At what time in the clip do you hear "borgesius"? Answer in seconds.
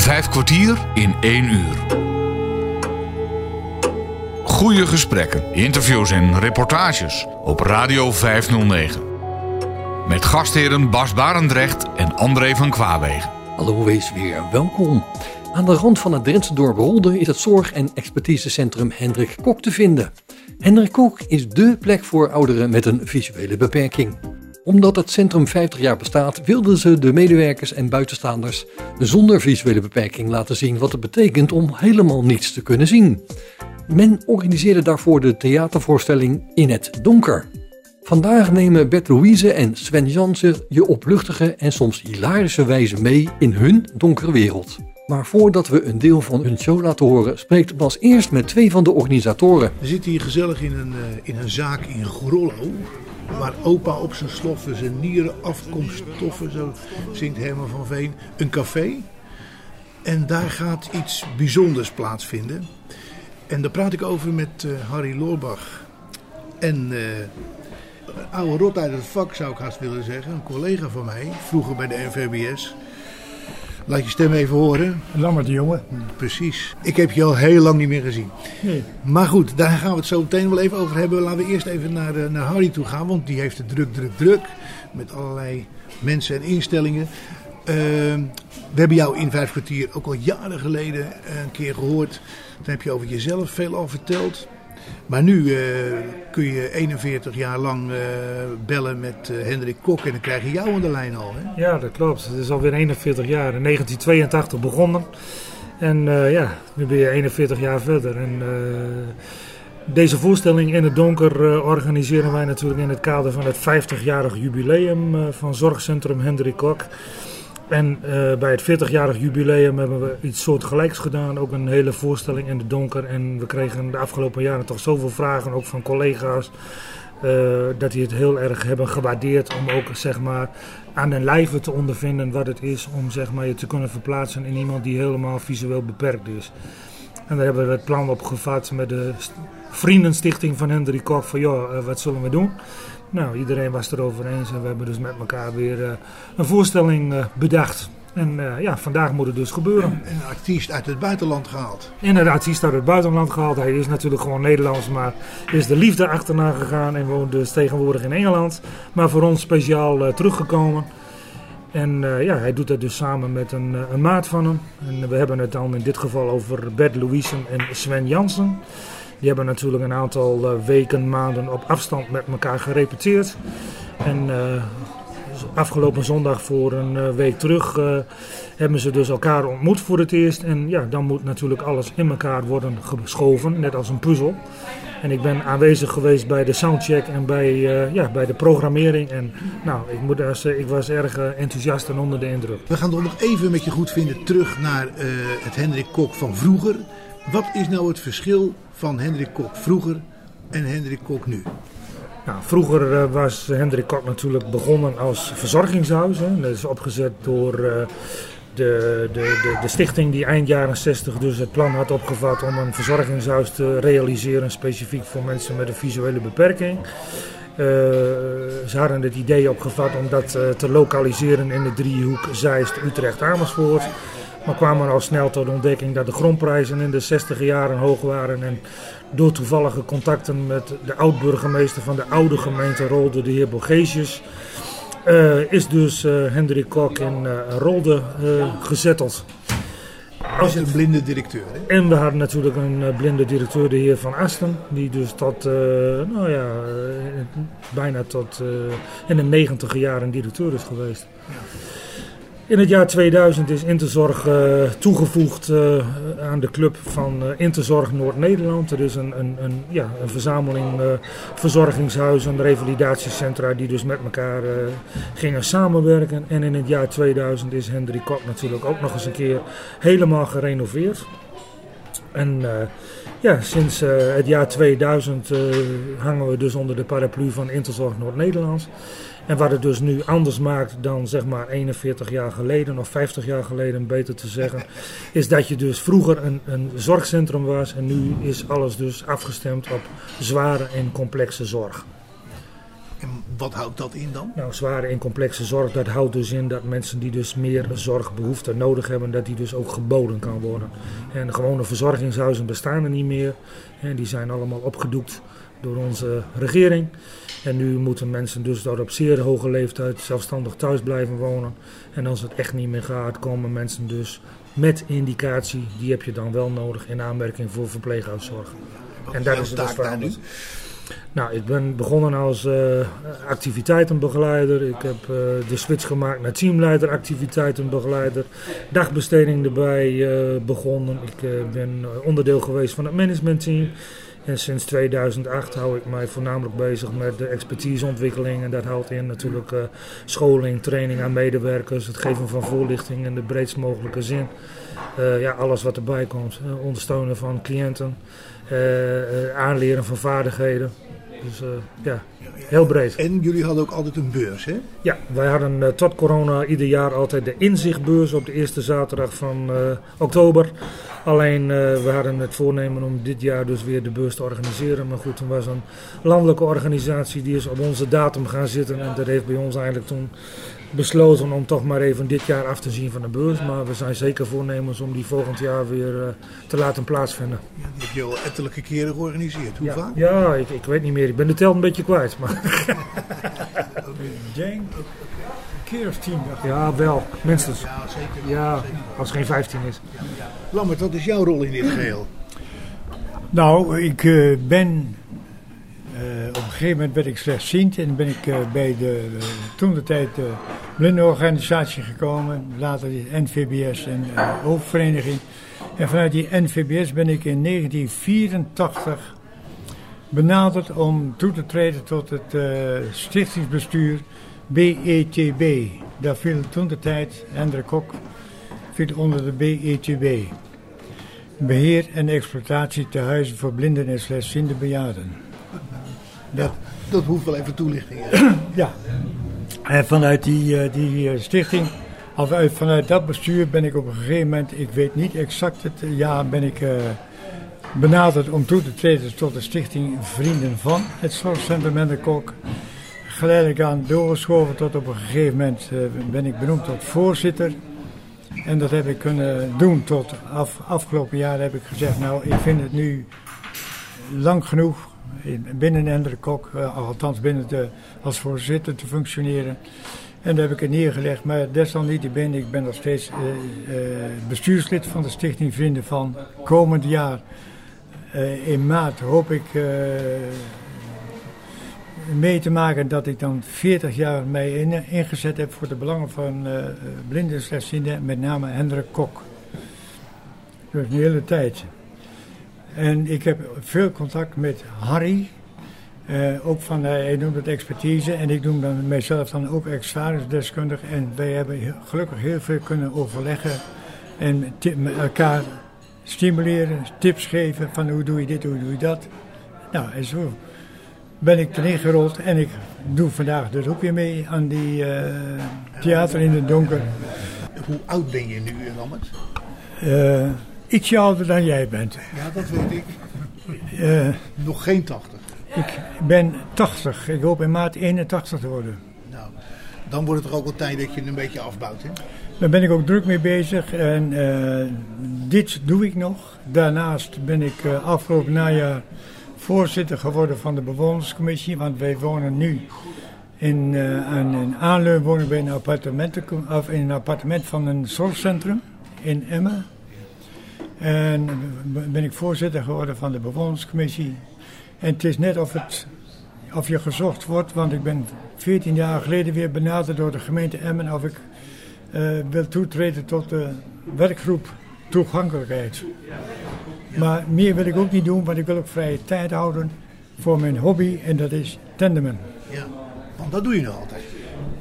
233.48-234.22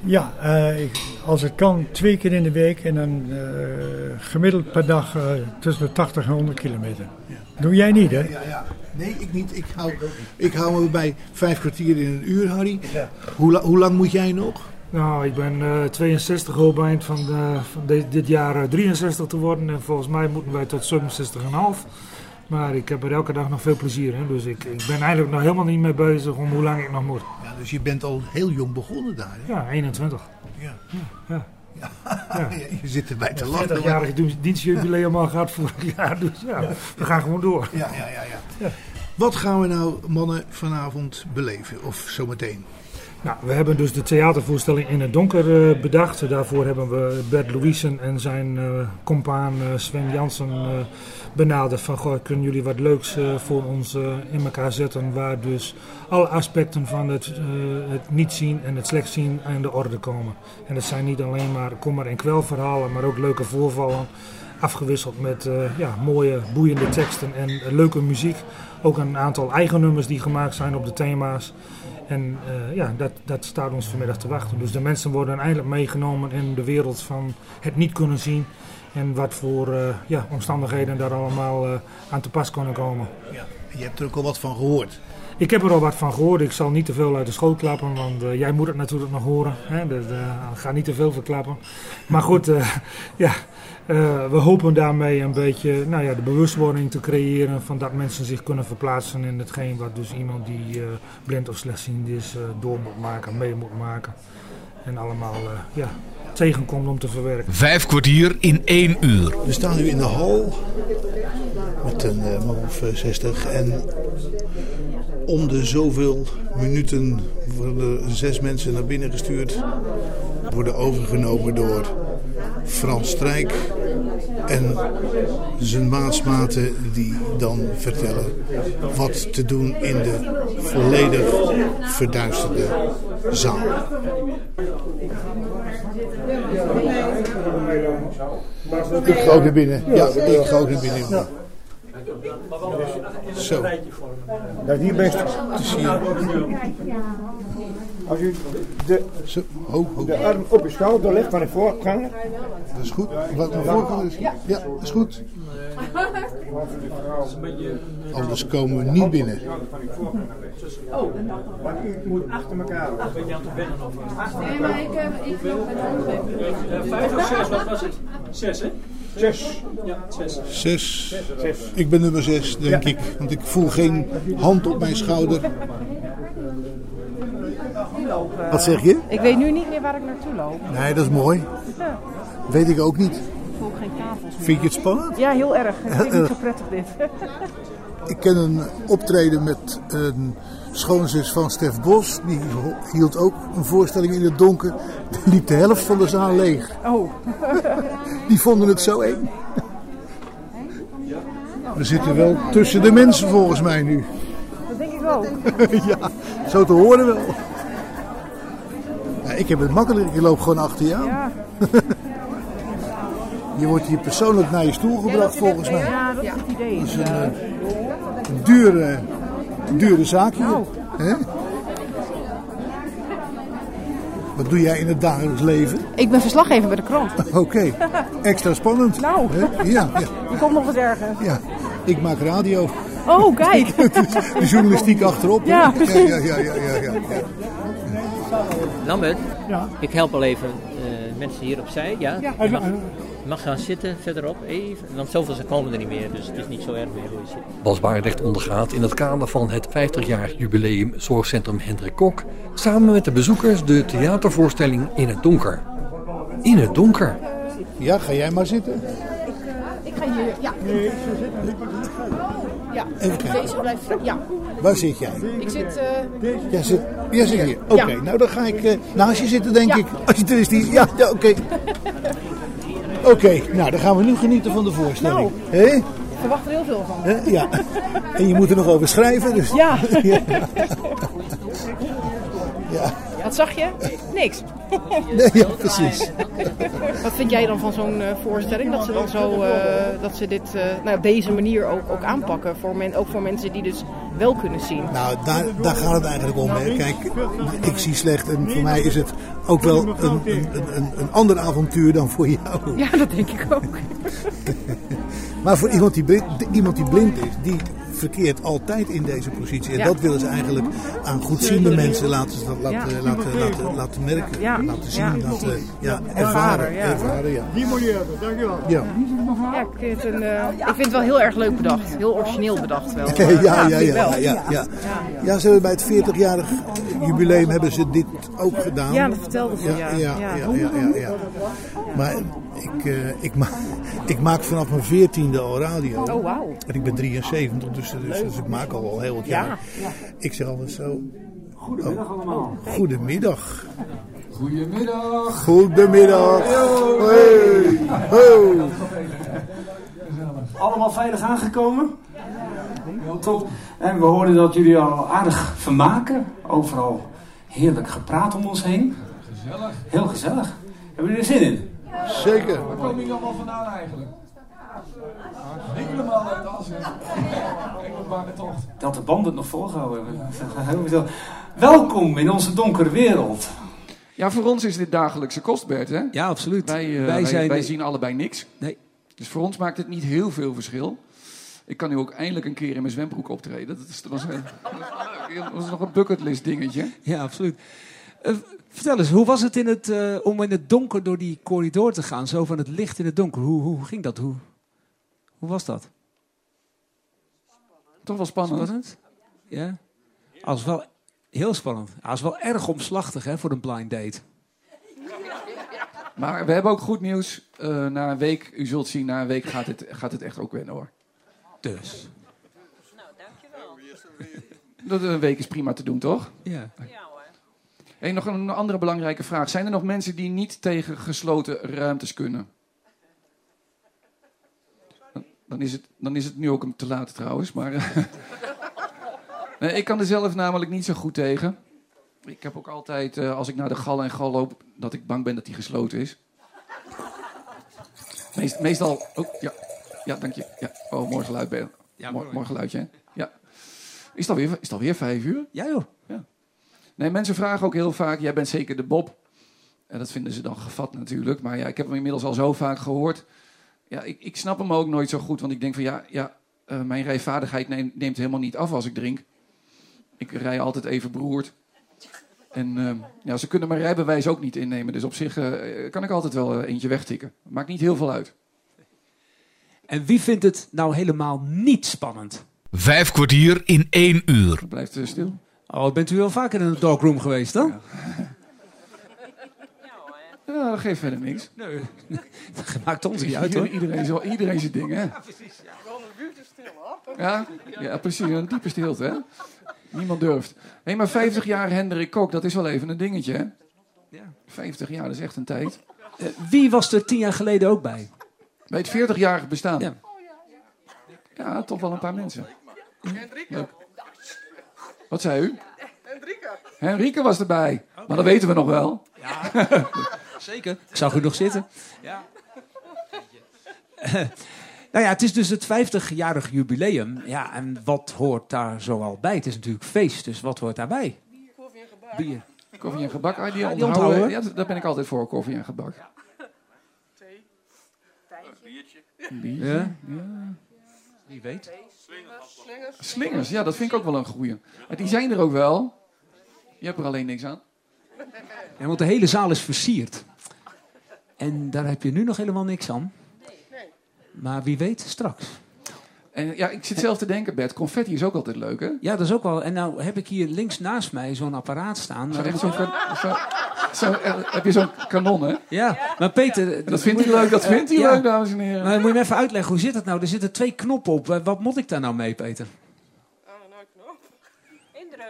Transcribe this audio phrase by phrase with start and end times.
[0.03, 3.38] Ja, uh, ik, als het kan twee keer in de week en dan uh,
[4.18, 5.24] gemiddeld per dag uh,
[5.60, 7.06] tussen de 80 en 100 kilometer.
[7.25, 7.36] Ja.
[7.62, 8.20] Doe jij niet, hè?
[8.20, 8.65] Ja, ja.
[8.91, 9.58] Nee, ik niet.
[9.58, 9.94] Ik hou,
[10.36, 12.79] ik hou me bij vijf kwartier in een uur, Harry.
[12.94, 13.10] Ja.
[13.36, 14.62] Hoe, hoe lang moet jij nog?
[14.89, 19.38] Nou, ik ben uh, 62, hoop eind van, de, van de, dit jaar 63 te
[19.38, 19.70] worden.
[19.70, 21.00] En volgens mij moeten wij tot 67,5.
[22.50, 24.27] Maar ik heb er elke dag nog veel plezier in.
[24.27, 27.03] Dus ik, ik ben eigenlijk nog helemaal niet mee bezig om hoe lang ik nog
[27.03, 27.22] moet.
[27.44, 29.38] Ja, dus je bent al heel jong begonnen daar.
[29.46, 29.53] Hè?
[29.53, 30.22] Ja, 21.
[30.58, 30.75] Ja.
[31.27, 31.46] Ja.
[32.34, 32.50] Ja.
[32.82, 33.77] je zit erbij te lachen.
[33.77, 36.20] 40-jarig dienstjubileum al gehad vorig jaar.
[36.20, 36.62] Dus ja,
[36.98, 37.70] we gaan gewoon door.
[37.72, 38.24] Ja, ja, ja,
[38.60, 38.70] ja.
[39.15, 41.84] Wat gaan we nou, mannen, vanavond beleven?
[41.84, 42.65] Of zometeen?
[43.21, 46.29] Nou, we hebben dus de theatervoorstelling In het Donker uh, bedacht.
[46.29, 48.63] Daarvoor hebben we Bert Louisen en zijn uh,
[49.03, 50.49] compaan uh, Sven Jansen
[51.33, 51.81] benaderd.
[51.81, 53.95] Van, goh, kunnen jullie wat leuks voor ons
[54.31, 55.13] in elkaar zetten?
[55.13, 55.75] Waar dus
[56.09, 57.31] alle aspecten van het,
[57.89, 60.33] het niet zien en het slecht zien aan de orde komen.
[60.67, 64.07] En dat zijn niet alleen maar kommer- en kwelverhalen, maar ook leuke voorvallen.
[64.59, 68.35] Afgewisseld met ja, mooie, boeiende teksten en leuke muziek.
[68.81, 71.53] Ook een aantal eigen nummers die gemaakt zijn op de thema's.
[72.10, 74.60] En uh, ja, dat, dat staat ons vanmiddag te wachten.
[74.60, 78.46] Dus de mensen worden eindelijk meegenomen in de wereld van het niet kunnen zien.
[78.94, 81.74] En wat voor uh, ja, omstandigheden daar allemaal uh,
[82.10, 83.08] aan te pas kunnen komen.
[83.32, 83.46] Ja,
[83.78, 85.00] je hebt er ook al wat van gehoord.
[85.38, 86.42] Ik heb er al wat van gehoord.
[86.42, 89.12] Ik zal niet te veel uit de schoot klappen, want uh, jij moet het natuurlijk
[89.12, 89.56] nog horen.
[89.58, 89.88] Hè?
[89.88, 90.18] Dus, uh,
[90.54, 91.58] ga niet te veel verklappen.
[92.08, 92.75] Maar goed, uh,
[93.16, 93.32] ja,
[94.29, 98.43] we hopen daarmee een beetje nou ja, de bewustwording te creëren van dat mensen zich
[98.43, 100.81] kunnen verplaatsen in hetgeen wat dus iemand die
[101.25, 104.13] blind of slechtziend is door moet maken, mee moet maken.
[104.86, 105.36] En allemaal
[105.74, 105.89] ja,
[106.34, 107.53] tegenkomt om te verwerken.
[107.53, 109.36] Vijf kwartier in één uur.
[109.46, 110.53] We staan nu in de hal
[111.86, 113.84] met een man of 60 en
[115.25, 117.19] om de zoveel minuten
[117.55, 119.63] worden zes mensen naar binnen gestuurd.
[120.53, 121.86] Worden overgenomen door
[122.65, 123.53] Frans Strijk
[124.50, 124.75] en
[125.60, 128.25] zijn maatmaten die dan vertellen
[128.96, 131.29] wat te doen in de volledig
[131.82, 132.65] verduisterde
[133.32, 133.58] zaal.
[139.03, 139.84] Ik ga ook naar binnen.
[139.96, 141.27] Ja, ik ga ook naar binnen.
[143.36, 143.62] Zo.
[144.65, 145.18] Dat is niet best.
[145.18, 145.88] Te zien.
[148.10, 148.36] Als u
[148.86, 149.42] de, Zo.
[149.66, 150.06] Ho, ho.
[150.06, 152.01] de arm op uw schouder legt van de voorkant.
[152.75, 153.10] Dat is goed.
[153.36, 154.12] Laat me voorgaan.
[154.20, 155.24] Ja, dat is goed.
[158.12, 159.39] Anders komen we niet binnen.
[161.62, 162.89] Want u moet achter elkaar.
[164.39, 166.22] Nee, maar ik, uh, ik wil bij
[166.78, 167.94] de Vijf of zes, wat was het?
[168.30, 168.72] Zes, hè?
[169.16, 169.63] Zes.
[169.86, 170.39] Ja, zes.
[170.62, 171.16] Zes.
[171.74, 172.98] Ik ben nummer zes, denk ik.
[173.18, 175.42] Want ik voel geen hand op mijn schouder.
[178.51, 178.98] Wat zeg je?
[179.08, 180.60] Ik weet nu niet meer waar ik naartoe loop.
[180.74, 181.44] Nee, dat is mooi.
[182.50, 183.16] Weet ik ook niet.
[183.16, 183.22] Ik
[183.60, 184.46] voel geen tafels meer.
[184.46, 185.18] Vind je het spannend?
[185.18, 185.75] Ja, heel erg.
[185.86, 186.86] Ik vind het niet zo prettig dit.
[188.06, 190.36] Ik ken een optreden met een
[190.72, 192.20] schoonzus van Stef Bos.
[192.25, 192.39] Die
[192.92, 194.74] hield ook een voorstelling in het donker.
[195.10, 196.70] Daar liep de helft van de zaal leeg.
[196.86, 197.12] Oh,
[198.28, 199.30] Die vonden het zo eng.
[201.75, 204.04] We zitten wel tussen de mensen volgens mij nu.
[204.70, 205.25] dat denk ik ook.
[205.89, 206.10] ja,
[206.50, 207.18] zo te horen wel.
[209.39, 211.05] Ja, ik heb het makkelijk, ik loop gewoon achter je aan.
[211.05, 211.31] Ja,
[213.60, 215.79] Je wordt hier persoonlijk naar je stoel gebracht volgens mij.
[215.79, 216.79] ja dat is het idee.
[216.79, 217.29] Dat is een eh,
[218.43, 219.00] dure,
[219.72, 220.46] dure zaak hier.
[220.46, 220.65] Nou.
[220.98, 221.13] Hè?
[224.36, 225.79] Wat doe jij in het dagelijks leven?
[225.96, 227.12] Ik ben verslaggever bij de krant.
[227.34, 227.74] Oké,
[228.22, 229.01] extra spannend.
[229.01, 229.27] Nou.
[229.63, 229.89] Ja, ja,
[230.31, 231.08] Je komt nog wat erger.
[231.22, 231.39] ja,
[231.84, 232.69] ik maak radio.
[233.08, 233.75] Oh, kijk.
[234.39, 235.46] De journalistiek achterop.
[235.46, 235.50] hè?
[235.50, 236.91] Ja, ja, ja, ja, ja,
[238.69, 238.88] ja, ja.
[238.88, 239.17] Lambert,
[239.79, 241.95] ik help al even eh, mensen hier opzij.
[241.99, 244.88] Ja, je mag, je mag gaan zitten verderop even.
[244.95, 247.19] Want zoveel ze komen er niet meer, dus het is niet zo erg meer hoe
[247.19, 247.63] je zit.
[247.63, 252.23] Bas Barendrecht ondergaat in het kader van het 50-jarig jubileum Zorgcentrum Hendrik Kok
[252.53, 255.61] samen met de bezoekers de theatervoorstelling In het Donker.
[256.41, 257.17] In het Donker.
[257.77, 258.81] Ja, ga jij maar zitten.
[259.83, 260.53] Ik ga hier, ja.
[260.63, 260.79] Ja,
[261.41, 262.18] Even
[262.73, 263.41] kijken.
[263.41, 264.17] deze blijft, ja.
[264.61, 265.11] Waar zit jij?
[265.39, 266.79] Ik zit, eh, Jij zit,
[267.11, 267.57] jij zit hier.
[267.67, 268.01] Oké, Ja.
[268.01, 269.75] nou dan ga ik eh, naast je zitten, denk Ja.
[269.77, 269.85] ik.
[270.05, 270.71] Als je er is die.
[270.71, 271.33] Ja, ja oké.
[273.03, 275.31] Oké, nou dan gaan we nu genieten van de voorstelling.
[275.49, 275.65] Hé?
[275.65, 275.83] ik
[276.19, 277.31] verwacht er heel veel van.
[277.31, 277.47] Ja.
[278.15, 279.35] En je moet er nog over schrijven.
[279.35, 279.51] Dus.
[279.51, 279.77] Ja.
[282.71, 282.93] Ja.
[283.23, 283.67] Wat zag je?
[284.13, 284.43] Niks.
[284.89, 286.11] Nee, ja, precies.
[287.03, 288.71] Wat vind jij dan van zo'n eh, voorstelling?
[288.71, 292.03] Dat ze dan zo, eh, dat ze dit eh, nou, op deze manier ook, ook
[292.03, 292.55] aanpakken.
[292.57, 293.83] Voor men, ook voor mensen die dus
[294.17, 294.83] wel kunnen zien.
[294.93, 296.49] Nou, daar, daar gaat het eigenlijk om.
[296.49, 296.75] Hè.
[296.75, 296.95] Kijk,
[297.61, 299.13] ik zie slecht en voor mij is het
[299.47, 302.77] ook wel een, een, een, een ander avontuur dan voor jou.
[302.77, 303.63] Ja, dat denk ik ook.
[305.43, 307.55] Maar voor iemand die iemand die blind is, die
[308.00, 309.72] verkeert altijd in deze positie.
[309.72, 309.86] En Ja.
[309.86, 310.65] dat willen ze eigenlijk
[311.03, 313.01] aan goedziende mensen laten, laten, Ja.
[313.03, 314.41] laten, laten, laten merken.
[314.41, 314.63] Ja.
[314.63, 315.13] Laten zien, Ja.
[315.29, 316.74] laten ja, Ervaren, ervaren.
[316.74, 316.82] ja.
[316.84, 317.44] ervaren ja.
[317.53, 318.60] Die moet je hebben, dankjewel.
[318.68, 318.84] Ja.
[319.53, 321.96] Ja, ik vind, het een, eh, ik vind het wel heel erg leuk bedacht.
[321.98, 323.08] Heel origineel bedacht wel.
[323.18, 324.15] Ja, ja, ja, ja, wel.
[324.20, 324.65] ja, ja.
[325.24, 326.48] Ja, ze hebben bij het 40-jarig
[327.06, 328.06] jubileum hebben ze dit
[328.38, 328.94] ook gedaan.
[328.94, 329.75] Ja, dat vertelde ze, ja.
[329.77, 330.36] Ja, ja, Ja.
[330.36, 331.10] ja, ja, ja, ja.
[331.98, 332.13] Maar
[332.56, 333.48] ik, eh, ik, ma
[334.10, 336.01] ik maak vanaf mijn 14e al radio.
[336.04, 336.56] Oh, wauw.
[336.68, 339.46] En ik ben 73, dus, dus, dus ik maak al wel heel wat Ja.
[339.46, 339.60] jaar.
[340.18, 341.00] Ik zeg altijd zo.
[341.56, 342.58] Goedemiddag allemaal.
[342.68, 343.66] Goedemiddag.
[344.32, 345.44] Goedemiddag.
[345.44, 346.44] Goedemiddag.
[347.10, 347.80] Hey.
[348.10, 348.56] Ho.
[350.58, 351.89] Allemaal veilig aangekomen?
[353.04, 353.48] Heel top.
[353.78, 356.25] En we hoorden dat jullie al aardig vermaken.
[356.48, 357.06] Overal
[357.48, 358.96] heerlijk gepraat om ons heen.
[359.44, 359.72] Gezellig.
[359.88, 360.54] Heel gezellig.
[360.96, 361.68] Hebben jullie er zin in?
[362.08, 362.67] Zeker.
[362.67, 364.08] Waar komen jullie allemaal vandaan eigenlijk?
[365.74, 366.77] Helemaal uit Assen.
[367.86, 368.63] Engelbare tocht.
[368.77, 371.05] Dat de banden het nog volgehouden hebben.
[371.55, 373.50] Welkom in onze donkere wereld.
[374.13, 376.01] Ja, voor ons is dit dagelijkse kost, Bert, hè?
[376.12, 376.69] Ja, absoluut.
[376.69, 378.46] Wij, eh, Wij wij, zijn- wij zien allebei niks.
[378.58, 378.77] Nee.
[379.15, 380.98] Dus voor ons maakt het niet heel veel verschil.
[381.65, 383.77] Ik kan nu ook eindelijk een keer in mijn zwembroek optreden.
[383.77, 384.43] Dat, is, dat, was, een-
[385.43, 386.91] dat was nog een bucketlist dingetje.
[387.01, 387.60] Ja, absoluut.
[388.22, 388.34] Eh,
[388.79, 391.93] vertel eens, hoe was het in het, eh, om in het donker door die corridor
[391.93, 392.27] te gaan?
[392.27, 393.41] Zo van het licht in het donker.
[393.41, 394.17] Hoe, hoe ging dat?
[394.17, 394.36] Hoe,
[395.39, 395.89] hoe was dat?
[398.03, 398.62] Toch wel spannend.
[398.62, 398.98] Spannend?
[399.48, 399.77] Ja.
[400.41, 400.83] Als wel
[401.29, 401.89] heel spannend.
[402.01, 404.19] Als wel erg omslachtig hè, voor een blind date.
[406.15, 407.50] Maar we hebben ook goed nieuws.
[407.57, 410.39] Eh, na een week, u zult zien, na een week gaat het, gaat het echt
[410.39, 410.89] ook wennen hoor.
[411.59, 412.09] Dus.
[414.83, 416.31] Dat een week is prima te doen, toch?
[416.43, 416.69] Ja.
[418.00, 419.50] Hey, nog een andere belangrijke vraag.
[419.50, 422.50] Zijn er nog mensen die niet tegen gesloten ruimtes kunnen?
[425.48, 427.51] Dan is het, dan is het nu ook te laat trouwens.
[427.51, 427.72] Maar
[429.60, 431.58] nee, ik kan er zelf namelijk niet zo goed tegen.
[432.25, 435.08] Ik heb ook altijd, eh, als ik naar de gal en gal loop, dat ik
[435.08, 436.18] bang ben dat die gesloten is.
[438.36, 439.01] Meest, meestal...
[439.15, 439.53] Oh, ja.
[440.06, 440.46] ja, dank je.
[440.60, 440.72] Ja.
[440.89, 441.72] Oh, mooi geluid, Ben.
[441.96, 442.36] Ja, mooi, mooi.
[442.36, 442.86] mooi geluidje, hè?
[443.13, 443.32] Ja.
[444.13, 445.46] Is het, alweer, is het alweer vijf uur?
[445.51, 445.84] Ja joh.
[446.06, 446.24] Ja.
[447.00, 449.18] Nee, mensen vragen ook heel vaak, jij bent zeker de Bob.
[449.88, 451.41] En dat vinden ze dan gevat natuurlijk.
[451.41, 453.25] Maar ja, ik heb hem inmiddels al zo vaak gehoord.
[453.88, 455.39] Ja, ik, ik snap hem ook nooit zo goed.
[455.41, 458.86] Want ik denk van ja, ja eh, mijn rijvaardigheid neemt, neemt helemaal niet af als
[458.86, 459.23] ik drink.
[460.17, 461.54] Ik rij altijd even beroerd.
[462.52, 464.93] En eh, ja, ze kunnen mijn rijbewijs ook niet innemen.
[464.93, 467.34] Dus op zich eh, kan ik altijd wel eh, eentje wegtikken.
[467.43, 468.34] Maakt niet heel veel uit.
[469.86, 472.45] En wie vindt het nou helemaal niet spannend?
[472.71, 474.67] Vijf kwartier in één uur.
[474.67, 475.39] Blijft stil.
[475.73, 477.82] Oh, bent u wel vaker in de darkroom geweest dan?
[480.45, 481.49] Ja, dat geeft verder niks.
[481.53, 481.79] Nee.
[482.55, 483.67] Dat maakt ons niet uit hoor.
[483.67, 485.08] Iedereen, zo, iedereen zijn ding, hè?
[487.17, 487.45] Ja,
[487.79, 488.27] ja, precies.
[488.27, 489.13] Een diepe stilte, hè?
[489.89, 490.55] Niemand durft.
[490.84, 493.43] Hé, maar 50 jaar Hendrik Kok, dat is wel even een dingetje, hè?
[494.10, 494.34] Ja.
[494.45, 495.79] 50 jaar, dat is echt een tijd.
[496.17, 498.10] Eh, wie was er tien jaar geleden ook bij?
[498.67, 499.79] Bij het 40-jarig bestaan.
[499.79, 499.95] Ja.
[501.36, 502.45] Ja, toch wel een paar mensen.
[503.49, 503.69] Leuk.
[505.10, 505.58] Wat zei u?
[506.02, 506.58] Henrike.
[506.78, 507.86] Henrike was erbij.
[508.08, 509.08] Maar dat weten we nog wel.
[510.38, 510.72] Zeker.
[510.89, 511.67] Ik zag u nog zitten.
[512.02, 512.26] Ja.
[514.91, 517.22] nou ja, het is dus het 50-jarig jubileum.
[517.26, 519.36] Ja, en wat hoort daar zoal bij?
[519.36, 521.19] Het is natuurlijk feest, dus wat hoort daarbij?
[522.17, 522.41] Bier.
[522.80, 523.38] Koffie en gebak.
[523.38, 524.22] Ah, die Ja, die onthouden.
[524.22, 524.50] onthouden.
[524.50, 525.93] Ja, daar ben ik altijd voor, koffie en gebak.
[529.17, 529.67] Een biertje.
[529.67, 529.95] Ja.
[530.08, 530.54] ja.
[531.30, 531.72] Wie weet.
[533.00, 534.58] Slingers, ja, dat vind ik ook wel een goeie.
[534.88, 535.94] Maar die zijn er ook wel.
[536.80, 537.62] Je hebt er alleen niks aan.
[538.78, 540.24] Ja, want de hele zaal is versierd.
[541.38, 543.13] En daar heb je nu nog helemaal niks aan.
[544.32, 545.46] Maar wie weet, straks.
[546.39, 548.89] En ja, ik zit zelf te denken, Bert, confetti is ook altijd leuk, hè?
[549.02, 549.63] Ja, dat is ook wel.
[549.63, 552.34] En nou heb ik hier links naast mij zo'n apparaat staan.
[552.34, 553.36] Zo, echt zo'n kan- zo,
[553.93, 555.56] zo, eh, heb je zo'n kanon, hè?
[555.69, 556.86] Ja, maar Peter...
[556.86, 558.12] Dat vindt hij leuk, dat vindt hij Ja.
[558.12, 558.84] leuk, dames en heren.
[558.84, 560.21] Maar moet je me even uitleggen, hoe zit het nou?
[560.21, 561.30] Er zitten twee knoppen op.
[561.30, 562.65] Eh, Wat moet ik daar nou mee, Peter?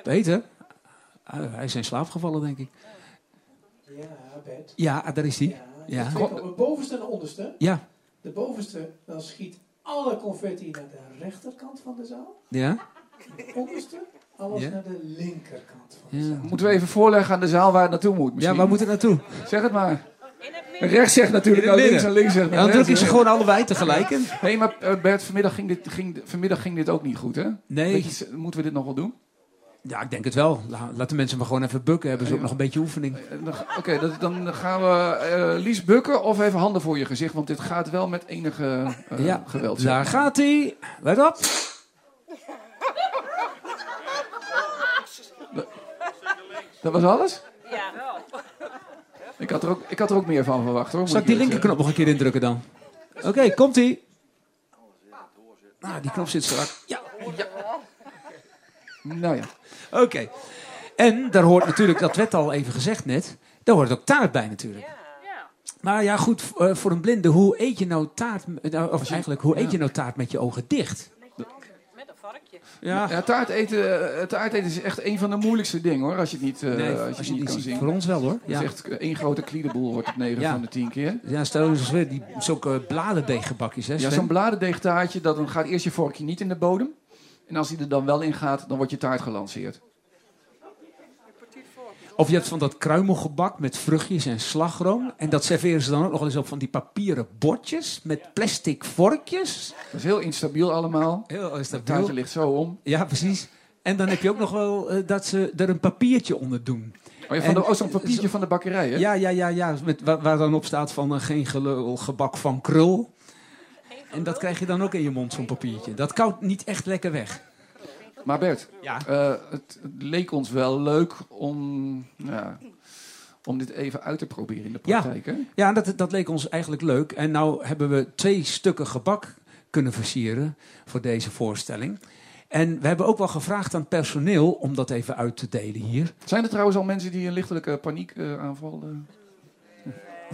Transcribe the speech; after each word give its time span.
Peter? 0.04 0.42
Ah, 1.24 1.40
hij 1.54 1.64
is 1.66 1.76
in 1.76 1.84
slaap 1.84 2.10
gevallen, 2.10 2.42
denk 2.42 2.58
ik. 2.58 2.68
Ja, 3.86 4.06
Bert. 4.46 4.74
Ja, 4.76 5.12
daar 5.14 5.26
is 5.26 5.40
hij. 5.40 5.62
Ja. 5.88 6.08
Op 6.20 6.58
bovenste 6.58 6.94
en 6.94 7.00
de 7.00 7.06
onderste. 7.06 7.54
Ja. 7.58 7.80
De 8.22 8.30
bovenste, 8.30 8.90
dan 9.06 9.22
schiet 9.22 9.58
alle 9.82 10.18
confetti 10.18 10.70
naar 10.72 10.84
de 10.92 11.24
rechterkant 11.24 11.82
van 11.84 11.96
de 11.98 12.06
zaal. 12.06 12.42
Ja? 12.50 12.78
De 13.38 13.52
onderste, 13.56 13.98
alles 14.38 14.62
Ja. 14.62 14.70
naar 14.70 14.84
de 14.84 15.00
linkerkant 15.04 15.98
van 16.00 16.10
de 16.10 16.18
Ja. 16.18 16.24
zaal. 16.28 16.38
Moeten 16.50 16.68
we 16.68 16.72
even 16.74 16.88
voorleggen 16.88 17.34
aan 17.34 17.40
de 17.40 17.48
zaal 17.48 17.72
waar 17.72 17.82
het 17.82 17.92
naartoe 17.92 18.16
moet 18.16 18.34
misschien? 18.34 18.54
Ja, 18.54 18.60
waar 18.60 18.70
moet 18.70 18.80
het 18.80 18.88
naartoe? 18.88 19.18
Zeg 19.48 19.62
het 19.62 19.72
maar. 19.72 20.08
Rechts 20.80 21.14
zegt 21.14 21.32
natuurlijk 21.32 21.66
het 21.66 21.76
ook 21.76 21.80
links 21.82 22.04
en 22.04 22.12
links 22.12 22.34
zegt 22.34 22.50
Ja, 22.50 22.56
dan 22.56 22.66
rechts, 22.66 22.82
druk 22.84 22.88
ik 22.90 22.98
ze 23.04 23.06
gewoon 23.10 23.28
allebei 23.28 23.64
tegelijk 23.64 24.10
in. 24.10 24.22
Hé, 24.26 24.56
maar 24.56 24.76
eh, 24.80 25.02
Bert, 25.02 25.24
vanmiddag 25.24 25.56
ging, 25.56 25.68
dit, 25.68 25.88
ging, 25.90 26.22
vanmiddag 26.24 26.62
ging 26.62 26.76
dit 26.76 26.90
ook 26.90 27.04
niet 27.04 27.18
goed, 27.18 27.36
hè? 27.36 27.50
Nee. 27.66 28.04
Je, 28.04 28.30
moeten 28.36 28.60
we 28.60 28.66
dit 28.66 28.76
nog 28.76 28.86
wel 28.86 28.94
doen? 28.94 29.14
Ja, 29.82 30.02
ik 30.02 30.10
denk 30.10 30.24
het 30.26 30.34
wel. 30.34 30.62
Laat 30.96 31.10
de 31.10 31.16
mensen 31.16 31.38
maar 31.38 31.48
gewoon 31.48 31.64
even 31.64 31.84
bukken. 31.84 32.10
Hebben 32.10 32.28
ze 32.28 32.34
ook 32.34 32.42
nog 32.42 32.52
een 32.52 32.58
beetje 32.58 32.80
oefening. 32.80 33.18
Eh, 33.18 33.48
eh, 33.48 33.78
oké, 33.78 34.18
dan 34.20 34.54
gaan 34.54 34.82
we 34.82 35.16
eh, 35.16 35.64
Lies 35.64 35.84
bukken 35.84 36.24
of 36.24 36.40
even 36.40 36.60
handen 36.60 36.82
voor 36.82 36.98
je 36.98 37.06
gezicht. 37.06 37.34
Want 37.34 37.48
dit 37.48 37.60
gaat 37.60 37.90
wel 37.90 38.08
met 38.08 38.26
enige 38.26 38.96
uh, 39.12 39.26
ja, 39.26 39.44
geweld. 39.46 39.84
Daar 39.84 40.06
gaat 40.06 40.38
hij. 40.38 40.78
Let 41.02 41.20
op. 41.20 41.38
Dat 46.82 46.94
was 46.94 47.04
alles? 47.04 47.42
Ja. 47.72 47.92
Ik 49.38 49.50
had 49.50 49.64
er 49.64 49.70
ook, 49.70 49.82
ik 49.88 50.00
had 50.00 50.10
er 50.10 50.16
ook 50.16 50.26
meer 50.26 50.44
van 50.44 50.64
verwacht 50.64 50.92
hoor. 50.92 51.08
Zal 51.08 51.20
ik 51.20 51.28
die 51.28 51.36
linkerknop 51.36 51.78
nog 51.78 51.88
een 51.88 51.94
keer 51.94 52.08
indrukken 52.08 52.42
dan? 52.42 52.62
Oké, 53.24 53.54
komt-ie. 53.54 54.08
Ah, 55.82 55.96
die 56.02 56.12
knop 56.12 56.28
zit 56.28 56.44
strak. 56.44 56.68
Ja. 56.86 57.00
Nou 59.02 59.36
ja. 59.36 59.44
Oké. 59.92 60.28
En 60.96 61.32
daar 61.32 61.44
hoort 61.44 61.66
natuurlijk, 61.66 62.00
dat 62.00 62.16
werd 62.16 62.34
al 62.34 62.54
even 62.54 62.74
gezegd 62.74 63.06
net, 63.06 63.38
daar 63.64 63.76
hoort 63.76 63.92
ook 63.92 64.06
taart 64.06 64.32
bij 64.32 64.48
natuurlijk. 64.48 64.86
Maar 65.82 66.04
ja, 66.04 66.18
goed, 66.18 66.44
eh, 66.58 66.76
voor 66.76 66.92
een 66.92 67.02
blinde, 67.02 67.28
hoe 67.28 67.62
eet 67.62 67.80
je 67.80 67.88
nou 67.88 68.08
taart, 68.14 68.44
nou, 68.72 68.94
of 68.94 69.12
eigenlijk, 69.12 69.42
hoe 69.42 69.60
eet 69.60 69.72
je 69.72 69.78
nou 69.78 69.92
taart 69.92 70.16
met 70.16 70.32
je 70.32 70.40
ogen 70.40 70.64
dicht? 70.68 71.10
Met 71.96 72.08
een 72.08 72.14
varkje. 72.16 72.60
Ja. 72.82 73.08
Ja, 73.10 73.22
taart, 73.22 73.50
eten, 73.50 74.18
eh, 74.20 74.26
taart 74.26 74.54
eten 74.54 74.70
is 74.70 74.82
echt 74.82 75.04
een 75.04 75.20
van 75.20 75.30
de 75.30 75.36
moeilijkste 75.36 75.82
dingen 75.82 76.06
hoor. 76.06 76.18
Als 76.18 76.30
je 76.32 76.36
het 76.36 76.46
niet, 76.46 76.64
eh, 76.64 76.76
Nee, 76.76 76.94
als 76.96 77.18
je 77.18 77.24
het 77.24 77.32
niet 77.32 77.44
kan 77.44 77.54
ziet. 77.54 77.64
zien. 77.64 77.78
Voor 77.78 77.88
ons 77.88 78.06
wel 78.06 78.22
hoor. 78.22 78.32
Het 78.32 78.42
Ja. 78.46 78.60
is 78.60 78.66
echt 78.66 78.82
eh, 78.88 78.98
één 78.98 79.16
grote 79.16 79.42
kliedeboel 79.42 79.92
wordt 79.94 80.08
het 80.08 80.18
9 80.18 80.42
Ja. 80.42 80.52
van 80.52 80.62
de 80.62 80.68
10 80.68 80.90
keer. 80.90 81.20
Ja, 81.24 81.44
stel 81.44 81.64
je 81.64 81.70
eens 81.70 81.92
weer 81.92 82.10
die 82.10 82.24
zulke 82.38 82.80
bladerdeeggebakjes, 82.88 83.88
hè 83.88 83.94
Ja, 83.94 84.10
zo'n 84.10 84.28
bladerdeegtaartje, 84.28 85.22
dat 85.22 85.36
dan 85.36 85.50
gaat 85.50 85.66
eerst 85.66 85.84
je 85.84 85.92
vorkje 85.92 86.24
niet 86.24 86.42
in 86.42 86.48
de 86.50 86.56
bodem. 86.56 86.90
En 87.50 87.56
als 87.56 87.68
die 87.70 87.78
er 87.78 87.90
dan 87.90 88.06
wel 88.06 88.22
in 88.22 88.34
gaat, 88.34 88.66
dan 88.68 88.78
wordt 88.78 88.92
je 88.92 88.98
taart 88.98 89.22
gelanceerd. 89.22 89.82
Of 92.16 92.28
je 92.28 92.34
hebt 92.34 92.48
van 92.48 92.60
dat 92.60 92.78
kruimelgebak 92.78 93.60
met 93.60 93.78
vruchtjes 93.78 94.26
en 94.26 94.40
slagroom. 94.40 95.12
En 95.18 95.30
dat 95.30 95.44
serveren 95.44 95.82
ze 95.82 95.90
dan 95.90 96.06
ook 96.06 96.12
nog 96.12 96.22
eens 96.22 96.36
op 96.36 96.48
van 96.48 96.58
die 96.58 96.68
papieren 96.68 97.28
bordjes 97.40 98.00
met 98.04 98.34
plastic 98.34 98.84
vorkjes. 98.86 99.74
Dat 99.92 100.00
is 100.00 100.04
heel 100.04 100.20
instabiel 100.20 100.74
allemaal. 100.74 101.24
Heel 101.28 101.44
Het 101.50 101.58
instabiel. 101.58 101.86
taartje 101.96 102.14
ligt 102.14 102.32
zo 102.32 102.50
om. 102.50 102.80
Ja, 102.84 103.06
precies. 103.06 103.48
En 103.82 103.98
dan 103.98 104.08
heb 104.08 104.22
je 104.22 104.30
ook 104.30 104.40
nog 104.40 104.52
wel 104.52 104.92
eh, 104.92 105.08
dat 105.08 105.26
ze 105.26 105.54
er 105.58 105.70
een 105.70 105.80
papiertje 105.80 106.38
onder 106.38 106.64
doen. 106.64 106.94
Oh, 107.30 107.36
ja, 107.36 107.42
van 107.44 107.54
de, 107.54 107.60
En- 107.60 107.66
oh, 107.68 107.74
zo'n 107.74 107.90
papiertje 107.90 108.30
van 108.30 108.40
de 108.40 108.48
bakkerij, 108.48 108.90
hè? 108.90 108.98
Ja, 108.98 109.14
ja, 109.14 109.30
ja, 109.30 109.48
ja. 109.48 109.76
Met, 109.84 110.02
waar, 110.02 110.22
waar 110.22 110.38
dan 110.38 110.54
op 110.54 110.66
staat 110.66 110.92
van 110.92 111.14
eh, 111.16 111.22
geen 111.22 111.46
gelul, 111.46 111.98
gebak 111.98 112.38
van 112.38 112.62
krul. 112.62 113.14
En 114.12 114.24
dat 114.24 114.38
krijg 114.38 114.60
je 114.60 114.66
dan 114.66 114.82
ook 114.84 114.94
in 114.94 115.02
je 115.02 115.10
mond, 115.12 115.34
zo'n 115.34 115.46
papiertje. 115.46 115.94
Dat 115.94 116.14
koudt 116.14 116.42
niet 116.42 116.64
echt 116.64 116.86
lekker 116.86 117.12
weg. 117.12 117.42
Maar 118.24 118.40
Bert, 118.40 118.70
Ja. 118.82 119.06
eh, 119.08 119.34
het, 119.50 119.80
leek 119.98 120.32
ons 120.32 120.50
wel 120.52 120.82
leuk 120.82 121.14
om, 121.28 122.06
ja, 122.16 122.58
om 123.46 123.58
dit 123.58 123.70
even 123.70 124.02
uit 124.04 124.20
te 124.20 124.26
proberen 124.26 124.64
in 124.66 124.74
de 124.74 124.80
Ja, 124.84 125.00
praktijk. 125.02 125.26
Hè? 125.26 125.34
ja 125.56 125.74
dat, 125.74 125.94
dat 125.96 126.12
leek 126.12 126.30
ons 126.30 126.50
eigenlijk 126.50 126.82
leuk. 126.82 127.12
En 127.12 127.32
nou 127.32 127.66
hebben 127.66 127.90
we 127.90 128.08
twee 128.16 128.44
stukken 128.44 128.88
gebak 128.88 129.36
kunnen 129.70 129.94
versieren 129.94 130.58
voor 130.86 131.02
deze 131.02 131.32
voorstelling. 131.32 132.00
En 132.48 132.82
we 132.82 132.88
hebben 132.88 133.06
ook 133.06 133.18
wel 133.18 133.28
gevraagd 133.28 133.74
aan 133.74 133.88
personeel 133.88 134.52
om 134.52 134.76
dat 134.76 134.90
even 134.90 135.16
uit 135.18 135.38
te 135.38 135.50
delen 135.50 135.82
hier. 135.82 136.14
Zijn 136.26 136.44
er 136.44 136.50
trouwens 136.50 136.78
al 136.78 136.84
mensen 136.84 137.12
die 137.12 137.28
een 137.28 137.34
lichtelijke 137.34 137.78
paniekaanval... 137.78 138.80
eh 138.84 138.90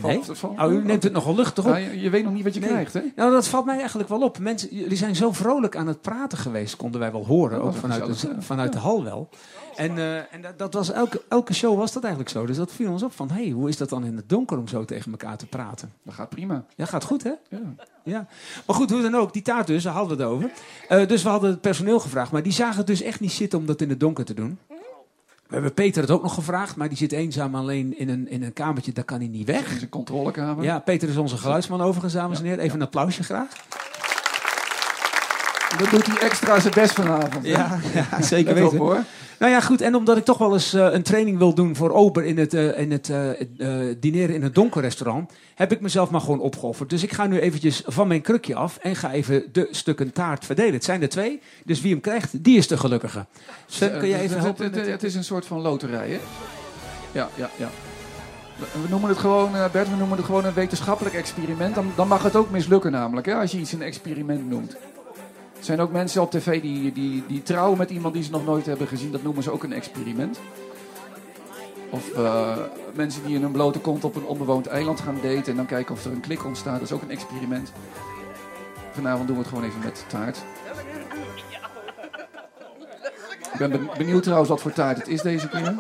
Nee? 0.04 0.22
Oh, 0.58 0.72
u 0.72 0.84
neemt 0.84 1.04
het 1.04 1.14
nogal 1.14 1.36
luchtig 1.36 1.66
op. 1.66 1.72
Ja, 1.72 1.78
je, 1.78 2.00
je 2.00 2.10
weet 2.10 2.24
nog 2.24 2.34
niet 2.34 2.44
wat 2.44 2.54
je 2.54 2.60
Nee. 2.60 2.70
krijgt, 2.70 2.94
hè? 2.94 3.02
Nou, 3.16 3.32
dat 3.32 3.48
valt 3.48 3.66
mij 3.66 3.78
eigenlijk 3.78 4.10
wel 4.10 4.22
op. 4.22 4.40
Mensen, 4.40 4.76
jullie 4.76 4.98
zijn 4.98 5.16
zo 5.16 5.32
vrolijk 5.32 5.76
aan 5.76 5.88
het 5.88 6.02
praten 6.02 6.38
geweest, 6.38 6.76
konden 6.76 7.00
wij 7.00 7.12
wel 7.12 7.26
horen, 7.26 7.62
Oh, 7.62 7.68
ook 7.68 7.76
vanuit 7.76 8.06
de, 8.06 8.12
gezellig, 8.12 8.36
ja. 8.36 8.42
vanuit 8.42 8.74
de 8.74 8.80
hal 8.80 9.04
wel. 9.04 9.30
En, 9.76 9.98
eh, 9.98 10.18
en 10.18 10.42
dat, 10.42 10.58
dat 10.58 10.74
was 10.74 10.92
elke, 10.92 11.22
elke 11.30 11.54
show 11.54 11.78
was 11.78 11.92
dat 11.94 12.04
eigenlijk 12.04 12.34
zo. 12.34 12.46
Dus 12.46 12.58
dat 12.58 12.72
viel 12.72 12.92
ons 12.92 13.04
op 13.04 13.14
van, 13.14 13.30
hé, 13.30 13.42
hey, 13.44 13.50
hoe 13.52 13.70
is 13.70 13.78
dat 13.78 13.90
dan 13.90 14.06
in 14.06 14.16
het 14.16 14.30
donker 14.30 14.58
om 14.58 14.68
zo 14.68 14.86
tegen 14.86 15.12
elkaar 15.12 15.38
te 15.38 15.46
praten? 15.46 15.94
Dat 16.04 16.14
gaat 16.14 16.30
prima. 16.30 16.66
Ja, 16.76 16.86
gaat 16.86 17.04
goed, 17.04 17.24
hè? 17.24 17.32
Ja. 17.50 17.60
Ja. 18.04 18.28
Maar 18.66 18.76
goed, 18.76 18.92
hoe 18.92 19.02
dan 19.02 19.16
ook, 19.16 19.34
die 19.34 19.42
taart 19.42 19.68
dus, 19.68 19.84
daar 19.84 19.94
hadden 19.94 20.18
we 20.18 20.24
het 20.24 20.32
over. 20.32 20.52
Eh, 20.88 21.08
dus 21.08 21.24
we 21.24 21.30
hadden 21.30 21.50
het 21.50 21.62
personeel 21.62 22.00
gevraagd, 22.00 22.32
maar 22.32 22.44
die 22.44 22.52
zagen 22.52 22.78
het 22.78 22.88
dus 22.88 23.02
echt 23.02 23.20
niet 23.20 23.32
zitten 23.32 23.60
om 23.60 23.66
dat 23.66 23.82
in 23.82 23.90
het 23.90 24.00
donker 24.00 24.26
te 24.26 24.34
doen. 24.34 24.60
We 25.48 25.54
hebben 25.54 25.74
Peter 25.74 26.02
het 26.02 26.12
ook 26.12 26.22
nog 26.22 26.34
gevraagd, 26.34 26.76
maar 26.76 26.90
die 26.90 26.98
zit 26.98 27.12
eenzaam 27.12 27.56
alleen 27.56 27.98
in 27.98 28.10
een, 28.10 28.30
in 28.30 28.44
een 28.44 28.54
kamertje, 28.54 28.92
daar 28.92 29.04
kan 29.04 29.20
hij 29.20 29.28
niet 29.28 29.48
weg. 29.48 29.72
In 29.72 29.78
zijn 29.78 29.90
controlekamer. 29.90 30.64
Ja, 30.64 30.80
Peter 30.80 31.10
is 31.10 31.18
onze 31.18 31.38
geluidsman 31.38 31.82
overigens, 31.82 32.14
dames 32.14 32.40
en 32.40 32.46
heren. 32.46 32.64
Even 32.64 32.80
een 32.80 32.86
applausje 32.86 33.24
graag. 33.24 33.48
Dat 35.78 35.90
doet 35.90 36.06
hij 36.06 36.18
extra 36.30 36.60
zijn 36.60 36.74
best 36.74 36.94
vanavond. 36.94 37.46
Ja, 37.46 37.80
ja 37.94 38.22
zeker 38.22 38.52
op, 38.52 38.58
weten. 38.58 38.78
hoor. 38.78 39.04
Nou 39.40 39.52
ja, 39.52 39.62
goed. 39.62 39.82
En 39.82 39.96
omdat 39.96 40.18
ik 40.18 40.24
toch 40.26 40.38
wel 40.38 40.54
eens 40.54 40.74
eh, 40.74 40.88
een 40.92 41.04
training 41.04 41.38
wil 41.38 41.54
doen 41.54 41.76
voor 41.76 41.92
Ober 41.92 42.24
in 42.24 42.38
het, 42.38 42.54
eh, 42.54 42.80
in 42.80 42.92
het 42.92 43.10
eh, 43.10 43.30
dineren 44.00 44.36
in 44.36 44.44
het 44.44 44.56
donker 44.56 44.82
restaurant, 44.82 45.32
heb 45.56 45.72
ik 45.72 45.82
mezelf 45.82 46.10
maar 46.10 46.22
gewoon 46.22 46.40
opgeofferd. 46.40 46.90
Dus 46.90 47.04
ik 47.04 47.14
ga 47.14 47.28
nu 47.28 47.40
eventjes 47.40 47.84
van 47.86 48.08
mijn 48.08 48.22
krukje 48.22 48.56
af 48.56 48.78
en 48.78 48.96
ga 48.96 49.12
even 49.12 49.44
de 49.52 49.68
stukken 49.72 50.12
taart 50.14 50.46
verdelen. 50.46 50.74
Het 50.74 50.84
zijn 50.84 51.02
er 51.02 51.10
twee, 51.10 51.42
dus 51.66 51.82
wie 51.82 51.92
hem 51.92 52.02
krijgt, 52.02 52.44
die 52.44 52.58
is 52.58 52.68
de 52.68 52.78
gelukkige. 52.78 53.26
Sven, 53.66 54.00
kun 54.00 54.08
jij 54.08 54.20
even 54.20 54.36
het, 54.36 54.46
helpen? 54.46 54.74
Het, 54.74 54.88
het, 54.88 55.04
is 55.04 55.16
een 55.16 55.24
soort 55.24 55.46
van 55.46 55.62
loterij, 55.62 56.10
hè? 56.10 56.20
Ja, 57.12 57.30
ja, 57.36 57.50
ja. 57.56 57.70
We- 58.58 58.90
noemen 58.90 59.10
het 59.10 59.18
gewoon, 59.18 59.52
Bert, 59.72 59.90
we 59.90 59.96
noemen 59.96 60.18
het 60.18 60.26
gewoon 60.26 60.46
een 60.46 60.54
wetenschappelijk 60.54 61.16
experiment. 61.16 61.76
Dan, 61.76 61.92
dan 61.96 62.08
mag 62.08 62.24
het 62.24 62.36
ook 62.36 62.50
mislukken 62.50 62.92
namelijk, 62.92 63.28
hè, 63.28 63.34
als 63.34 63.52
je 63.52 63.58
iets 63.58 63.72
een 63.72 63.82
experiment 63.82 64.50
noemt. 64.50 64.76
Er 65.58 65.64
zijn 65.64 65.80
ook 65.82 65.92
mensen 65.92 66.22
op 66.22 66.32
tv 66.32 66.62
die, 66.62 66.92
die, 66.92 67.24
die 67.28 67.44
trouwen 67.44 67.78
met 67.78 67.90
iemand 67.90 68.14
die 68.14 68.24
ze 68.24 68.32
nog 68.32 68.46
nooit 68.46 68.66
hebben 68.66 68.88
gezien. 68.88 69.12
Dat 69.12 69.24
noemen 69.24 69.44
ze 69.44 69.52
ook 69.52 69.64
een 69.64 69.74
experiment. 69.74 70.40
Of 71.90 72.12
eh, 72.12 72.58
mensen 72.94 73.26
die 73.26 73.36
in 73.36 73.44
een 73.44 73.52
blote 73.52 73.80
kont 73.80 74.04
op 74.04 74.16
een 74.16 74.26
onbewoond 74.26 74.68
eiland 74.68 75.00
gaan 75.00 75.20
daten... 75.22 75.46
en 75.46 75.56
dan 75.56 75.66
kijken 75.66 75.96
of 75.96 76.06
er 76.06 76.12
een 76.12 76.20
klik 76.20 76.46
ontstaat. 76.46 76.74
Dat 76.80 76.90
is 76.90 76.92
ook 76.92 77.02
een 77.02 77.12
experiment. 77.12 77.72
Vanavond 78.92 79.28
doen 79.28 79.36
we 79.36 79.42
het 79.42 79.52
gewoon 79.52 79.70
even 79.70 79.80
met 79.84 80.06
taart. 80.08 80.38
Ik 83.54 83.62
ben 83.62 83.70
ben- 83.70 83.90
benieuwd 83.98 84.24
trouwens 84.24 84.50
wat 84.50 84.62
voor 84.62 84.74
taart 84.74 84.98
het 84.98 85.08
is 85.08 85.22
deze 85.22 85.50
keer. 85.50 85.76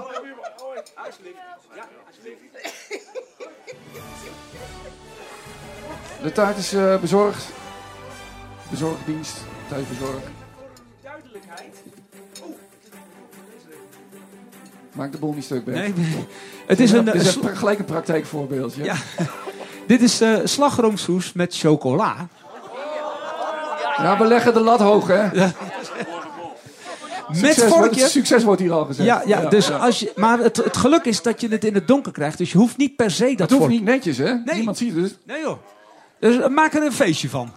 De 6.22 6.32
taart 6.32 6.58
is 6.58 6.74
eh, 6.74 7.00
bezorgd. 7.00 7.46
Bezorgdienst, 8.70 9.38
thuisbezorg. 9.70 10.22
Maak 14.94 15.12
de 15.12 15.18
bol 15.18 15.34
niet 15.34 15.44
stuk, 15.44 15.66
Bert. 15.66 15.78
Nee. 15.78 15.94
Het 16.68 16.80
is 16.80 16.92
een, 16.92 17.06
Dit 17.06 17.14
eh, 17.14 17.22
is 17.22 17.38
gelijk 17.54 17.80
een 17.80 17.86
praktijkvoorbeeldje. 17.86 18.84
Ja. 18.84 18.96
Dit 19.88 20.02
is 20.02 20.22
eh 20.22 20.36
slagroomsoes 20.44 21.34
met 21.34 21.56
chocola. 21.58 22.28
Ja, 23.98 24.18
we 24.18 24.26
leggen 24.26 24.54
de 24.54 24.60
lat 24.60 24.80
hoog, 24.80 25.08
hè? 25.08 25.24
Met 25.32 25.54
Succes 27.38 27.58
wordt- 27.58 27.74
vorkje. 27.76 28.08
Succes 28.08 28.44
wordt 28.44 28.62
hier 28.62 28.72
al 28.72 28.86
gezegd. 28.86 29.08
Ja, 29.08 29.22
ja, 29.26 29.50
dus 29.50 29.72
Als 29.72 30.00
je, 30.00 30.12
maar 30.16 30.40
het, 30.40 30.58
het 30.58 30.78
geluk 30.78 31.06
is 31.06 31.22
dat 31.22 31.42
je 31.42 31.48
het 31.48 31.64
in 31.64 31.74
het 31.74 31.88
donker 31.88 32.12
krijgt. 32.12 32.38
Dus 32.38 32.52
je 32.52 32.58
hoeft 32.58 32.78
niet 32.78 32.96
per 32.96 33.12
se 33.12 33.36
dat 33.36 33.50
Het 33.50 33.60
hoeft 33.60 33.70
niet 33.70 33.84
netjes, 33.84 34.18
hè? 34.18 34.34
Niemand 34.34 34.78
ziet 34.78 34.96
het. 34.96 35.18
Nee 35.26 35.42
joh. 35.42 35.58
Dus 36.20 36.40
eh, 36.40 36.48
maak 36.48 36.74
er 36.74 36.84
een 36.84 36.94
feestje 36.94 37.30
van. 37.30 37.52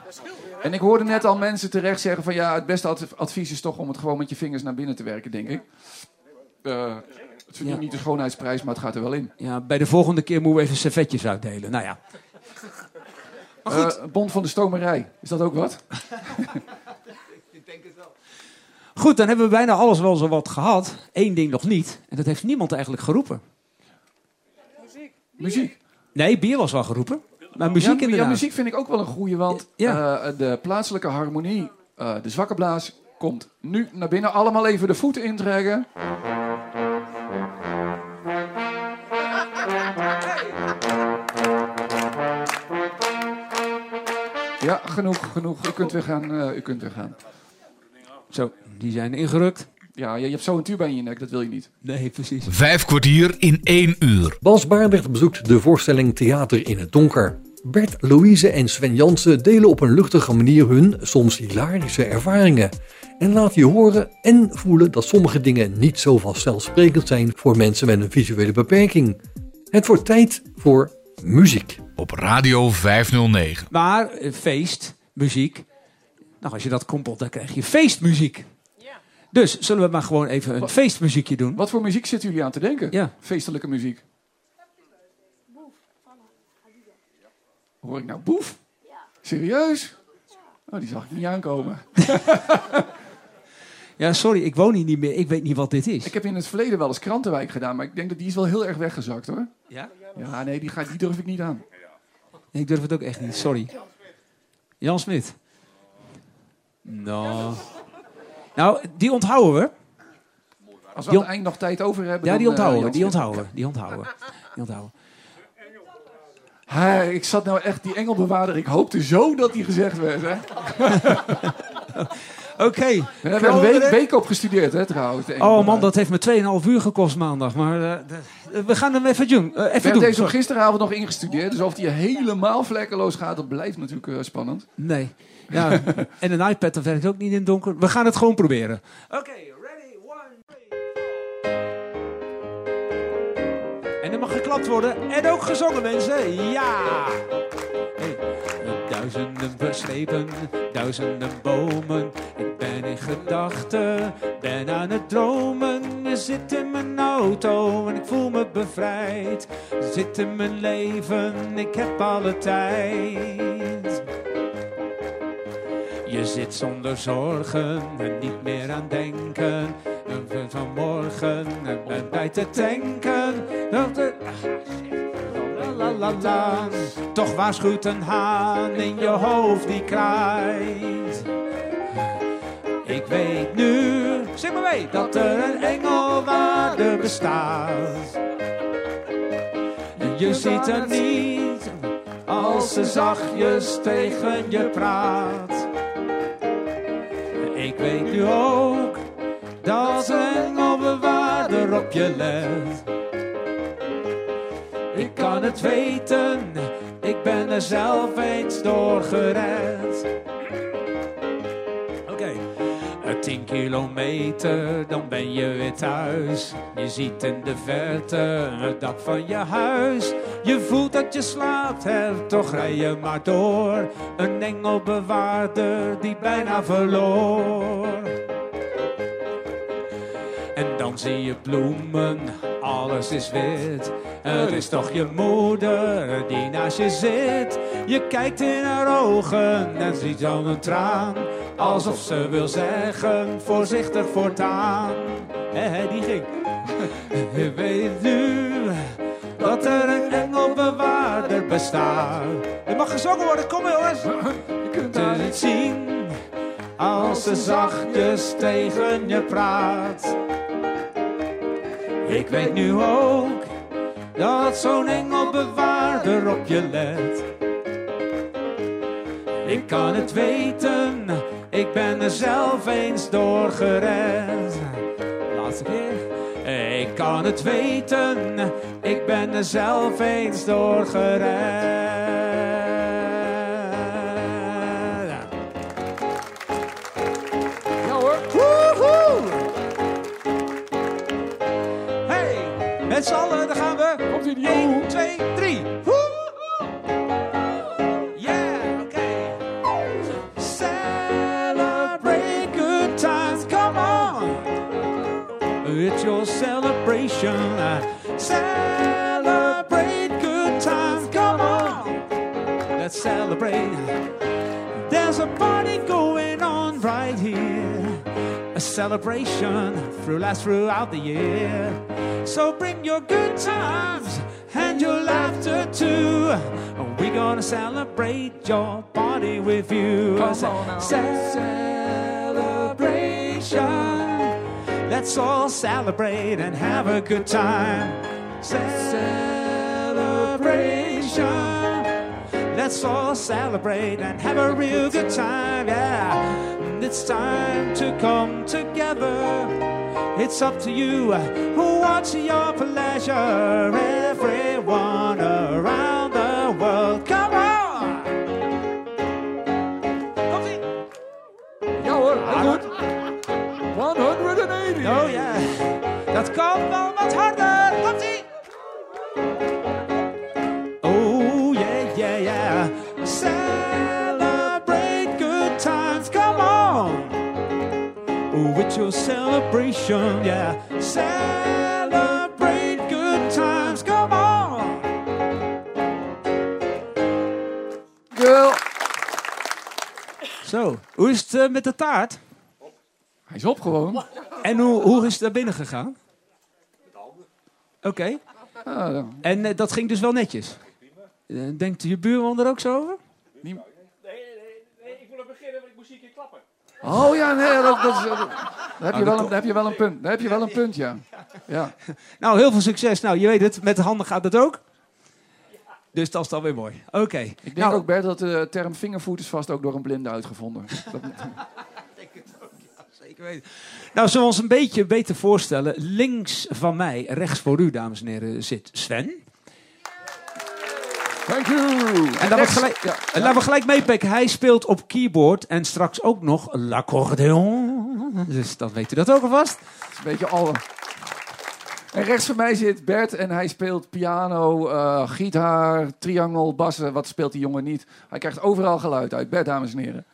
En 0.62 0.72
ik 0.72 0.80
hoorde 0.80 1.04
net 1.04 1.24
al 1.24 1.36
mensen 1.38 1.70
terecht 1.70 2.00
zeggen 2.00 2.22
van... 2.22 2.34
ja, 2.34 2.54
het 2.54 2.66
beste 2.66 2.88
ad- 2.88 3.16
advies 3.16 3.50
is 3.50 3.60
toch 3.60 3.78
om 3.78 3.88
het 3.88 3.98
gewoon 3.98 4.18
met 4.18 4.28
je 4.28 4.36
vingers 4.36 4.62
naar 4.62 4.74
binnen 4.74 4.96
te 4.96 5.02
werken, 5.02 5.30
denk 5.30 5.48
ik. 5.48 5.62
Eh, 6.62 6.94
het 7.46 7.56
verdient 7.56 7.68
Ja. 7.76 7.76
niet 7.82 7.90
de 7.90 7.96
schoonheidsprijs, 7.98 8.62
maar 8.62 8.74
het 8.74 8.84
gaat 8.84 8.94
er 8.94 9.02
wel 9.02 9.12
in. 9.12 9.32
Ja, 9.36 9.60
bij 9.60 9.78
de 9.78 9.86
volgende 9.86 10.22
keer 10.22 10.40
moeten 10.40 10.56
we 10.60 10.62
even 10.62 10.76
servetjes 10.76 11.26
uitdelen. 11.26 11.70
Nou 11.70 11.84
ja. 11.84 11.98
Maar 13.64 13.72
goed. 13.72 13.96
Eh, 13.98 14.04
Bond 14.04 14.32
van 14.32 14.42
de 14.42 14.48
Stomerij, 14.48 15.10
is 15.20 15.28
dat 15.28 15.40
ook 15.40 15.54
wat? 15.54 15.82
Goed, 18.94 19.16
dan 19.16 19.26
hebben 19.28 19.44
we 19.44 19.50
bijna 19.50 19.72
alles 19.72 20.00
wel 20.00 20.16
zo 20.16 20.28
wat 20.28 20.48
gehad. 20.48 20.94
Eén 21.12 21.34
ding 21.34 21.50
nog 21.50 21.64
niet. 21.64 22.00
En 22.08 22.16
dat 22.16 22.26
heeft 22.26 22.44
niemand 22.44 22.72
eigenlijk 22.72 23.02
geroepen. 23.02 23.40
Muziek. 25.30 25.78
Nee, 26.12 26.38
bier 26.38 26.56
was 26.58 26.72
wel 26.72 26.84
geroepen. 26.84 27.22
Maar 27.58 27.70
muziek 27.70 27.94
ja, 27.94 28.00
inderdaad. 28.00 28.26
Ja, 28.26 28.32
muziek 28.32 28.52
vind 28.52 28.66
ik 28.66 28.76
ook 28.76 28.88
wel 28.88 28.98
een 28.98 29.04
goede, 29.06 29.36
want 29.36 29.66
Ja. 29.76 30.18
eh, 30.18 30.32
de 30.38 30.58
plaatselijke 30.62 31.06
harmonie, 31.08 31.70
eh, 31.96 32.14
de 32.22 32.28
zwakke 32.30 32.54
blaas, 32.54 33.00
komt 33.18 33.48
nu 33.60 33.88
naar 33.92 34.08
binnen. 34.08 34.32
Allemaal 34.32 34.66
even 34.66 34.86
de 34.88 34.94
voeten 34.94 35.24
intrekken. 35.24 35.86
Ja, 44.60 44.80
genoeg, 44.84 45.32
genoeg. 45.32 45.66
U 45.66 45.70
kunt 45.70 45.92
weer 45.92 46.02
gaan. 46.02 46.32
eh, 46.32 46.56
u 46.56 46.60
kunt 46.60 46.80
weer 46.80 46.90
gaan. 46.90 47.16
Zo, 48.30 48.52
die 48.78 48.92
zijn 48.92 49.14
ingerukt. 49.14 49.68
Ja, 49.92 50.14
je, 50.14 50.30
hebt 50.30 50.42
zo 50.42 50.56
een 50.56 50.62
tuba 50.62 50.84
in 50.84 50.96
je 50.96 51.02
nek, 51.02 51.18
dat 51.20 51.30
wil 51.30 51.40
je 51.40 51.48
niet. 51.48 51.70
Nee, 51.80 52.10
precies. 52.10 52.44
Vijf 52.48 52.84
kwartier 52.84 53.34
in 53.38 53.60
één 53.62 53.96
uur. 53.98 54.36
Bas 54.40 54.66
Baardrecht 54.66 55.10
bezoekt 55.10 55.44
de 55.48 55.60
voorstelling 55.60 56.16
Theater 56.16 56.68
in 56.68 56.78
het 56.78 56.92
Donker. 56.92 57.38
Bert, 57.62 57.96
Louise 57.98 58.48
en 58.48 58.68
Sven 58.68 58.94
Jansen 58.94 59.42
delen 59.42 59.68
op 59.68 59.80
een 59.80 59.94
luchtige 59.94 60.34
manier 60.34 60.68
hun 60.68 60.96
soms 61.00 61.36
hilarische 61.38 62.04
ervaringen. 62.04 62.70
En 63.18 63.32
laten 63.32 63.60
je 63.60 63.66
horen 63.66 64.10
en 64.22 64.48
voelen 64.52 64.92
dat 64.92 65.04
sommige 65.04 65.40
dingen 65.40 65.78
niet 65.78 65.98
zo 65.98 66.18
vanzelfsprekend 66.18 67.08
zijn 67.08 67.32
voor 67.34 67.56
mensen 67.56 67.86
met 67.86 68.00
een 68.00 68.10
visuele 68.10 68.52
beperking. 68.52 69.20
Het 69.64 69.86
wordt 69.86 70.04
tijd 70.04 70.42
voor 70.56 70.92
muziek. 71.22 71.78
Op 71.96 72.10
Radio 72.10 72.70
509. 72.70 73.66
Maar 73.70 74.10
eh, 74.10 74.32
feest, 74.32 74.94
muziek. 75.12 75.64
Nou, 76.40 76.54
als 76.54 76.62
je 76.62 76.68
dat 76.68 76.84
kompelt, 76.84 77.18
dan 77.18 77.28
krijg 77.28 77.54
je 77.54 77.62
feestmuziek. 77.62 78.44
Dus 79.30 79.58
zullen 79.58 79.82
we 79.82 79.90
maar 79.90 80.02
gewoon 80.02 80.26
even 80.26 80.62
een 80.62 80.68
feestmuziekje 80.68 81.36
doen? 81.36 81.54
Wat 81.54 81.70
voor 81.70 81.80
muziek 81.80 82.06
zitten 82.06 82.28
jullie 82.28 82.44
aan 82.44 82.50
te 82.50 82.60
denken? 82.60 82.88
Ja. 82.90 83.14
Feestelijke 83.20 83.68
muziek. 83.68 84.04
Hoor 87.80 87.98
ik 87.98 88.04
nou 88.04 88.20
boef? 88.20 88.58
Serieus? 89.20 89.96
Oh, 90.64 90.80
die 90.80 90.88
zag 90.88 91.04
ik 91.04 91.10
niet 91.10 91.24
aankomen. 91.24 91.78
Ja, 93.98 94.12
sorry, 94.12 94.42
ik 94.42 94.56
woon 94.56 94.74
hier 94.74 94.84
niet 94.84 94.98
meer. 94.98 95.12
Ik 95.12 95.28
weet 95.28 95.42
niet 95.42 95.56
wat 95.56 95.70
dit 95.70 95.86
is. 95.86 96.06
Ik 96.06 96.14
heb 96.14 96.24
in 96.24 96.34
het 96.34 96.46
verleden 96.46 96.78
wel 96.78 96.88
eens 96.88 96.98
Krantenwijk 96.98 97.50
gedaan, 97.50 97.76
maar 97.76 97.84
ik 97.84 97.94
denk 97.94 98.08
dat 98.08 98.18
die 98.18 98.26
is 98.26 98.34
wel 98.34 98.44
heel 98.44 98.66
erg 98.66 98.76
weggezakt 98.76 99.26
hoor. 99.26 99.46
Ja? 99.68 99.90
Ja, 100.16 100.42
nee, 100.42 100.60
die, 100.60 100.68
ga, 100.68 100.84
die 100.84 100.98
durf 100.98 101.18
ik 101.18 101.24
niet 101.24 101.40
aan. 101.40 101.62
Nee, 102.50 102.62
ik 102.62 102.68
durf 102.68 102.80
het 102.80 102.92
ook 102.92 103.02
echt 103.02 103.20
niet, 103.20 103.34
sorry. 103.36 103.68
Jan 104.78 104.98
Smit. 104.98 105.34
Nou. 106.82 107.54
Nou, 108.54 108.84
die 108.96 109.12
onthouden 109.12 109.54
we. 109.54 109.70
Als 110.94 111.06
we 111.06 111.12
aan 111.12 111.18
het 111.18 111.26
eind 111.26 111.42
nog 111.42 111.56
tijd 111.56 111.80
over 111.80 112.04
hebben. 112.04 112.30
Ja, 112.30 112.36
die 112.36 112.46
eh, 112.46 112.50
onthouden 112.50 112.84
we, 112.84 112.90
die 112.90 113.04
onthouden 113.04 113.42
we, 113.42 113.48
die 113.54 113.66
onthouden 113.66 114.00
we. 114.00 114.06
Die 114.54 114.62
onthouden 114.62 114.92
we. 114.92 114.97
Hij, 116.68 117.14
ik 117.14 117.24
zat 117.24 117.44
nou 117.44 117.60
echt, 117.60 117.82
die 117.82 117.94
engelbewaarder, 117.94 118.56
ik 118.56 118.66
hoopte 118.66 119.02
zo 119.02 119.34
dat 119.34 119.52
die 119.52 119.64
gezegd 119.64 119.98
werd. 119.98 120.20
Hè? 120.22 120.34
Oké. 122.66 122.86
We 123.20 123.28
hebben 123.28 123.52
een 123.52 123.60
week, 123.60 123.88
week 123.90 124.12
op 124.14 124.26
gestudeerd, 124.26 124.72
hè, 124.72 124.86
trouwens. 124.86 125.26
Oh 125.38 125.66
man, 125.66 125.80
dat 125.80 125.94
heeft 125.94 126.10
me 126.10 126.60
2,5 126.62 126.68
uur 126.68 126.80
gekost 126.80 127.16
maandag. 127.16 127.54
Maar 127.54 127.82
eh, 127.82 127.98
de- 128.52 128.64
we 128.64 128.76
gaan 128.76 128.94
hem 128.94 129.06
even 129.06 129.28
doen. 129.28 129.44
eh, 129.48 129.54
We 129.54 129.60
even 129.60 129.72
hebben 129.72 129.92
doen. 129.92 130.00
deze 130.00 130.26
gisteravond 130.26 130.78
nog 130.80 130.92
ingestudeerd, 130.92 131.50
dus 131.50 131.60
of 131.60 131.74
die 131.74 131.88
helemaal 131.88 132.64
vlekkeloos 132.64 133.14
gaat, 133.14 133.36
dat 133.36 133.48
blijft 133.48 133.76
natuurlijk 133.76 134.06
eh, 134.06 134.14
spannend. 134.20 134.66
Nee. 134.74 135.08
Ja, 135.50 135.70
en 136.18 136.32
een 136.40 136.48
iPad 136.50 136.74
dat 136.74 136.84
werkt 136.84 137.06
ook 137.06 137.18
niet 137.18 137.30
in 137.30 137.36
het 137.36 137.46
donker. 137.46 137.78
We 137.78 137.88
gaan 137.88 138.04
het 138.04 138.16
gewoon 138.16 138.34
proberen. 138.34 138.80
Oké, 139.10 139.30
Worden. 144.66 145.10
En 145.10 145.30
ook 145.30 145.42
gezongen, 145.42 145.82
mensen. 145.82 146.50
Ja! 146.50 147.06
Duizenden 148.90 149.54
verschepen, 149.58 150.28
duizenden 150.72 151.28
bomen. 151.42 152.10
Ik 152.36 152.56
ben 152.58 152.84
in 152.84 152.98
gedachten, 152.98 154.14
ben 154.40 154.70
aan 154.70 154.90
het 154.90 155.08
dromen. 155.08 155.82
Je 156.02 156.16
zit 156.16 156.52
in 156.52 156.70
mijn 156.70 156.98
auto 156.98 157.88
en 157.88 157.94
ik 157.94 158.04
voel 158.04 158.30
me 158.30 158.46
bevrijd. 158.52 159.48
Zit 159.92 160.18
in 160.18 160.36
mijn 160.36 160.60
leven, 160.60 161.34
ik 161.54 161.74
heb 161.74 162.00
alle 162.00 162.38
tijd. 162.38 164.02
Je 166.06 166.24
zit 166.24 166.54
zonder 166.54 166.96
zorgen 166.96 167.82
en 167.98 168.18
niet 168.18 168.42
meer 168.42 168.72
aan 168.72 168.86
denken. 168.88 169.74
En 170.08 170.50
van 170.50 170.72
morgen 170.74 171.46
en 171.64 171.80
ben 171.86 172.10
bij 172.10 172.28
te 172.28 172.50
tanken. 172.50 173.34
Dat 173.70 174.12
La. 175.88 176.68
Toch 177.12 177.34
waarschuwt 177.34 177.84
een 177.84 178.02
haan 178.02 178.70
in 178.70 178.98
je 178.98 179.06
hoofd 179.06 179.68
die 179.68 179.84
kraait. 179.84 181.22
Ik 182.84 183.06
weet 183.06 183.54
nu, 183.54 184.02
zeg 184.34 184.52
maar 184.52 184.62
mee, 184.72 184.88
dat 184.90 185.14
er 185.14 185.44
een 185.44 185.62
engelwaarde 185.62 186.96
bestaat. 187.00 188.18
Je 190.16 190.34
ziet 190.34 190.68
er 190.68 190.86
niet 190.88 191.70
als 192.24 192.72
ze 192.72 192.84
zachtjes 192.84 193.78
tegen 193.82 194.44
je 194.48 194.68
praat. 194.68 195.68
Ik 197.54 197.76
weet 197.76 198.12
nu 198.12 198.24
ook 198.24 198.87
dat 199.68 200.08
een 200.08 200.34
engelbewaarder 200.34 201.78
op 201.78 201.92
je 201.92 202.14
let. 202.16 202.84
Ik 204.94 205.14
kan 205.14 205.42
het 205.42 205.60
weten, 205.60 206.52
ik 207.00 207.22
ben 207.22 207.50
er 207.50 207.62
zelf 207.62 208.18
eens 208.18 208.62
door 208.62 209.02
gered. 209.02 210.06
Oké. 212.10 212.30
Eh, 213.04 213.14
10 213.20 213.44
kilometer, 213.44 214.86
dan 214.86 215.08
ben 215.08 215.32
je 215.32 215.46
weer 215.46 215.74
thuis. 215.74 216.54
Je 216.76 216.88
ziet 216.88 217.22
in 217.22 217.40
de 217.44 217.56
verte 217.64 218.50
het 218.60 218.80
dak 218.80 219.00
van 219.00 219.26
je 219.26 219.34
huis. 219.34 220.12
Je 220.42 220.60
voelt 220.60 220.92
dat 220.92 221.14
je 221.14 221.22
slaapt, 221.22 221.84
hè, 221.84 222.26
toch 222.26 222.50
rij 222.50 222.74
je 222.74 222.96
maar 223.00 223.22
door. 223.22 223.90
Een 224.16 224.42
engelbewaarder 224.42 226.00
die 226.00 226.16
bijna 226.20 226.62
verloor. 226.62 227.86
En 230.58 230.66
dan 230.76 230.98
zie 230.98 231.24
je 231.24 231.34
bloemen, 231.34 232.18
alles 232.60 233.10
is 233.10 233.30
wit. 233.30 233.92
Het 234.22 234.52
is 234.52 234.68
toch 234.68 234.92
je 234.92 235.06
moeder 235.14 236.24
die 236.28 236.50
naast 236.50 236.78
je 236.78 236.90
zit. 236.90 237.58
Je 237.86 238.06
kijkt 238.06 238.40
in 238.40 238.64
haar 238.64 239.02
ogen 239.02 239.76
en 239.76 239.96
ziet 239.96 240.20
dan 240.20 240.46
een 240.46 240.60
traan. 240.60 241.14
Alsof 241.56 241.98
ze 241.98 242.28
wil 242.28 242.48
zeggen, 242.48 243.40
voorzichtig 243.40 244.06
voortaan. 244.12 244.94
Hé, 245.52 245.88
die 245.88 246.02
ging. 246.02 246.22
Je 247.36 247.52
weet 247.52 248.02
nu 248.02 248.50
dat 249.36 249.64
er 249.64 249.88
een 249.88 250.12
engelbewaarder 250.12 251.46
bestaat. 251.46 252.22
Er 252.64 252.76
mag 252.76 252.90
gezongen 252.90 253.26
worden, 253.26 253.48
kom 253.48 253.62
jongens. 253.62 254.02
Je 254.64 254.68
kunt 254.72 254.96
het 254.96 255.36
zien 255.36 255.86
als 256.76 257.22
ze 257.22 257.36
zachtjes 257.36 258.34
tegen 258.38 259.08
je 259.08 259.22
praat. 259.22 260.16
Ik 262.08 262.28
weet 262.28 262.54
nu 262.54 262.72
ook 262.72 263.42
dat 264.16 264.56
zo'n 264.56 264.86
engelbewaarder 264.86 266.30
op 266.30 266.46
je 266.46 266.68
let. 266.70 267.24
Ik 269.46 269.66
kan 269.66 269.94
het 269.94 270.12
weten, 270.12 271.08
ik 271.50 271.72
ben 271.72 272.02
er 272.02 272.10
zelf 272.10 272.66
eens 272.66 273.10
door 273.10 273.50
gered. 273.50 274.58
Laatste 275.36 275.64
keer. 275.64 276.16
Ik 276.80 276.94
kan 276.94 277.24
het 277.24 277.42
weten, 277.42 278.16
ik 278.82 279.06
ben 279.06 279.34
er 279.34 279.44
zelf 279.44 280.00
eens 280.00 280.44
door 280.44 280.86
gered. 280.86 281.97
Met 292.98 293.06
z'n 293.06 293.14
allen, 293.14 293.46
daar 293.46 293.56
gaan 293.56 293.76
we. 293.76 293.96
Komt 294.12 294.26
ie, 294.26 294.48
1, 294.48 294.88
2, 294.88 295.34
3. 295.36 295.60
Yeah, 298.16 298.80
okay. 298.80 299.34
Celebrate 300.36 301.68
good 302.56 302.98
times, 302.98 303.46
come 303.46 303.78
on. 303.78 304.30
It's 305.66 306.02
your 306.02 306.26
celebration. 306.26 307.36
Celebrate 308.16 310.08
good 310.20 310.60
times, 310.60 311.08
come 311.10 311.40
on. 311.40 311.84
Let's 312.78 313.00
celebrate. 313.00 313.76
There's 314.88 315.18
a 315.20 315.26
party 315.26 315.78
going 315.86 316.42
on 316.42 316.80
right 316.80 317.18
here. 317.18 318.02
A 318.54 318.60
celebration 318.60 319.92
through 320.04 320.18
last 320.18 320.42
throughout 320.42 320.90
the 320.90 320.98
year. 320.98 321.72
So 322.28 322.52
bring 322.52 322.84
your 322.84 323.00
good 323.00 323.38
times 323.38 324.20
and 324.52 324.78
your 324.82 325.00
laughter 325.00 325.66
too. 325.72 326.36
We're 326.98 327.14
gonna 327.14 327.40
celebrate 327.40 328.46
your 328.46 328.82
party 328.92 329.40
with 329.40 329.72
you. 329.72 330.18
Come 330.18 330.44
on 330.44 330.66
now. 330.66 330.78
Celebration. 330.78 331.70
Let's 334.90 335.16
all 335.16 335.48
celebrate 335.48 336.38
and 336.38 336.54
have 336.54 336.86
a 336.86 337.00
good 337.00 337.26
time. 337.26 337.90
Celebration. 338.42 338.98
Let's 342.56 342.84
all 342.84 343.14
celebrate 343.14 344.00
and 344.00 344.20
have 344.20 344.36
a 344.36 344.52
real 344.52 344.90
good 344.90 345.08
time. 345.10 345.68
Yeah, 345.68 346.57
it's 346.82 347.04
time 347.04 347.74
to 347.74 347.96
come 348.00 348.44
together. 348.46 349.46
It's 350.18 350.42
up 350.42 350.58
to 350.60 350.70
you. 350.70 351.12
What's 351.56 352.14
your 352.14 352.52
pleasure? 352.52 353.12
Everyone 353.12 355.20
celebration. 379.38 380.24
Yeah, 380.24 380.54
celebrate 380.80 382.78
good 382.88 383.30
times. 383.30 383.82
Come 383.82 384.12
on. 384.12 384.80
Girl. 388.14 388.52
Zo, 390.44 390.78
hoe 390.94 391.10
is 391.10 391.20
het 391.20 391.34
eh, 391.34 391.48
met 391.48 391.64
de 391.64 391.74
taart? 391.74 392.18
Hij 393.24 393.36
is 393.36 393.44
op 393.44 393.60
gewoon. 393.60 394.04
En 394.42 394.58
hoe, 394.58 394.82
hoe 394.82 395.06
is 395.06 395.12
het 395.12 395.20
daar 395.22 395.30
binnen 395.30 395.54
gegaan? 395.54 395.96
Oké. 397.82 398.18
Ah, 398.64 398.92
ja. 398.92 399.06
En 399.20 399.44
eh, 399.44 399.56
dat 399.56 399.72
ging 399.72 399.88
dus 399.88 400.00
wel 400.00 400.12
netjes? 400.12 400.56
Eh, 401.26 401.48
denkt 401.56 401.82
je 401.82 401.98
buurman 401.98 402.40
er 402.40 402.46
ook 402.46 402.60
zo 402.60 402.76
over? 402.76 402.96
Nee, 403.40 403.52
nee, 403.52 403.62
nee, 404.82 404.92
ik 405.00 405.08
wil 405.10 405.24
beginnen, 405.24 405.60
want 405.60 405.72
ik 405.72 405.76
moest 405.76 405.88
hier 405.88 405.96
een 405.96 406.02
keer 406.02 406.12
klappen. 406.12 406.40
Oh 406.92 407.16
ja, 407.16 407.32
nee, 407.34 407.62
dat, 407.62 407.82
dat, 407.82 407.96
is- 407.96 408.02
dat- 408.08 408.18
daar, 408.80 408.92
heb 408.92 408.94
je 408.96 409.04
wel 409.04 409.18
een, 409.18 409.32
heb 409.32 409.44
je 409.44 409.52
wel 409.52 409.66
een 409.66 409.74
punt. 409.76 410.02
Daar 410.02 410.10
heb 410.10 410.20
je 410.20 410.28
wel 410.28 410.42
een 410.42 410.52
punt, 410.52 410.74
ja. 410.76 410.96
ja. 411.44 411.74
Nou, 412.18 412.38
heel 412.38 412.50
veel 412.52 412.60
succes. 412.60 413.00
Nou, 413.00 413.18
je 413.18 413.26
weet 413.26 413.40
het, 413.40 413.62
met 413.62 413.76
de 413.76 413.82
handen 413.82 414.06
gaat 414.06 414.24
het 414.24 414.36
ook. 414.36 414.60
Dus 415.92 416.10
dat 416.10 416.22
is 416.22 416.28
dan 416.28 416.42
weer 416.42 416.54
mooi. 416.54 416.82
Oké. 416.90 417.18
Ik 417.18 417.38
denk 417.42 417.56
Nou, 417.56 417.74
ook, 417.74 417.86
Bert, 417.86 418.02
dat 418.04 418.18
de 418.18 418.46
term 418.50 418.74
vingerfood 418.74 419.20
is 419.20 419.26
vast 419.28 419.50
ook 419.50 419.62
door 419.62 419.74
een 419.74 419.82
blinde 419.82 420.08
uitgevonden. 420.10 420.66
Dat, 420.92 421.00
Zeker 422.90 423.24
weten. 423.24 423.50
Nou, 423.94 424.08
zullen 424.08 424.26
we 424.26 424.32
ons 424.32 424.42
een 424.42 424.48
beetje 424.48 424.84
beter 424.84 425.14
voorstellen. 425.14 425.74
Links 425.76 426.46
van 426.50 426.76
mij, 426.76 427.06
rechts 427.08 427.40
voor 427.40 427.60
u, 427.60 427.70
dames 427.70 428.00
en 428.00 428.06
heren, 428.06 428.44
zit 428.44 428.68
Sven. 428.72 429.12
Thank 431.28 431.46
you. 431.46 432.06
En 432.18 432.28
laten 432.28 432.38
we 432.38 432.46
gelijk, 432.46 432.78
Ja, 432.82 432.94
en 433.12 433.20
laten 433.20 433.36
we 433.36 433.44
gelijk 433.44 433.66
meepikken. 433.66 434.08
Hij 434.08 434.26
speelt 434.26 434.64
op 434.64 434.88
keyboard 434.88 435.46
en 435.46 435.64
straks 435.64 436.02
ook 436.02 436.22
nog 436.22 436.48
l'accordeon. 436.52 438.24
Dus 438.28 438.56
dan 438.56 438.72
weet 438.72 438.92
u 438.92 438.94
dat 438.94 439.10
ook 439.10 439.22
alvast. 439.22 439.58
Het 439.58 439.92
is 439.92 439.98
een 439.98 440.04
beetje 440.04 440.26
alle. 440.26 440.52
En 441.92 442.04
rechts 442.04 442.26
van 442.26 442.36
mij 442.36 442.54
zit 442.54 442.84
Bert 442.84 443.14
en 443.14 443.30
hij 443.30 443.48
speelt 443.48 443.90
piano, 443.90 444.68
eh, 444.68 445.10
gitaar, 445.10 445.88
triangel, 445.98 446.54
bassen. 446.54 446.92
Wat 446.92 447.06
speelt 447.06 447.32
die 447.32 447.40
jongen 447.40 447.64
niet? 447.64 447.86
Hij 448.08 448.18
krijgt 448.18 448.40
overal 448.40 448.78
geluid 448.78 449.14
uit. 449.14 449.30
Bert, 449.30 449.46
dames 449.46 449.72
en 449.72 449.78
heren. 449.78 450.04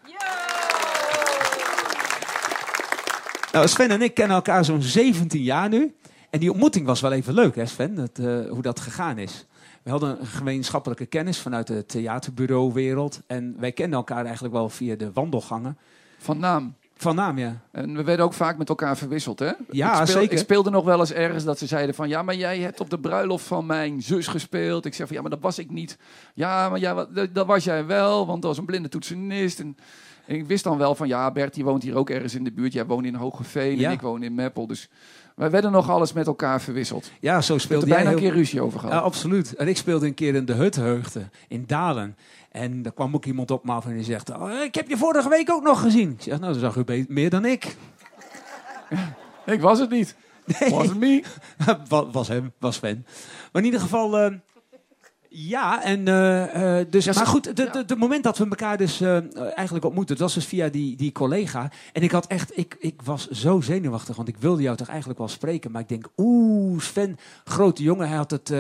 Nou, 3.53 3.69
Sven 3.69 3.91
en 3.91 4.03
ik 4.03 4.15
kennen 4.15 4.37
elkaar 4.37 4.65
zo'n 4.65 4.83
17 4.83 5.43
jaar 5.43 5.69
nu. 5.69 5.95
En 6.35 6.41
die 6.41 6.51
ontmoeting 6.51 6.87
was 6.87 7.01
wel 7.01 7.13
even 7.13 7.35
leuk, 7.35 7.55
hè 7.57 7.67
Sven, 7.67 7.95
dat, 7.95 8.19
eh, 8.19 8.51
hoe 8.51 8.63
dat 8.63 8.81
gegaan 8.81 9.19
is. 9.19 9.47
We 9.83 9.91
hadden 9.91 10.21
een 10.21 10.27
gemeenschappelijke 10.27 11.07
kennis 11.07 11.39
vanuit 11.39 11.67
de 11.67 11.87
theaterbureauwereld. 11.87 13.21
En 13.27 13.55
wij 13.59 13.73
kenden 13.73 13.99
elkaar 13.99 14.25
eigenlijk 14.25 14.55
wel 14.55 14.69
via 14.69 14.95
de 14.97 15.13
wandelgangen. 15.13 15.79
Van 16.19 16.39
naam. 16.39 16.75
Van 16.97 17.15
naam, 17.15 17.39
ja. 17.39 17.61
En 17.73 17.97
we 17.97 18.05
werden 18.05 18.25
ook 18.25 18.33
vaak 18.33 18.59
met 18.59 18.69
elkaar 18.69 18.97
verwisseld, 18.97 19.39
hè? 19.39 19.53
Ja, 19.71 20.01
ik 20.01 20.07
speel- 20.07 20.21
zeker. 20.21 20.33
Ik 20.33 20.39
speelde 20.39 20.71
nog 20.71 20.85
wel 20.85 20.99
eens 21.01 21.13
ergens 21.13 21.45
dat 21.45 21.59
ze 21.59 21.67
zeiden 21.67 21.95
van... 21.95 22.09
ja, 22.09 22.23
maar 22.23 22.35
jij 22.37 22.59
hebt 22.59 22.81
op 22.81 22.91
de 22.91 22.99
bruiloft 22.99 23.47
van 23.47 23.67
mijn 23.67 24.03
zus 24.03 24.27
gespeeld. 24.27 24.85
Ik 24.85 24.95
zeg 24.95 25.07
van, 25.07 25.17
ja, 25.17 25.23
maar 25.23 25.31
dat 25.31 25.41
was 25.41 25.59
ik 25.59 25.71
niet. 25.71 25.99
Ja, 26.35 26.69
maar 26.69 26.81
ja, 26.81 27.05
dat, 27.05 27.35
dat 27.35 27.47
was 27.47 27.65
jij 27.65 27.87
wel, 27.87 28.27
want 28.27 28.43
dat 28.43 28.51
was 28.51 28.59
een 28.59 28.65
blinde 28.67 28.89
toetsenist. 28.89 29.61
En, 29.61 29.77
en 30.27 30.35
ik 30.37 30.47
wist 30.47 30.65
dan 30.65 30.79
wel 30.79 30.95
van, 30.95 31.09
ja, 31.09 31.31
Bert, 31.31 31.55
die 31.55 31.65
woont 31.65 31.83
hier 31.83 31.97
ook 31.97 32.11
ergens 32.11 32.35
in 32.35 32.45
de 32.45 32.53
buurt. 32.53 32.73
Jij 32.73 32.87
woont 32.87 33.07
in 33.07 33.15
Hogeveen 33.15 33.79
Ja. 33.79 33.87
en 33.89 33.93
ik 33.95 34.01
woon 34.01 34.23
in 34.23 34.35
Meppel. 34.35 34.67
Dus 34.67 34.89
wij 35.35 35.51
werden 35.51 35.73
nog 35.73 35.91
alles 35.91 36.13
met 36.13 36.27
elkaar 36.27 36.61
verwisseld. 36.61 37.11
Ja, 37.21 37.41
zo 37.41 37.59
speelde 37.59 37.85
er 37.87 37.91
bijna 37.93 38.05
jij 38.05 38.13
een 38.13 38.19
keer 38.25 38.33
ruzie 38.33 38.61
over 38.63 38.79
gehad. 38.81 38.95
Ja, 38.95 39.01
absoluut. 39.01 39.55
En 39.55 39.69
ik 39.69 39.77
speelde 39.77 40.07
een 40.07 40.15
keer 40.15 40.35
in 40.35 40.45
de 40.45 40.53
Hutheugde 40.55 41.29
in 41.49 41.65
Dalen. 41.67 42.17
En 42.51 42.83
daar 42.83 42.93
kwam 42.93 43.15
ook 43.15 43.25
iemand 43.25 43.51
op 43.51 43.65
me 43.65 43.73
af 43.73 43.87
en 43.87 43.95
die 43.95 44.05
zegt... 44.05 44.31
"Oh, 44.31 44.53
ik 44.65 44.75
heb 44.75 44.89
je 44.89 44.97
vorige 44.97 45.29
week 45.29 45.51
ook 45.51 45.63
nog 45.63 45.81
gezien. 45.81 46.11
Ik 46.11 46.23
zeg, 46.23 46.41
nou, 46.41 46.53
dan 46.53 46.61
zag 46.61 46.77
u 46.77 47.05
meer 47.09 47.31
dan 47.31 47.45
ik. 47.45 47.77
Ik 49.47 49.61
was 49.61 49.79
het 49.79 49.91
niet. 49.91 50.17
Was 50.71 50.89
het 50.89 50.99
me? 50.99 51.23
was, 51.89 52.05
was 52.13 52.29
hem, 52.29 52.53
was 52.59 52.75
Sven. 52.75 53.07
Maar 53.53 53.63
in 53.63 53.65
ieder 53.65 53.81
geval... 53.81 54.19
eh, 54.19 54.33
ja, 55.37 55.83
en 55.83 56.09
eh, 56.09 56.79
eh, 56.81 56.87
dus, 56.91 57.05
Ja, 57.05 57.13
maar 57.15 57.27
goed, 57.27 57.45
het 57.45 57.57
de, 57.57 57.85
de 57.87 57.97
moment 57.97 58.25
dat 58.25 58.39
we 58.39 58.45
elkaar 58.45 58.77
dus 58.77 59.01
eh, 59.01 59.17
eigenlijk 59.57 59.85
ontmoetten, 59.85 60.17
dat 60.17 60.25
was 60.25 60.35
dus 60.35 60.47
via 60.47 60.69
die, 60.69 60.97
die 60.97 61.13
collega. 61.13 61.71
En 61.93 62.03
ik 62.03 62.11
had 62.11 62.27
echt, 62.27 62.59
ik, 62.59 62.77
ik 62.79 63.03
was 63.03 63.29
zo 63.29 63.61
zenuwachtig, 63.61 64.17
want 64.17 64.29
ik 64.29 64.37
wilde 64.37 64.63
jou 64.63 64.77
toch 64.77 64.89
eigenlijk 64.89 65.19
wel 65.19 65.29
spreken. 65.29 65.71
Maar 65.71 65.81
ik 65.81 65.89
denk, 65.89 66.09
oeh, 66.17 66.81
Sven, 66.81 67.17
grote 67.45 67.83
jongen, 67.83 68.09
hij 68.09 68.17
had 68.17 68.31
het 68.31 68.53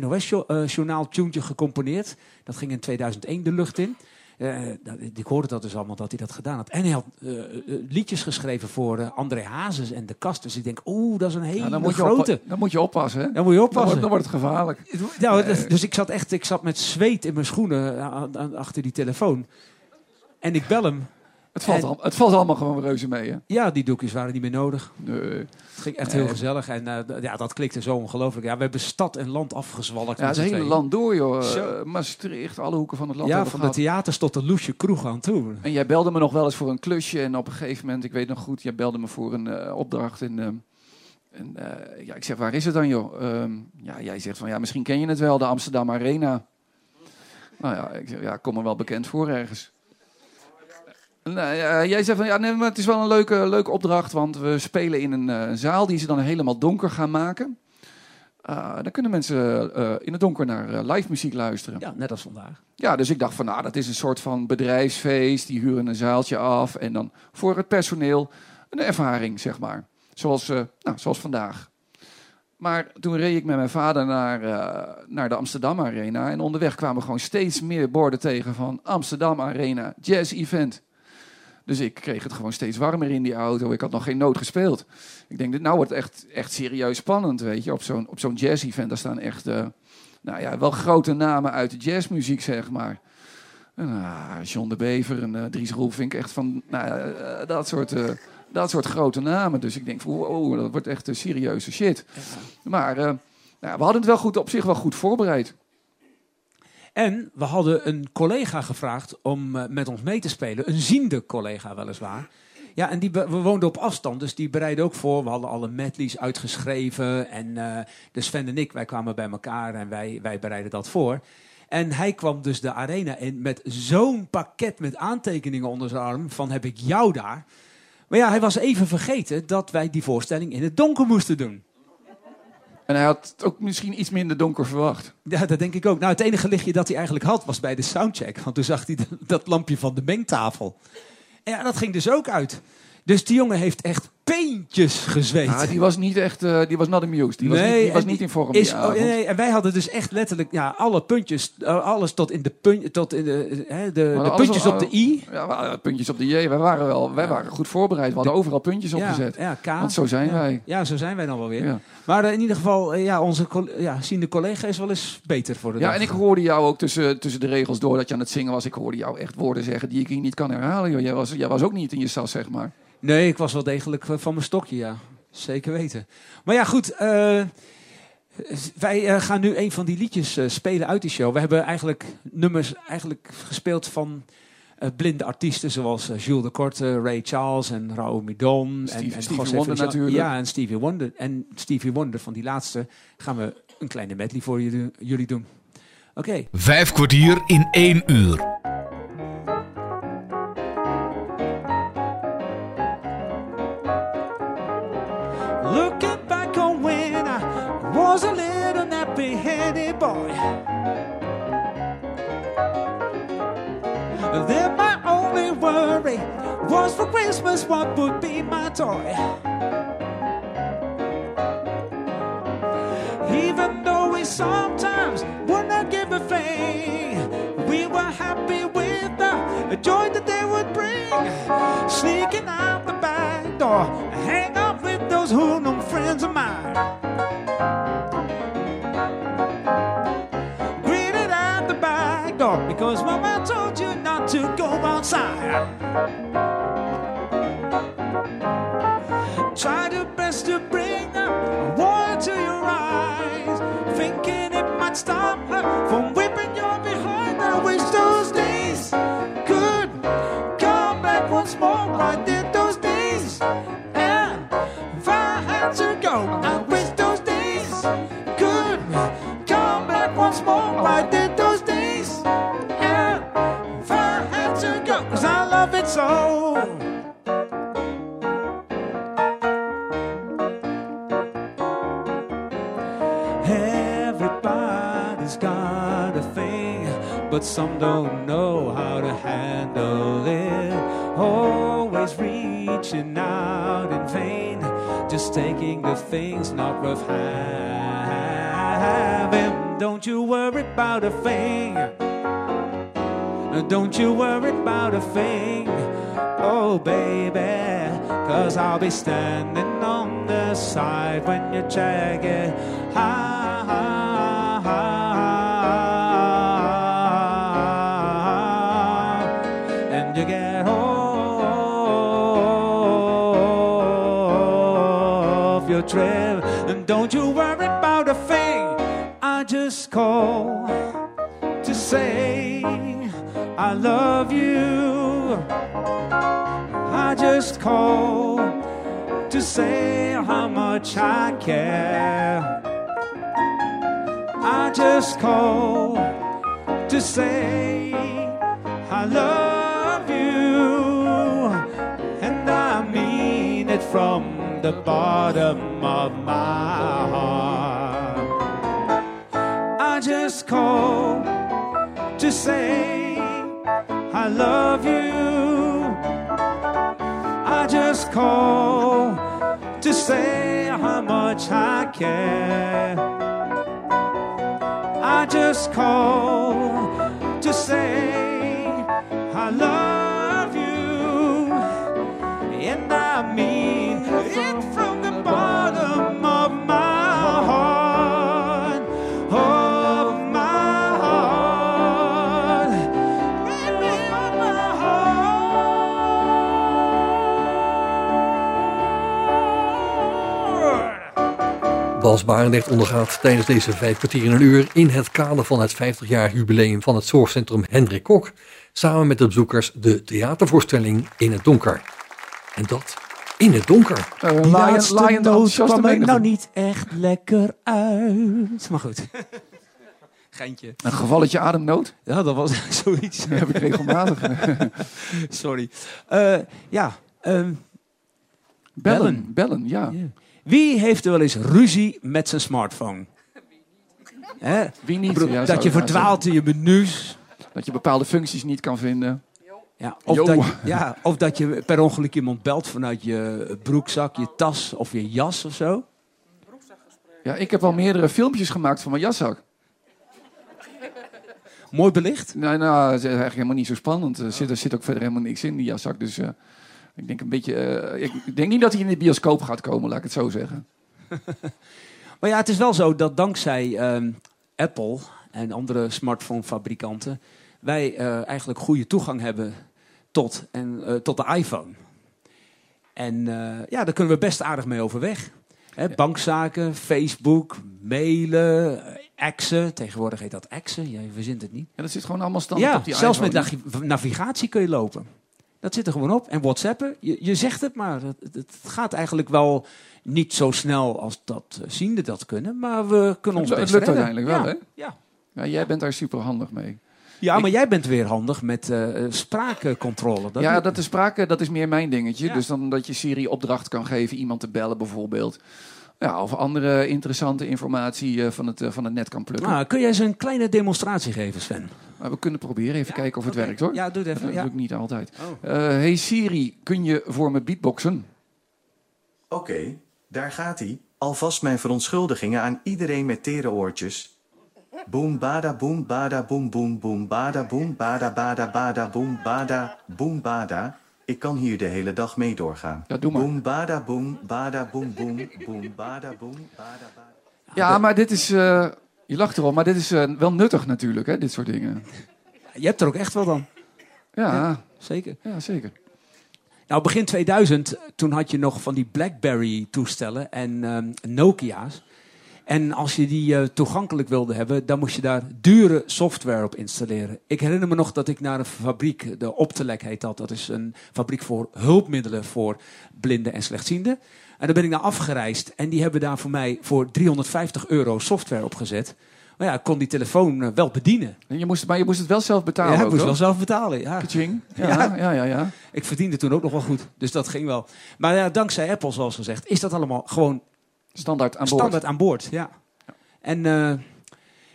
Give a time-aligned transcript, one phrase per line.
[0.00, 2.16] NOS-journaal tuentje gecomponeerd.
[2.44, 3.96] Dat ging in 2001 de lucht in.
[4.36, 6.68] Eh, dat- ik hoorde dat dus allemaal dat hij dat gedaan had.
[6.68, 7.44] En hij had eh, eh,
[7.88, 10.42] liedjes geschreven voor André Hazes en de Kast.
[10.42, 12.32] Dus ik denk, oeh, dat is een hele Ja, dan, moet je grote.
[12.32, 13.32] oppa- dan moet je oppassen, hè?
[13.32, 13.84] Dan moet je oppassen.
[13.84, 14.98] wordt, dan wordt het gevaarlijk.
[15.20, 18.92] Nou, dat- dus ik zat echt, ik zat met zweet in mijn schoenen achter die
[18.92, 19.46] telefoon.
[20.38, 21.06] En ik bel hem.
[21.56, 23.36] Het valt, En- al, het valt allemaal gewoon reuze mee, hè?
[23.46, 24.92] Ja, die doekjes waren niet meer nodig.
[24.96, 25.20] Nee.
[25.20, 26.20] Het ging echt Nee.
[26.22, 26.68] heel gezellig.
[26.68, 28.46] En eh, ja, dat klikte zo ongelooflijk.
[28.46, 30.18] Ja, we hebben stad en land afgezwalkt.
[30.18, 31.42] Ja, het hele land door, joh.
[31.42, 31.74] Zo.
[31.78, 35.06] Eh, Maastricht, alle hoeken van het land Ja, van de theaters tot de loesje kroeg
[35.06, 35.54] aan toe.
[35.62, 37.22] En jij belde me nog wel eens voor een klusje.
[37.22, 39.76] En op een gegeven moment, ik weet nog goed, jij belde me voor een eh,
[39.76, 40.22] opdracht.
[40.22, 40.54] En, ehm,
[41.30, 43.22] en eh, ja, ik zeg, waar is het dan, joh?
[43.22, 46.46] Ehm, ja, jij zegt van, ja, misschien ken je het wel, de Amsterdam Arena.
[47.58, 49.72] Nou ja, ik zeg, ja, kom er wel bekend voor ergens.
[51.34, 54.12] Nou, ja, jij zegt van, ja, nee, maar het is wel een leuke, leuke opdracht,
[54.12, 57.58] want we spelen in een eh, zaal die ze dan helemaal donker gaan maken.
[58.40, 61.80] Eh, dan kunnen mensen eh, in het donker naar live muziek luisteren.
[61.80, 62.62] Ja, net als vandaag.
[62.74, 65.46] Ja, dus ik dacht van, nou, dat is een soort van bedrijfsfeest.
[65.46, 68.30] Die huren een zaaltje af en dan voor het personeel
[68.70, 69.86] een ervaring, zeg maar.
[70.14, 71.70] Zoals, nou, zoals vandaag.
[72.56, 74.40] Maar toen reed ik met mijn vader naar,
[75.06, 76.30] naar de Amsterdam Arena.
[76.30, 80.84] En onderweg kwamen gewoon steeds meer borden tegen van Amsterdam Arena Jazz Event.
[81.66, 83.72] Dus ik kreeg het gewoon steeds warmer in die auto.
[83.72, 84.84] Ik had nog geen noot gespeeld.
[85.28, 87.72] Ik denk, dit nou wordt echt, echt serieus spannend, weet je.
[87.72, 89.66] Op zo'n, op zo'n jazz-event, daar staan echt, eh,
[90.20, 93.00] nou ja, wel grote namen uit de jazzmuziek, zeg maar.
[93.74, 97.94] En, ah, John de Bever en eh, Dries Roelvink, echt van, nou, eh, dat, soort,
[98.52, 99.60] dat soort grote namen.
[99.60, 102.04] Dus ik denk, van, wow, dat wordt echt serieuze shit.
[102.62, 103.18] Maar nou,
[103.60, 105.54] we hadden het wel goed, op zich wel goed voorbereid.
[106.96, 110.68] En we hadden een collega gevraagd om eh, met ons mee te spelen.
[110.68, 112.28] Een ziende collega weliswaar.
[112.74, 115.24] Ja, en die we woonden op afstand, dus die bereidde ook voor.
[115.24, 117.30] We hadden alle medleys uitgeschreven.
[117.30, 120.88] En eh de Sven en ik, wij kwamen bij elkaar en wij, wij bereidden dat
[120.88, 121.20] voor.
[121.68, 126.30] En hij kwam dus de arena in met zo'n pakket met aantekeningen onder zijn arm.
[126.30, 127.44] Van heb ik jou daar.
[128.08, 131.62] Maar ja, hij was even vergeten dat wij die voorstelling in het donker moesten doen.
[132.86, 135.14] En hij had het ook misschien iets minder donker verwacht.
[135.22, 135.98] Ja, dat denk ik ook.
[135.98, 138.38] Nou, het enige lichtje dat hij eigenlijk had was bij de soundcheck.
[138.38, 140.78] Want toen zag hij dat lampje van de mengtafel.
[141.42, 142.60] En ja, dat ging dus ook uit.
[143.04, 145.48] Dus die jongen heeft echt peentjes gezweet.
[145.48, 147.38] Ah, die was niet echt, eh, die was not amused.
[147.38, 149.88] Die was niet, die was niet in vorm Is, oh, nee, en wij hadden dus
[149.88, 153.92] echt letterlijk ja, alle puntjes, eh, alles tot in de, punt, tot in de, hè,
[153.92, 155.24] de, de puntjes op de i.
[155.32, 156.48] Ja, puntjes op de J.
[156.48, 158.08] Wij waren, wel, wij waren goed voorbereid.
[158.08, 159.36] We hadden overal puntjes Ja, opgezet.
[159.38, 159.66] ja, K.
[159.66, 160.32] Want zo zijn Ja.
[160.32, 160.62] wij.
[160.64, 161.64] Ja, zo zijn wij dan wel weer.
[161.64, 161.80] Ja.
[162.04, 163.46] Maar eh, in ieder geval, ja, onze
[163.78, 165.94] ja, zien de collega is wel eens beter voor de Ja, dag.
[165.96, 168.52] en ik hoorde jou ook tussen, tussen de regels door dat je aan het zingen
[168.52, 168.64] was.
[168.64, 170.90] Ik hoorde jou echt woorden zeggen die ik hier niet kan herhalen.
[170.90, 171.00] Joh.
[171.00, 172.72] Jij, was, jij was ook niet in je sas, zeg maar.
[173.00, 174.96] Nee, ik was wel degelijk eh, van mijn stokje, ja.
[175.30, 176.06] Zeker weten.
[176.44, 176.90] Maar ja, goed.
[176.90, 177.42] eh,
[178.78, 181.32] wij eh, gaan nu een van die liedjes eh, spelen uit die show.
[181.32, 184.24] We hebben eigenlijk nummers eigenlijk gespeeld van
[184.78, 188.80] eh, blinde artiesten zoals Jules de Korte, Ray Charles en Raoul Midon.
[188.80, 190.16] en, Stevie- en Stevie José Wonder natuurlijk.
[190.16, 191.12] Ja, en Stevie Wonder.
[191.16, 192.86] En Stevie Wonder van die laatste
[193.16, 195.46] gaan we een kleine medley voor jullie, jullie doen.
[196.14, 196.44] Oké.
[196.52, 198.54] Vijf kwartier in één uur.
[208.16, 210.28] Was a little nappy-headed boy.
[214.48, 216.16] Then my only worry
[216.66, 219.12] was for Christmas what would be my toy.
[223.44, 230.08] Even though we sometimes would not give a thing, we were happy with the joy
[230.08, 231.10] that they would bring.
[231.86, 233.84] Sneaking out the back door,
[234.24, 236.96] hang out with those hoodlum friends of mine.
[245.12, 245.68] Outside.
[249.56, 251.12] Try your best to bring
[251.76, 256.14] water to your eyes, thinking it might stop her from
[296.16, 297.06] things not worth
[298.16, 299.52] having.
[299.78, 301.74] Don't you worry about a thing.
[303.68, 305.68] Don't you worry about a thing.
[306.38, 312.75] Oh, baby, cause I'll be standing on the side when you check it.
[337.46, 338.38] Just call
[339.30, 342.40] to say how much I care.
[344.58, 345.94] I just call
[346.88, 347.92] to say
[348.90, 351.52] I love you,
[352.20, 354.22] and I mean it from
[354.62, 358.18] the bottom of my heart.
[359.92, 361.22] I just call
[362.18, 363.18] to say
[364.22, 365.05] I love you.
[368.16, 369.14] Call
[369.82, 372.96] to say how much I care.
[375.18, 376.65] I just call
[402.16, 405.74] Bas Barendrecht ondergaat tijdens deze vijf kwartier in een uur in het kader van het
[405.74, 408.32] 50-jarig jubileum van het zorgcentrum Hendrik Kok,
[408.72, 411.82] samen met de bezoekers de theatervoorstelling In het Donker.
[412.54, 412.96] En dat
[413.38, 414.08] in het donker.
[414.20, 418.70] Die laatste noot kwam er nou niet echt lekker uit.
[418.70, 419.08] Maar goed.
[420.30, 420.74] Geintje.
[420.84, 421.94] Een gevalletje ademnood?
[422.04, 422.52] Ja, dat was
[422.82, 423.26] zoiets.
[423.28, 424.20] heb ik regelmatig.
[425.28, 425.70] Sorry.
[426.08, 426.38] Eh,
[426.68, 426.96] ja.
[427.20, 427.52] ehm,
[428.74, 429.92] Bellen, bellen, ja.
[430.46, 433.06] Wie heeft er wel eens ruzie met zijn smartphone?
[434.38, 434.66] Hè?
[434.84, 435.08] Wie niet?
[435.08, 437.18] Ik bedoel, Ja, dat zou- je verdwaalt in je menus.
[437.52, 439.22] Dat je bepaalde functies niet kan vinden.
[439.76, 444.16] Ja, of, dat, je- ja, of dat je per ongeluk iemand belt vanuit je broekzak,
[444.16, 445.84] je tas of je jas of zo.
[447.22, 449.42] Ja, ik heb al meerdere filmpjes gemaakt van mijn jaszak.
[451.70, 452.34] Mooi belicht?
[452.34, 454.18] Nou, nou, het is eigenlijk helemaal niet zo spannend.
[454.18, 455.98] Er zit, er zit ook verder helemaal niks in die jaszak.
[456.00, 456.28] Dus eh,
[456.96, 457.54] ik denk een beetje.
[457.54, 460.28] eh, ik, denk niet dat hij in de bioscoop gaat komen, laat ik het zo
[460.28, 460.66] zeggen.
[462.20, 464.10] Maar ja, het is wel zo dat dankzij ehm,
[464.56, 464.98] Apple
[465.30, 467.20] en andere smartphonefabrikanten
[467.60, 469.54] wij eh, eigenlijk goede toegang hebben
[470.10, 471.72] tot, en, eh, tot de iPhone.
[472.92, 473.24] En
[473.68, 475.30] ja, daar kunnen we best aardig mee overweg.
[475.74, 478.82] Hè, Bankzaken, Facebook, mailen,
[479.16, 479.74] Axen.
[479.74, 480.90] Tegenwoordig heet dat Axen.
[480.90, 481.68] Jij verzint het niet.
[481.74, 483.40] Ja, dat zit gewoon allemaal standaard Ja, op die zelfs iPhone.
[483.42, 485.06] met navi- navigatie kun je lopen.
[485.66, 486.26] Dat zit er gewoon op.
[486.28, 488.02] En WhatsAppen, je, je zegt het maar.
[488.02, 489.66] Het, het gaat eigenlijk wel
[490.02, 492.58] niet zo snel als dat uh, zienden dat kunnen.
[492.58, 494.04] Maar we kunnen ons Het, best het lukt redden.
[494.04, 494.58] uiteindelijk wel, ja.
[494.74, 494.82] hè?
[494.82, 494.96] Ja.
[495.32, 496.78] Ja, jij bent daar super handig mee.
[497.20, 500.30] Ja, Ik- maar jij bent weer handig met eh spraakcontrole.
[500.32, 502.26] Dat ja, dat is sprake, dat is meer mijn dingetje.
[502.26, 502.34] Ja.
[502.34, 505.38] Dus dan dat je Siri opdracht kan geven, iemand te bellen bijvoorbeeld.
[505.98, 509.48] Ja, of andere interessante informatie eh, van, het, eh, van het net kan plukken.
[509.50, 511.68] Nou, kun jij eens een kleine demonstratie geven, Sven?
[511.96, 513.74] Maar we kunnen proberen, even kijken of het werkt hoor.
[513.74, 514.26] Ja, doe het even.
[514.26, 514.42] Dat Ja.
[514.42, 515.12] lukt niet altijd.
[515.42, 515.50] Oh.
[515.50, 518.06] Eh, hey Siri, kun je voor me beatboxen?
[519.28, 519.76] Oké,
[520.08, 520.78] daar gaat hij.
[520.98, 524.18] Alvast mijn verontschuldigingen aan iedereen met tere oortjes.
[524.86, 530.20] Boom bada boom bada boom boom boom bada boom bada bada bada boom bada boom
[530.20, 530.78] bada.
[531.06, 532.84] Ik kan hier de hele dag mee doorgaan.
[532.86, 533.22] Ja, doe maar.
[533.22, 537.54] Boom bada boom bada boom boom boom bada boom bada bada.
[537.54, 538.30] Ja, maar dit is...
[538.30, 538.68] eh,
[539.06, 541.84] je lacht erop, maar dit is eh, wel nuttig natuurlijk, hè, dit soort dingen.
[542.54, 543.44] Je hebt er ook echt wel dan.
[544.14, 545.16] Ja, Ja, zeker.
[545.22, 545.72] ja zeker.
[546.66, 551.84] Nou, begin 2000, toen had je nog van die BlackBerry-toestellen en ehm, Nokia's.
[552.46, 556.54] En als je die eh, toegankelijk wilde hebben, dan moest je daar dure software op
[556.54, 557.18] installeren.
[557.26, 560.16] Ik herinner me nog dat ik naar een fabriek, de Optelec heet dat.
[560.16, 562.56] Dat is een fabriek voor hulpmiddelen voor
[563.00, 563.98] blinden en slechtzienden.
[564.38, 567.98] En daar ben ik naar afgereisd en die hebben daar voor mij voor 350 euro
[567.98, 568.94] software opgezet.
[569.36, 571.16] Maar ja, ik kon die telefoon eh, wel bedienen.
[571.26, 573.14] En je moest, maar je moest het wel zelf betalen ja, ik ook, moest wel
[573.14, 573.80] zelf betalen.
[573.80, 573.98] Ja.
[574.54, 574.96] Ja, Ja.
[574.96, 575.50] ja, ja, ja.
[575.72, 577.66] Ik verdiende toen ook nog wel goed, dus dat ging wel.
[577.98, 580.42] Maar ja, dankzij Apple, zoals gezegd, is dat allemaal gewoon
[580.98, 581.60] Standaard aan boord.
[581.60, 582.28] standaard aan boord.
[582.30, 582.50] Ja.
[583.20, 583.72] En eh,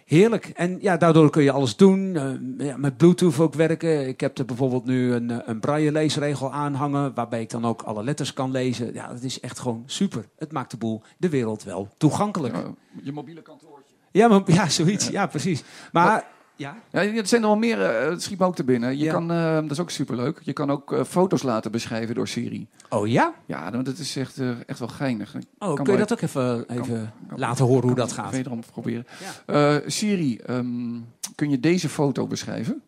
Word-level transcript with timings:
heerlijk. 0.05 0.45
En 0.45 0.77
ja, 0.81 0.97
daardoor 0.97 1.29
kun 1.29 1.43
je 1.43 1.51
alles 1.51 1.75
doen. 1.75 2.15
Eh, 2.15 2.67
ja, 2.67 2.77
met 2.77 2.97
Bluetooth 2.97 3.39
ook 3.39 3.53
werken. 3.53 4.07
Ik 4.07 4.19
heb 4.19 4.37
er 4.37 4.45
bijvoorbeeld 4.45 4.85
nu 4.85 5.13
een, 5.13 5.31
eh, 5.31 5.37
een 5.45 5.59
braille 5.59 5.91
leesregel 5.91 6.51
aanhangen, 6.51 7.13
waarbij 7.13 7.41
ik 7.41 7.49
dan 7.49 7.65
ook 7.65 7.81
alle 7.81 8.03
letters 8.03 8.33
kan 8.33 8.51
lezen. 8.51 8.93
Ja, 8.93 9.07
dat 9.07 9.23
is 9.23 9.39
echt 9.39 9.59
gewoon 9.59 9.83
super. 9.85 10.25
Het 10.37 10.51
maakt 10.51 10.71
de 10.71 10.77
boel, 10.77 11.01
de 11.17 11.29
wereld 11.29 11.63
wel 11.63 11.89
toegankelijk. 11.97 12.55
Ja, 12.55 12.73
je 13.03 13.11
mobiele 13.11 13.41
kantoortje. 13.41 13.95
Ja, 14.11 14.27
maar, 14.27 14.41
ja 14.45 14.69
zoiets. 14.69 15.07
Ja, 15.07 15.27
precies. 15.27 15.63
Maar 15.91 16.25
ja, 16.61 16.75
Ja, 16.91 17.01
er 17.17 17.27
zijn 17.27 17.41
er 17.41 17.47
wel 17.47 17.57
meer, 17.57 17.81
eh, 17.81 18.09
het 18.09 18.23
schiet 18.23 18.39
me 18.39 18.45
ook 18.45 18.55
te 18.55 18.63
binnen. 18.63 18.97
Je 18.97 19.03
Ja. 19.03 19.11
kan, 19.13 19.31
eh, 19.31 19.53
dat 19.55 19.71
is 19.71 19.79
ook 19.79 19.89
superleuk, 19.89 20.39
je 20.43 20.53
kan 20.53 20.71
ook 20.71 20.93
eh, 20.93 21.03
foto's 21.03 21.43
laten 21.43 21.71
beschrijven 21.71 22.15
door 22.15 22.27
Siri. 22.27 22.67
oh 22.89 23.07
ja? 23.07 23.33
Ja, 23.45 23.69
nou, 23.69 23.83
dat 23.83 23.97
is 23.97 24.15
echt, 24.15 24.39
echt 24.65 24.79
wel 24.79 24.87
geinig. 24.87 25.35
Oh, 25.57 25.75
kan 25.75 25.83
kun 25.85 25.93
je 25.93 25.99
dat 25.99 26.11
ook 26.11 26.21
even, 26.21 26.69
even 26.69 27.13
kan- 27.27 27.39
laten 27.39 27.65
horen 27.65 27.83
hoe 27.87 27.95
dat 27.95 28.11
gaat? 28.11 28.31
Wederom 28.31 28.59
proberen. 28.71 29.05
Siri, 29.87 30.37
ehm, 30.37 30.99
kun 31.35 31.49
je 31.49 31.59
deze 31.59 31.89
foto 31.89 32.27
beschrijven? 32.27 32.81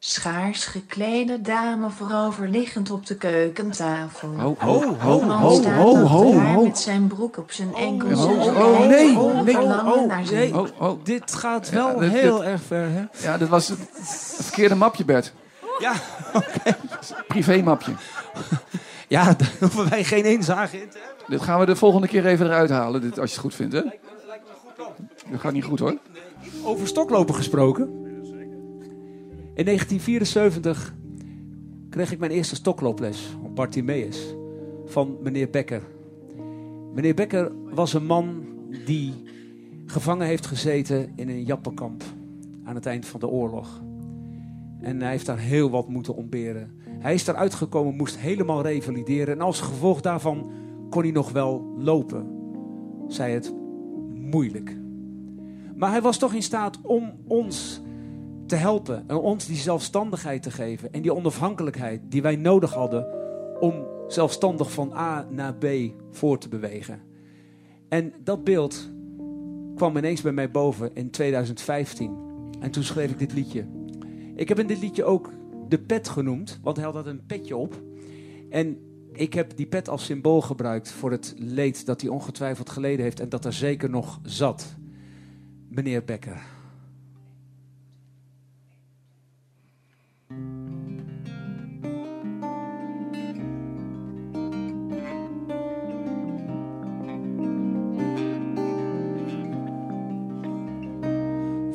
Schaars 0.00 0.64
geklede 0.64 1.40
dame 1.40 1.90
vooroverliggend 1.90 2.90
op 2.90 3.06
de 3.06 3.16
keukentafel. 3.16 4.28
Ho, 4.36 4.56
ho, 4.58 4.82
Een 4.82 5.00
ho, 5.00 5.20
man 5.20 5.38
ho, 5.38 5.50
staat 5.60 6.08
ho, 6.08 6.32
met 6.62 6.78
zijn 6.78 7.06
broek 7.06 7.36
op 7.36 7.50
zijn 7.52 7.74
enkels. 7.74 8.24
Oh, 8.24 8.46
oh, 8.46 8.78
nee, 8.78 8.88
nee, 9.06 9.58
oh, 9.58 10.06
naar 10.06 10.26
zijn 10.26 10.38
nee. 10.40 10.58
Oh, 10.58 10.68
oh. 10.78 11.04
Dit 11.04 11.34
gaat 11.34 11.68
Ja, 11.68 11.74
wel 11.74 11.98
dit- 11.98 12.12
heel 12.12 12.36
dit- 12.38 12.46
erg 12.46 12.62
ver, 12.62 12.90
hè? 12.90 13.04
Ja, 13.28 13.38
dit 13.38 13.48
was 13.48 13.68
het, 13.68 13.78
verkeerde 14.42 14.74
mapje, 14.74 15.04
Bert. 15.04 15.32
Ja, 15.78 15.92
Privé-mapje. 17.28 17.92
ja, 19.08 19.24
daar 19.38 19.52
hoeven 19.60 19.88
wij 19.90 20.04
geen 20.04 20.24
inzage 20.24 20.80
in 20.82 20.88
te 20.88 20.98
hebben. 21.06 21.24
Dit 21.28 21.42
gaan 21.42 21.60
we 21.60 21.66
de 21.66 21.76
volgende 21.76 22.06
keer 22.08 22.26
even 22.26 22.46
eruit 22.46 22.70
halen, 22.70 23.00
dit, 23.00 23.18
als 23.18 23.28
je 23.28 23.34
het 23.34 23.44
goed 23.44 23.54
vindt, 23.54 23.74
hè? 23.74 23.82
Dat 25.30 25.40
gaat 25.40 25.52
niet 25.52 25.64
goed, 25.64 25.78
hoor. 25.78 25.96
Over 26.64 26.86
stoklopen 26.86 27.34
gesproken. 27.34 28.06
In 29.58 29.64
1974 29.64 30.94
kreeg 31.90 32.12
ik 32.12 32.18
mijn 32.18 32.30
eerste 32.30 32.54
stoklooples 32.54 33.36
op 33.42 33.56
Bartimeus 33.56 34.34
van 34.84 35.16
meneer 35.22 35.50
Becker. 35.50 35.82
Meneer 36.94 37.14
Becker 37.14 37.52
was 37.74 37.94
een 37.94 38.06
man 38.06 38.46
die 38.84 39.12
gevangen 39.86 40.26
heeft 40.26 40.46
gezeten 40.46 41.12
in 41.16 41.28
een 41.28 41.44
jappenkamp 41.44 42.04
aan 42.64 42.74
het 42.74 42.86
eind 42.86 43.06
van 43.06 43.20
de 43.20 43.28
oorlog. 43.28 43.82
En 44.80 45.00
hij 45.00 45.10
heeft 45.10 45.26
daar 45.26 45.38
heel 45.38 45.70
wat 45.70 45.88
moeten 45.88 46.14
ontberen. 46.14 46.70
Hij 46.98 47.14
is 47.14 47.26
eruit 47.26 47.54
gekomen, 47.54 47.96
moest 47.96 48.18
helemaal 48.18 48.62
revalideren. 48.62 49.34
En 49.34 49.40
als 49.40 49.60
gevolg 49.60 50.00
daarvan 50.00 50.50
kon 50.90 51.02
hij 51.02 51.12
nog 51.12 51.32
wel 51.32 51.74
lopen. 51.78 52.26
Zij 53.08 53.32
het 53.32 53.54
moeilijk. 54.14 54.76
Maar 55.76 55.90
hij 55.90 56.02
was 56.02 56.18
toch 56.18 56.34
in 56.34 56.42
staat 56.42 56.78
om 56.82 57.12
ons 57.26 57.82
te 58.48 58.56
helpen. 58.56 59.04
En 59.06 59.16
ons 59.16 59.46
die 59.46 59.56
zelfstandigheid 59.56 60.42
te 60.42 60.50
geven. 60.50 60.92
En 60.92 61.02
die 61.02 61.14
onafhankelijkheid 61.14 62.00
die 62.04 62.22
wij 62.22 62.36
nodig 62.36 62.72
hadden 62.72 63.06
om 63.60 63.86
zelfstandig 64.08 64.72
van 64.72 64.92
A 64.92 65.26
naar 65.30 65.54
B 65.54 65.66
voor 66.10 66.38
te 66.38 66.48
bewegen. 66.48 67.00
En 67.88 68.12
dat 68.24 68.44
beeld 68.44 68.90
kwam 69.76 69.96
ineens 69.96 70.22
bij 70.22 70.32
mij 70.32 70.50
boven 70.50 70.94
in 70.94 71.10
2015. 71.10 72.16
En 72.60 72.70
toen 72.70 72.82
schreef 72.82 73.10
ik 73.10 73.18
dit 73.18 73.32
liedje. 73.32 73.66
Ik 74.34 74.48
heb 74.48 74.58
in 74.58 74.66
dit 74.66 74.80
liedje 74.80 75.04
ook 75.04 75.32
de 75.68 75.78
pet 75.78 76.08
genoemd, 76.08 76.58
want 76.62 76.76
hij 76.76 76.86
had 76.86 77.06
een 77.06 77.26
petje 77.26 77.56
op. 77.56 77.82
En 78.50 78.78
ik 79.12 79.34
heb 79.34 79.56
die 79.56 79.66
pet 79.66 79.88
als 79.88 80.04
symbool 80.04 80.40
gebruikt 80.40 80.90
voor 80.90 81.10
het 81.10 81.34
leed 81.36 81.86
dat 81.86 82.00
hij 82.00 82.10
ongetwijfeld 82.10 82.70
geleden 82.70 83.04
heeft 83.04 83.20
en 83.20 83.28
dat 83.28 83.44
er 83.44 83.52
zeker 83.52 83.90
nog 83.90 84.20
zat. 84.22 84.76
Meneer 85.68 86.04
Becker. 86.04 86.57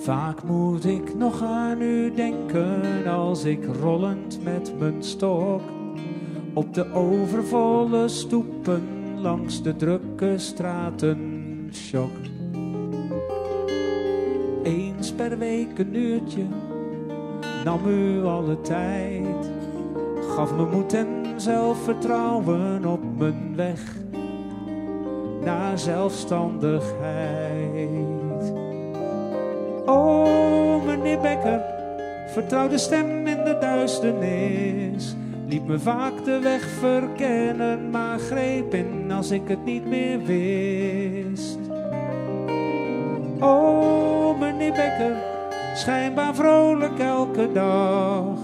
Vaak 0.03 0.43
moet 0.43 0.85
ik 0.85 1.15
nog 1.15 1.41
aan 1.41 1.81
u 1.81 2.13
denken 2.13 3.07
als 3.07 3.43
ik 3.43 3.65
rollend 3.81 4.43
met 4.43 4.79
mijn 4.79 5.03
stok 5.03 5.61
op 6.53 6.73
de 6.73 6.93
overvolle 6.93 8.07
stoepen 8.07 8.83
langs 9.17 9.61
de 9.61 9.75
drukke 9.75 10.37
straten 10.37 11.19
sjok. 11.71 12.11
Eens 14.63 15.11
per 15.11 15.37
week 15.37 15.79
een 15.79 15.95
uurtje 15.95 16.43
nam 17.63 17.87
u 17.87 18.23
alle 18.23 18.61
tijd, 18.61 19.51
gaf 20.35 20.55
me 20.55 20.65
moed 20.65 20.93
en 20.93 21.07
zelfvertrouwen 21.35 22.85
op 22.85 23.01
mijn 23.17 23.55
weg 23.55 23.95
naar 25.43 25.79
zelfstandigheid. 25.79 28.12
Oh, 29.85 30.85
meneer 30.85 31.19
Becker, 31.19 31.61
vertrouw 32.27 32.67
de 32.67 32.77
stem 32.77 33.27
in 33.27 33.43
de 33.43 33.57
duisternis. 33.59 35.15
Liet 35.47 35.67
me 35.67 35.79
vaak 35.79 36.25
de 36.25 36.39
weg 36.39 36.63
verkennen, 36.63 37.89
maar 37.89 38.19
greep 38.19 38.73
in 38.73 39.11
als 39.11 39.31
ik 39.31 39.47
het 39.47 39.65
niet 39.65 39.85
meer 39.85 40.19
wist. 40.23 41.59
Oh, 43.39 44.39
meneer 44.39 44.71
Becker, 44.71 45.15
schijnbaar 45.75 46.35
vrolijk 46.35 46.99
elke 46.99 47.51
dag. 47.51 48.37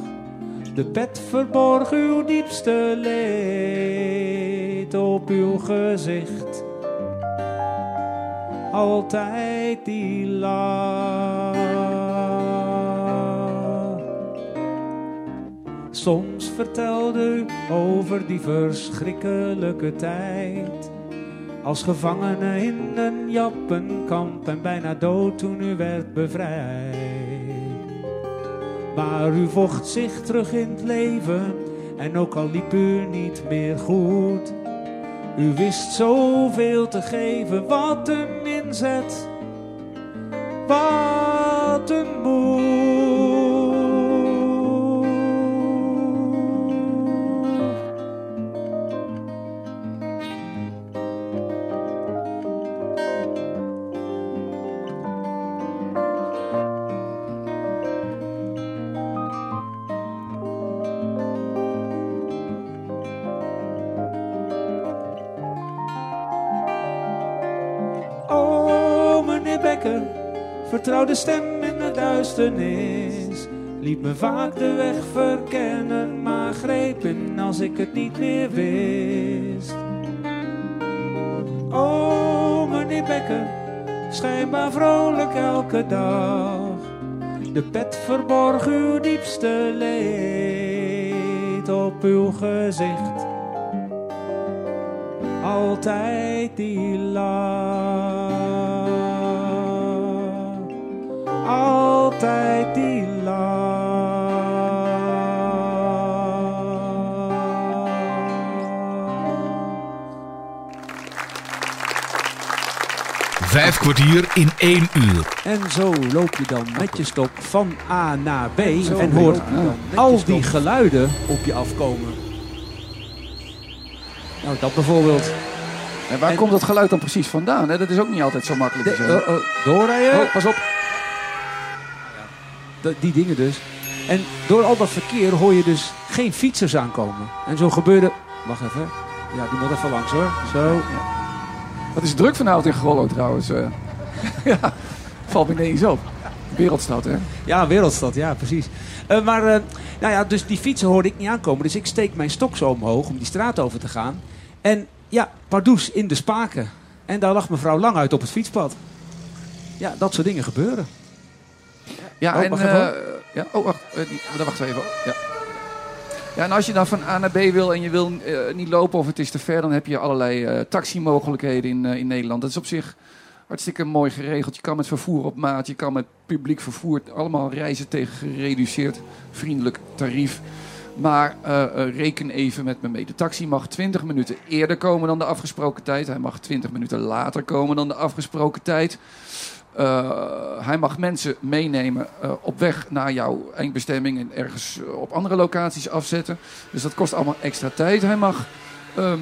De 0.75 0.85
pet 0.85 1.21
verborg 1.29 1.91
uw 1.91 2.25
diepste 2.25 2.93
leed 2.97 4.93
op 4.93 5.29
uw 5.29 5.57
gezicht. 5.57 6.48
Altijd 8.79 9.85
die 9.85 10.27
lach. 10.27 11.55
Soms 15.91 16.51
vertelde 16.55 17.19
u 17.19 17.45
over 17.71 18.27
die 18.27 18.39
verschrikkelijke 18.39 19.95
tijd. 19.95 20.91
Als 21.63 21.83
gevangene 21.83 22.63
in 22.63 22.97
een 22.97 23.31
jappenkamp 23.31 24.47
en 24.47 24.61
bijna 24.61 24.93
dood 24.93 25.37
toen 25.37 25.61
u 25.61 25.75
werd 25.75 26.13
bevrijd. 26.13 26.95
Maar 28.95 29.33
u 29.33 29.47
vocht 29.47 29.87
zich 29.87 30.21
terug 30.21 30.53
in 30.53 30.69
het 30.69 30.83
leven 30.83 31.53
en 31.97 32.17
ook 32.17 32.35
al 32.35 32.49
liep 32.49 32.73
u 32.73 33.05
niet 33.11 33.43
meer 33.49 33.77
goed. 33.77 34.58
U 35.39 35.53
wist 35.53 35.91
zoveel 35.91 36.87
te 36.87 37.01
geven, 37.01 37.67
wat 37.67 38.09
een 38.09 38.45
inzet, 38.45 39.27
de 71.09 71.15
stem 71.15 71.63
in 71.63 71.77
de 71.77 71.91
duisternis. 71.91 73.47
Liet 73.79 74.01
me 74.01 74.15
vaak 74.15 74.55
de 74.55 74.73
weg 74.73 74.95
verkennen, 75.11 76.21
maar 76.21 76.53
greep 76.53 77.05
in 77.05 77.39
als 77.39 77.59
ik 77.59 77.77
het 77.77 77.93
niet 77.93 78.19
meer 78.19 78.49
wist. 78.49 79.75
Oh, 81.71 82.69
meneer 82.69 83.03
Becker, 83.03 83.47
schijnbaar 84.11 84.71
vrolijk 84.71 85.33
elke 85.33 85.85
dag. 85.87 86.77
De 87.53 87.61
pet 87.61 87.99
verborg 88.05 88.67
uw 88.67 88.99
diepste 88.99 89.73
leed 89.77 91.69
op 91.69 92.03
uw 92.03 92.31
gezicht 92.31 93.27
altijd 95.43 96.51
die 96.55 96.97
lach. 96.97 97.48
Kwartier 113.93 114.27
in 114.33 114.49
één 114.57 114.87
uur. 114.93 115.27
En 115.43 115.71
zo 115.71 115.93
loop 116.13 116.35
je 116.35 116.43
dan 116.47 116.67
met 116.79 116.97
je 116.97 117.03
stok 117.03 117.29
van 117.39 117.73
A 117.91 118.15
naar 118.15 118.49
B 118.55 118.59
en 118.59 119.11
hoort 119.11 119.39
al 119.95 120.23
die 120.25 120.43
geluiden 120.43 121.09
op 121.27 121.45
je 121.45 121.53
afkomen. 121.53 122.13
Nou, 124.43 124.55
dat 124.59 124.73
bijvoorbeeld. 124.73 125.31
En 126.11 126.19
waar 126.19 126.35
komt 126.35 126.51
dat 126.51 126.63
geluid 126.63 126.89
dan 126.89 126.99
precies 126.99 127.27
vandaan? 127.27 127.69
Hè? 127.69 127.77
Dat 127.77 127.89
is 127.89 127.99
ook 127.99 128.09
niet 128.09 128.21
altijd 128.21 128.45
zo 128.45 128.55
makkelijk. 128.55 128.89
te 128.89 128.95
De- 128.95 129.07
zeggen. 129.07 129.27
oh, 129.27 129.35
oh, 129.35 129.65
doorrijden. 129.65 130.19
Oh, 130.21 130.33
pas 130.33 130.45
op. 130.45 130.55
Dat- 132.81 132.93
die 132.99 133.11
dingen 133.11 133.35
dus. 133.35 133.59
En 134.07 134.21
door 134.47 134.63
al 134.63 134.77
dat 134.77 134.89
verkeer 134.89 135.31
hoor 135.31 135.53
je 135.53 135.63
dus 135.63 135.91
geen 136.09 136.33
fietsers 136.33 136.75
aankomen. 136.75 137.29
En 137.47 137.57
zo 137.57 137.69
gebeurde... 137.69 138.11
Wacht 138.47 138.61
even. 138.61 138.89
Ja, 139.35 139.43
die 139.49 139.59
moet 139.59 139.71
even 139.71 139.89
langs 139.91 140.11
hoor. 140.11 140.31
Zo. 140.53 140.81
Wat 141.93 142.03
is 142.03 142.13
druk 142.13 142.35
vanavond 142.35 142.65
in 142.65 142.73
Grollo 142.73 143.07
trouwens. 143.07 143.49
eh. 143.49 143.67
ja, 144.45 144.73
valt 145.27 145.47
me 145.47 145.53
ineens 145.53 145.83
op. 145.83 145.99
Wereldstad, 146.55 147.03
hè? 147.03 147.15
Ja, 147.45 147.67
wereldstad, 147.67 148.15
ja, 148.15 148.33
precies. 148.33 148.67
Eh, 149.07 149.21
maar, 149.23 149.43
eh, 149.55 149.61
nou 149.99 150.13
ja, 150.13 150.23
dus 150.23 150.45
die 150.45 150.57
fietsen 150.57 150.87
hoorde 150.87 151.07
ik 151.07 151.17
niet 151.17 151.27
aankomen. 151.27 151.63
Dus 151.63 151.75
ik 151.75 151.85
steek 151.85 152.15
mijn 152.15 152.29
stok 152.29 152.57
zo 152.57 152.69
omhoog 152.69 153.07
om 153.07 153.17
die 153.17 153.25
straat 153.25 153.59
over 153.59 153.79
te 153.79 153.87
gaan. 153.87 154.21
En 154.61 154.87
ja, 155.07 155.31
pardoes 155.47 155.91
in 155.91 156.07
de 156.07 156.15
spaken. 156.15 156.69
En 157.05 157.19
daar 157.19 157.33
lag 157.33 157.49
mevrouw 157.49 157.79
lang 157.79 157.95
uit 157.97 158.13
op 158.13 158.21
het 158.21 158.29
fietspad. 158.29 158.75
Ja, 159.77 159.93
dat 159.97 160.13
soort 160.13 160.27
dingen 160.27 160.43
gebeuren. 160.43 160.87
Ja, 162.17 162.35
Oh, 162.37 162.43
en... 162.43 162.93
ja, 163.33 163.45
oh, 163.51 163.65
wacht. 163.65 163.79
die- 163.95 164.21
dan 164.37 164.45
wachten 164.45 164.65
we 164.65 164.71
even. 164.71 164.81
Ja. 165.05 165.13
Ja, 166.35 166.43
en 166.43 166.51
als 166.51 166.65
je 166.65 166.73
dan 166.73 166.87
van 166.87 167.03
A 167.03 167.17
naar 167.17 167.31
B 167.31 167.37
wil 167.37 167.73
en 167.73 167.81
je 167.81 167.89
wil 167.89 168.11
eh, 168.25 168.55
niet 168.55 168.67
lopen 168.67 168.99
of 168.99 169.05
het 169.05 169.19
is 169.19 169.29
te 169.29 169.39
ver... 169.39 169.61
dan 169.61 169.71
heb 169.71 169.85
je 169.85 169.97
allerlei 169.97 170.43
eh 170.43 170.59
taximogelijkheden 170.69 171.69
in, 171.69 171.85
eh, 171.85 171.95
in 171.95 172.07
Nederland. 172.07 172.41
Dat 172.41 172.49
is 172.49 172.57
op 172.57 172.65
zich 172.65 172.95
hartstikke 173.47 173.83
mooi 173.83 174.11
geregeld. 174.11 174.55
Je 174.55 174.61
kan 174.61 174.75
met 174.75 174.87
vervoer 174.87 175.25
op 175.25 175.35
maat, 175.35 175.67
je 175.67 175.73
kan 175.73 175.93
met 175.93 176.05
publiek 176.25 176.59
vervoer... 176.59 177.01
allemaal 177.15 177.53
reizen 177.53 177.87
tegen 177.87 178.13
gereduceerd 178.13 179.01
vriendelijk 179.31 179.79
tarief... 179.95 180.41
Maar 180.95 181.35
reken 181.93 182.29
even 182.29 182.65
met 182.65 182.81
me 182.81 182.89
mee. 182.89 183.05
De 183.05 183.15
taxi 183.15 183.47
mag 183.47 183.67
20 183.67 184.03
minuten 184.03 184.35
eerder 184.47 184.77
komen 184.77 185.07
dan 185.07 185.19
de 185.19 185.25
afgesproken 185.25 185.83
tijd. 185.83 186.07
Hij 186.07 186.19
mag 186.19 186.39
20 186.39 186.71
minuten 186.71 186.99
later 186.99 187.43
komen 187.43 187.75
dan 187.75 187.87
de 187.87 187.93
afgesproken 187.93 188.61
tijd. 188.61 188.97
Eh, 189.79 190.65
hij 190.65 190.77
mag 190.77 190.97
mensen 190.97 191.35
meenemen 191.39 192.07
eh, 192.21 192.31
op 192.41 192.59
weg 192.59 192.85
naar 192.89 193.11
jouw 193.11 193.51
eindbestemming 193.55 194.19
en 194.19 194.31
ergens 194.35 194.79
eh, 194.87 194.93
op 194.93 195.11
andere 195.11 195.35
locaties 195.35 195.89
afzetten. 195.89 196.37
Dus 196.71 196.81
dat 196.81 196.93
kost 196.93 197.13
allemaal 197.13 197.35
extra 197.41 197.69
tijd. 197.75 198.01
Hij 198.01 198.17
mag 198.17 198.47
ehm, 198.95 199.19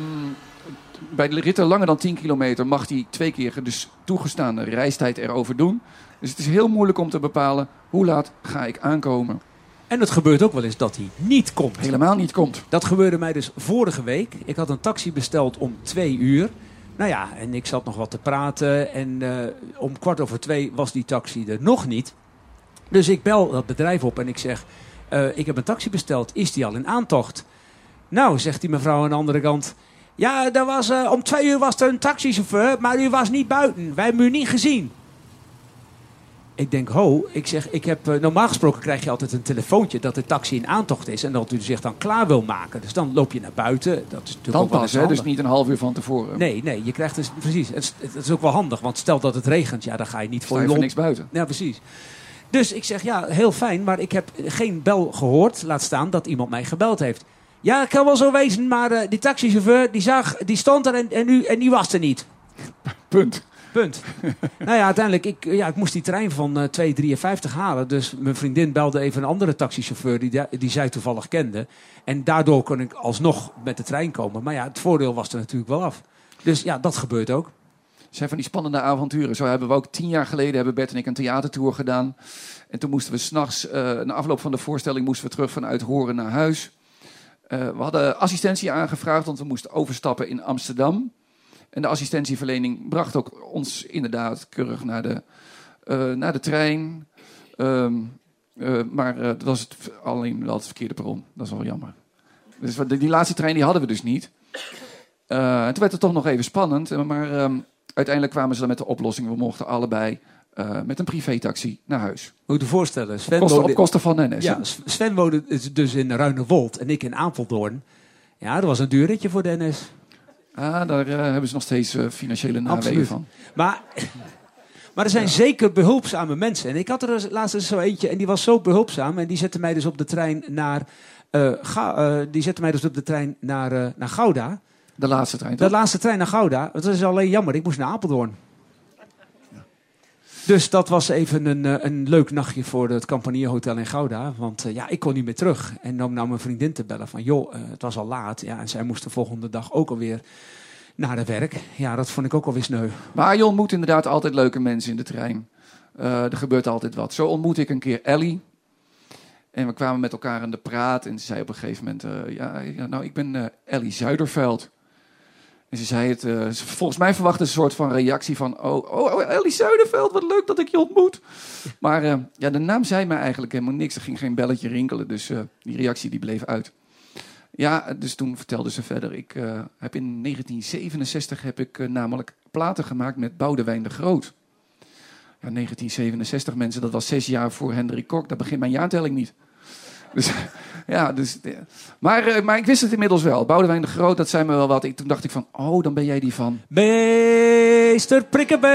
bij 1.10 1.28
de 1.28 1.40
ritten 1.42 1.66
langer 1.66 1.86
dan 1.86 1.98
10 1.98 2.16
kilometer 2.16 2.68
mag 2.68 2.90
hij 2.90 3.06
twee 3.10 3.32
keer 3.32 3.64
de 3.64 3.72
s- 3.72 3.90
toegestaande 4.04 4.64
reistijd 4.64 5.18
erover 5.18 5.56
doen. 5.56 5.82
Dus 6.20 6.30
het 6.30 6.40
is 6.40 6.48
heel 6.48 6.68
moeilijk 6.68 6.98
om 6.98 7.10
te 7.10 7.20
bepalen 7.20 7.68
hoe 7.90 8.06
laat 8.06 8.32
ga 8.42 8.66
ik 8.66 8.80
aankomen. 8.80 9.42
En 9.88 10.00
het 10.00 10.10
gebeurt 10.10 10.42
ook 10.44 10.54
wel 10.54 10.64
eens 10.64 10.78
dat 10.78 10.96
hij 10.96 11.10
niet 11.16 11.54
komt. 11.54 11.78
Helemaal 11.80 12.16
niet 12.16 12.32
komt. 12.32 12.64
Dat 12.70 12.86
gebeurde 12.86 13.18
mij 13.18 13.34
dus 13.34 13.52
vorige 13.56 14.04
week. 14.04 14.36
Ik 14.46 14.56
had 14.56 14.70
een 14.70 14.80
taxi 14.80 15.12
besteld 15.14 15.58
om 15.58 15.76
twee 15.82 16.18
uur. 16.18 16.50
Nou 16.98 17.10
ja, 17.10 17.30
en 17.38 17.54
ik 17.54 17.66
zat 17.66 17.86
nog 17.86 17.96
wat 17.96 18.12
te 18.12 18.18
praten. 18.18 18.94
En 18.94 19.22
eh, 19.22 19.54
om 19.78 20.00
kwart 20.00 20.20
over 20.20 20.40
twee 20.40 20.72
was 20.76 20.92
die 20.92 21.06
taxi 21.06 21.46
er 21.48 21.58
nog 21.60 21.88
niet. 21.88 22.14
Dus 22.90 23.10
ik 23.10 23.24
bel 23.24 23.52
dat 23.52 23.66
bedrijf 23.66 24.04
op 24.04 24.20
en 24.20 24.28
ik 24.28 24.38
zeg... 24.38 24.66
eh, 25.10 25.38
ik 25.38 25.46
heb 25.46 25.58
een 25.58 25.64
taxi 25.64 25.90
besteld. 25.90 26.32
Is 26.34 26.52
die 26.52 26.66
al 26.66 26.76
in 26.76 26.88
aantocht? 26.88 27.46
Nou, 28.10 28.40
zegt 28.40 28.62
die 28.62 28.70
mevrouw 28.70 29.04
aan 29.04 29.10
de 29.10 29.16
andere 29.16 29.40
kant... 29.40 29.76
Ja, 30.16 30.54
er 30.54 30.66
was, 30.66 30.90
eh, 30.90 31.12
om 31.12 31.24
twee 31.24 31.46
uur 31.46 31.60
was 31.60 31.82
er 31.82 31.90
een 31.90 32.00
taxichauffeur, 32.00 32.78
maar 32.80 33.00
u 33.00 33.10
was 33.10 33.30
niet 33.30 33.48
buiten. 33.48 33.96
Wij 33.96 34.06
hebben 34.06 34.26
u 34.26 34.30
niet 34.30 34.50
gezien. 34.50 34.92
Ik 36.60 36.72
denk, 36.72 36.90
ho, 36.90 37.26
ik 37.32 37.48
zeg, 37.48 37.70
ik 37.70 37.86
heb, 37.86 38.08
eh, 38.08 38.20
normaal 38.20 38.48
gesproken 38.48 38.82
krijg 38.82 39.04
je 39.04 39.10
altijd 39.10 39.32
een 39.34 39.42
telefoontje 39.42 40.00
dat 40.00 40.16
de 40.16 40.26
taxi 40.26 40.56
in 40.56 40.68
aantocht 40.68 41.08
is 41.08 41.24
en 41.24 41.32
dat 41.32 41.52
u 41.52 41.62
zich 41.62 41.82
dan 41.82 41.98
klaar 41.98 42.28
wil 42.28 42.42
maken. 42.42 42.82
Dus 42.82 42.94
dan 42.94 43.12
loop 43.14 43.32
je 43.32 43.40
naar 43.42 43.52
buiten. 43.54 44.06
Dat 44.10 44.22
is 44.24 44.36
natuurlijk 44.36 44.70
Dan 44.70 44.80
pas, 44.80 44.92
hè? 44.92 45.08
dus 45.08 45.22
niet 45.24 45.40
een 45.40 45.46
half 45.46 45.68
uur 45.68 45.78
van 45.78 45.94
tevoren. 45.94 46.38
Nee, 46.38 46.64
nee, 46.64 46.82
je 46.84 46.92
krijgt 46.92 47.16
dus 47.16 47.32
precies. 47.40 47.68
Het, 47.68 47.78
is- 47.78 47.94
het 48.14 48.16
is 48.26 48.32
ook 48.32 48.42
wel 48.42 48.52
handig, 48.52 48.80
want 48.80 48.98
stel 48.98 49.20
dat 49.20 49.36
het 49.36 49.46
regent, 49.48 49.84
ja, 49.84 49.98
dan 49.98 50.08
ga 50.08 50.20
je 50.20 50.30
niet 50.30 50.46
voor 50.46 50.62
je 50.62 50.68
niks 50.68 50.94
buiten. 50.94 51.28
Ja, 51.32 51.46
precies. 51.46 51.82
Dus 52.50 52.74
ik 52.74 52.84
zeg, 52.84 53.04
ja, 53.04 53.26
heel 53.26 53.52
fijn, 53.52 53.84
maar 53.84 54.00
ik 54.00 54.12
heb 54.12 54.32
geen 54.46 54.82
bel 54.84 55.12
gehoord. 55.12 55.64
Laat 55.64 55.82
staan 55.82 56.10
dat 56.10 56.28
iemand 56.28 56.50
mij 56.50 56.64
gebeld 56.64 57.00
heeft. 57.00 57.24
Ja, 57.62 57.86
kan 57.86 58.06
wel 58.06 58.16
zo 58.18 58.32
wezen, 58.32 58.68
maar 58.68 58.92
eh, 58.92 59.10
die 59.10 59.20
taxichauffeur, 59.20 59.92
die, 59.92 60.02
zag, 60.02 60.38
die 60.38 60.56
stond 60.58 60.86
er 60.86 60.94
en, 60.96 61.12
en, 61.12 61.30
u, 61.30 61.44
en 61.44 61.60
die 61.60 61.70
was 61.70 61.94
er 61.94 62.00
niet. 62.00 62.26
Punt. 63.08 63.46
Punt. 63.72 64.02
nou 64.66 64.78
ja, 64.78 64.86
uiteindelijk, 64.86 65.26
ik, 65.26 65.46
ja, 65.46 65.68
ik 65.68 65.76
moest 65.76 65.94
die 65.94 66.02
trein 66.02 66.32
van 66.32 66.58
eh 66.60 66.94
2,53 67.48 67.52
halen. 67.54 67.88
Dus 67.88 68.16
mijn 68.18 68.36
vriendin 68.36 68.72
belde 68.72 69.00
even 69.00 69.22
een 69.22 69.28
andere 69.28 69.56
taxichauffeur 69.56 70.20
die, 70.20 70.42
die 70.58 70.70
zij 70.70 70.90
toevallig 70.90 71.28
kende. 71.28 71.68
En 72.04 72.24
daardoor 72.24 72.64
kon 72.64 72.80
ik 72.80 72.94
alsnog 72.94 73.52
met 73.64 73.78
de 73.78 73.84
trein 73.84 74.12
komen. 74.12 74.44
Maar 74.44 74.54
ja, 74.54 74.64
het 74.64 74.80
voordeel 74.80 75.14
was 75.14 75.30
er 75.30 75.38
natuurlijk 75.38 75.70
wel 75.70 75.84
af. 75.84 76.02
Dus 76.44 76.62
ja, 76.62 76.78
dat 76.78 76.98
gebeurt 76.98 77.30
ook. 77.32 77.52
zijn 78.10 78.30
van 78.30 78.38
die 78.38 78.48
spannende 78.48 78.82
avonturen. 78.82 79.36
Zo 79.36 79.46
hebben 79.46 79.68
we 79.68 79.74
ook 79.74 79.92
tien 79.92 80.10
jaar 80.10 80.26
geleden 80.26 80.56
hebben 80.56 80.74
Bert 80.74 80.92
en 80.92 80.98
ik 80.98 81.06
een 81.06 81.14
theatertour 81.14 81.74
gedaan. 81.74 82.16
En 82.70 82.80
toen 82.80 82.90
moesten 82.90 83.14
we 83.14 83.20
s'nachts, 83.20 83.70
eh 83.70 84.02
na 84.02 84.14
afloop 84.14 84.40
van 84.40 84.52
de 84.52 84.58
voorstelling, 84.58 85.06
moesten 85.06 85.28
we 85.28 85.36
terug 85.36 85.52
vanuit 85.52 85.82
Horen 85.82 86.16
naar 86.16 86.32
huis. 86.32 86.72
Eh, 87.48 87.70
we 87.70 87.84
hadden 87.84 88.20
assistentie 88.20 88.72
aangevraagd, 88.72 89.26
want 89.26 89.40
we 89.40 89.46
moesten 89.46 89.72
overstappen 89.72 90.30
in 90.30 90.44
Amsterdam. 90.44 91.12
En 91.70 91.82
de 91.82 91.88
assistentieverlening 91.88 92.90
bracht 92.90 93.16
ook 93.16 93.52
ons 93.54 93.84
inderdaad 93.84 94.50
keurig 94.50 94.84
naar 94.84 95.02
de, 95.02 95.22
eh, 95.84 96.12
naar 96.14 96.34
de 96.34 96.40
trein. 96.40 97.08
Ehm, 97.56 97.94
eh, 98.58 98.82
maar 98.92 99.18
eh, 99.18 99.24
dat 99.24 99.42
was 99.44 99.60
het, 99.60 99.76
alleen 100.04 100.46
wel 100.46 100.56
het 100.56 100.66
verkeerde 100.66 100.94
perron. 100.94 101.24
Dat 101.34 101.46
is 101.46 101.52
wel 101.54 101.64
jammer. 101.64 101.94
Dus 102.60 102.76
die, 102.76 102.98
die 102.98 103.10
laatste 103.10 103.36
trein 103.36 103.54
die 103.54 103.64
hadden 103.64 103.82
we 103.82 103.88
dus 103.88 104.04
niet. 104.04 104.30
Eh, 105.28 105.66
en 105.66 105.72
toen 105.74 105.80
werd 105.80 105.92
het 105.92 106.02
toch 106.02 106.14
nog 106.14 106.26
even 106.26 106.44
spannend. 106.44 106.92
eh, 106.92 107.04
Maar 107.04 107.32
ehm, 107.38 107.60
uiteindelijk 107.94 108.34
kwamen 108.36 108.54
ze 108.54 108.60
dan 108.60 108.70
met 108.70 108.78
de 108.78 108.86
oplossing. 108.86 109.28
We 109.28 109.36
mochten 109.36 109.68
allebei 109.68 110.20
eh, 110.54 110.82
met 110.86 111.00
een 111.00 111.06
privétaxi 111.06 111.80
naar 111.86 112.00
huis. 112.00 112.34
Moet 112.46 112.60
je 112.60 112.64
je 112.66 112.70
voorstellen. 112.72 113.20
Sven 113.20 113.34
Op 113.34 113.40
kosten, 113.40 113.58
woonde- 113.58 113.72
op 113.74 113.78
kosten 113.78 114.00
van 114.00 114.16
NS. 114.36 114.44
Ja, 114.44 114.60
Sven 114.86 115.16
woonde 115.16 115.44
dus 115.74 115.94
in 115.94 116.12
Ruinewold 116.12 116.78
en 116.78 116.90
ik 116.90 117.04
in 117.04 117.16
Apeldoorn. 117.16 117.84
Ja, 118.38 118.56
dat 118.56 118.64
was 118.64 118.80
een 118.80 118.90
duur 118.90 119.06
ritje 119.06 119.30
voor 119.30 119.44
de 119.44 119.56
NS. 119.60 119.92
Ah, 120.60 120.88
daar 120.88 121.08
eh, 121.08 121.16
hebben 121.32 121.48
ze 121.48 121.54
nog 121.54 121.64
steeds 121.64 121.96
eh, 121.96 122.10
financiële 122.10 122.62
Absoluut. 122.70 123.08
van. 123.08 123.26
Maar, 123.56 123.82
maar 124.96 125.06
er 125.06 125.12
zijn 125.12 125.30
zeker 125.30 125.72
behulpzame 125.72 126.36
mensen. 126.36 126.70
En 126.70 126.76
ik 126.76 126.88
had 126.88 127.02
er 127.02 127.08
dus 127.08 127.28
laatst 127.30 127.56
eens 127.56 127.68
zo 127.68 127.80
eentje 127.80 128.10
en 128.10 128.18
die 128.18 128.28
was 128.28 128.44
zo 128.44 128.60
behulpzaam. 128.60 129.18
En 129.18 129.28
die 129.28 129.38
zette 129.38 129.60
mij 129.60 129.74
dus 129.74 129.86
op 129.86 129.98
de 129.98 130.04
trein 130.04 130.44
naar, 130.48 130.82
eh, 131.30 131.52
Ga- 131.62 132.26
die 132.32 132.42
zette 132.42 132.62
mij 132.62 132.72
dus 132.72 132.86
op 132.86 132.94
de 132.94 133.04
trein 133.04 133.36
naar, 133.40 133.94
naar 133.96 134.10
Gouda. 134.10 134.60
De 134.96 135.08
laatste 135.08 135.38
trein, 135.38 135.56
De 135.56 135.64
toch? 135.64 135.72
laatste 135.72 135.98
trein 135.98 136.18
naar 136.18 136.28
Gouda. 136.28 136.70
Dat 136.74 136.86
is 136.86 137.04
alleen 137.04 137.30
jammer, 137.30 137.56
ik 137.56 137.64
moest 137.64 137.78
naar 137.78 137.88
Apeldoorn. 137.88 138.36
Dus 140.48 140.70
dat 140.70 140.90
was 140.90 141.10
even 141.10 141.46
een, 141.46 141.66
eh, 141.66 141.76
een 141.80 142.10
leuk 142.10 142.32
nachtje 142.32 142.64
voor 142.64 142.90
het 142.90 143.06
Campanierhotel 143.06 143.78
in 143.78 143.86
Gouda. 143.86 144.34
Want 144.38 144.66
eh, 144.66 144.74
ja, 144.74 144.88
ik 144.88 145.00
kon 145.00 145.14
niet 145.14 145.26
meer 145.26 145.36
terug. 145.36 145.74
En 145.82 146.04
om 146.04 146.14
nou 146.14 146.28
mijn 146.28 146.40
vriendin 146.40 146.74
te 146.74 146.84
bellen 146.84 147.08
van... 147.08 147.24
joh, 147.24 147.56
eh, 147.56 147.62
het 147.70 147.82
was 147.82 147.98
al 147.98 148.06
laat. 148.06 148.42
Ja, 148.42 148.60
en 148.60 148.70
zij 148.70 148.84
moest 148.84 149.04
de 149.04 149.10
volgende 149.10 149.50
dag 149.50 149.74
ook 149.74 149.90
alweer 149.90 150.22
naar 150.96 151.18
het 151.18 151.28
werk. 151.28 151.62
Ja, 151.76 151.96
dat 151.96 152.10
vond 152.10 152.26
ik 152.26 152.34
ook 152.34 152.46
alweer 152.46 152.64
sneu. 152.64 152.90
Maar 153.12 153.36
je 153.36 153.46
ontmoet 153.46 153.72
inderdaad 153.72 154.06
altijd 154.06 154.34
leuke 154.34 154.60
mensen 154.60 154.92
in 154.92 154.98
de 154.98 155.04
trein. 155.04 155.48
Er 155.96 156.38
gebeurt 156.38 156.68
altijd 156.68 156.96
wat. 156.96 157.14
Zo 157.14 157.28
ontmoette 157.28 157.62
ik 157.62 157.70
een 157.70 157.80
keer 157.80 158.02
Ellie. 158.04 158.40
En 159.52 159.68
we 159.68 159.74
kwamen 159.74 160.00
met 160.00 160.12
elkaar 160.12 160.42
aan 160.42 160.52
de 160.52 160.58
praat. 160.58 161.06
En 161.06 161.20
ze 161.20 161.26
zei 161.26 161.42
op 161.42 161.50
een 161.50 161.56
gegeven 161.56 161.84
moment... 161.84 162.34
ja, 162.34 162.88
nou, 162.88 163.04
ik 163.04 163.14
ben 163.14 163.52
Ellie 163.66 163.92
Zuiderveld. 163.92 164.70
En 165.70 165.78
ze 165.78 165.84
zei 165.84 166.10
het... 166.10 166.24
eh, 166.24 166.52
volgens 166.52 166.98
mij 167.00 167.14
verwachtte 167.14 167.46
ze 167.46 167.52
een 167.52 167.58
soort 167.58 167.74
van 167.74 167.92
reactie 167.92 168.36
van... 168.36 168.62
Oh, 168.62 168.92
oh, 168.92 169.14
oh, 169.14 169.32
Ellie 169.32 169.52
Zuiderveld, 169.52 170.12
wat 170.12 170.24
leuk 170.24 170.44
dat 170.46 170.60
ik 170.60 170.68
je 170.68 170.80
ontmoet. 170.80 171.22
Maar 171.80 172.04
eh, 172.04 172.18
ja, 172.34 172.50
de 172.50 172.60
naam 172.60 172.84
zei 172.84 173.06
mij 173.06 173.18
eigenlijk 173.18 173.52
helemaal 173.52 173.74
niks. 173.74 173.96
Er 173.96 174.02
ging 174.02 174.20
geen 174.20 174.36
belletje 174.36 174.68
rinkelen. 174.68 175.08
Dus 175.08 175.30
eh, 175.30 175.40
die 175.62 175.78
reactie 175.78 176.10
die 176.10 176.20
bleef 176.20 176.46
uit. 176.46 176.72
Ja, 177.52 177.94
dus 177.94 178.16
toen 178.16 178.38
vertelde 178.38 178.72
ze 178.72 178.84
verder. 178.84 179.14
Ik 179.14 179.32
heb 179.78 179.96
in 179.96 180.24
1967 180.24 181.42
heb 181.42 181.60
ik 181.60 181.88
namelijk 181.88 182.34
platen 182.52 182.84
gemaakt 182.84 183.18
met 183.18 183.38
Boudewijn 183.38 183.84
de 183.84 183.90
Groot. 183.90 184.34
Ja, 185.42 185.50
1967 185.50 186.56
mensen, 186.56 186.82
dat 186.82 186.92
was 186.92 187.08
zes 187.08 187.26
jaar 187.26 187.52
voor 187.52 187.74
Hendrik 187.74 188.08
Kok. 188.08 188.30
Daar 188.30 188.38
begint 188.38 188.60
mijn 188.60 188.72
jaartelling 188.72 189.16
niet. 189.16 189.34
Dus, 190.14 190.32
ja, 190.88 191.14
dus, 191.14 191.40
eh, 191.42 191.54
maar, 192.00 192.44
maar 192.44 192.58
ik 192.58 192.66
wist 192.66 192.82
het 192.82 192.92
inmiddels 192.92 193.24
wel. 193.24 193.46
Boudewijn 193.46 193.82
de 193.82 193.88
Groot, 193.88 194.18
dat 194.18 194.30
zei 194.30 194.44
me 194.44 194.56
wel 194.56 194.68
wat. 194.68 194.84
Ik, 194.84 194.96
toen 194.96 195.08
dacht 195.08 195.24
ik 195.24 195.32
van, 195.32 195.48
oh, 195.52 195.84
dan 195.84 195.94
ben 195.94 196.06
jij 196.06 196.20
die 196.20 196.34
van... 196.34 196.60
Meester 196.68 198.24
Prikkebeen! 198.24 198.68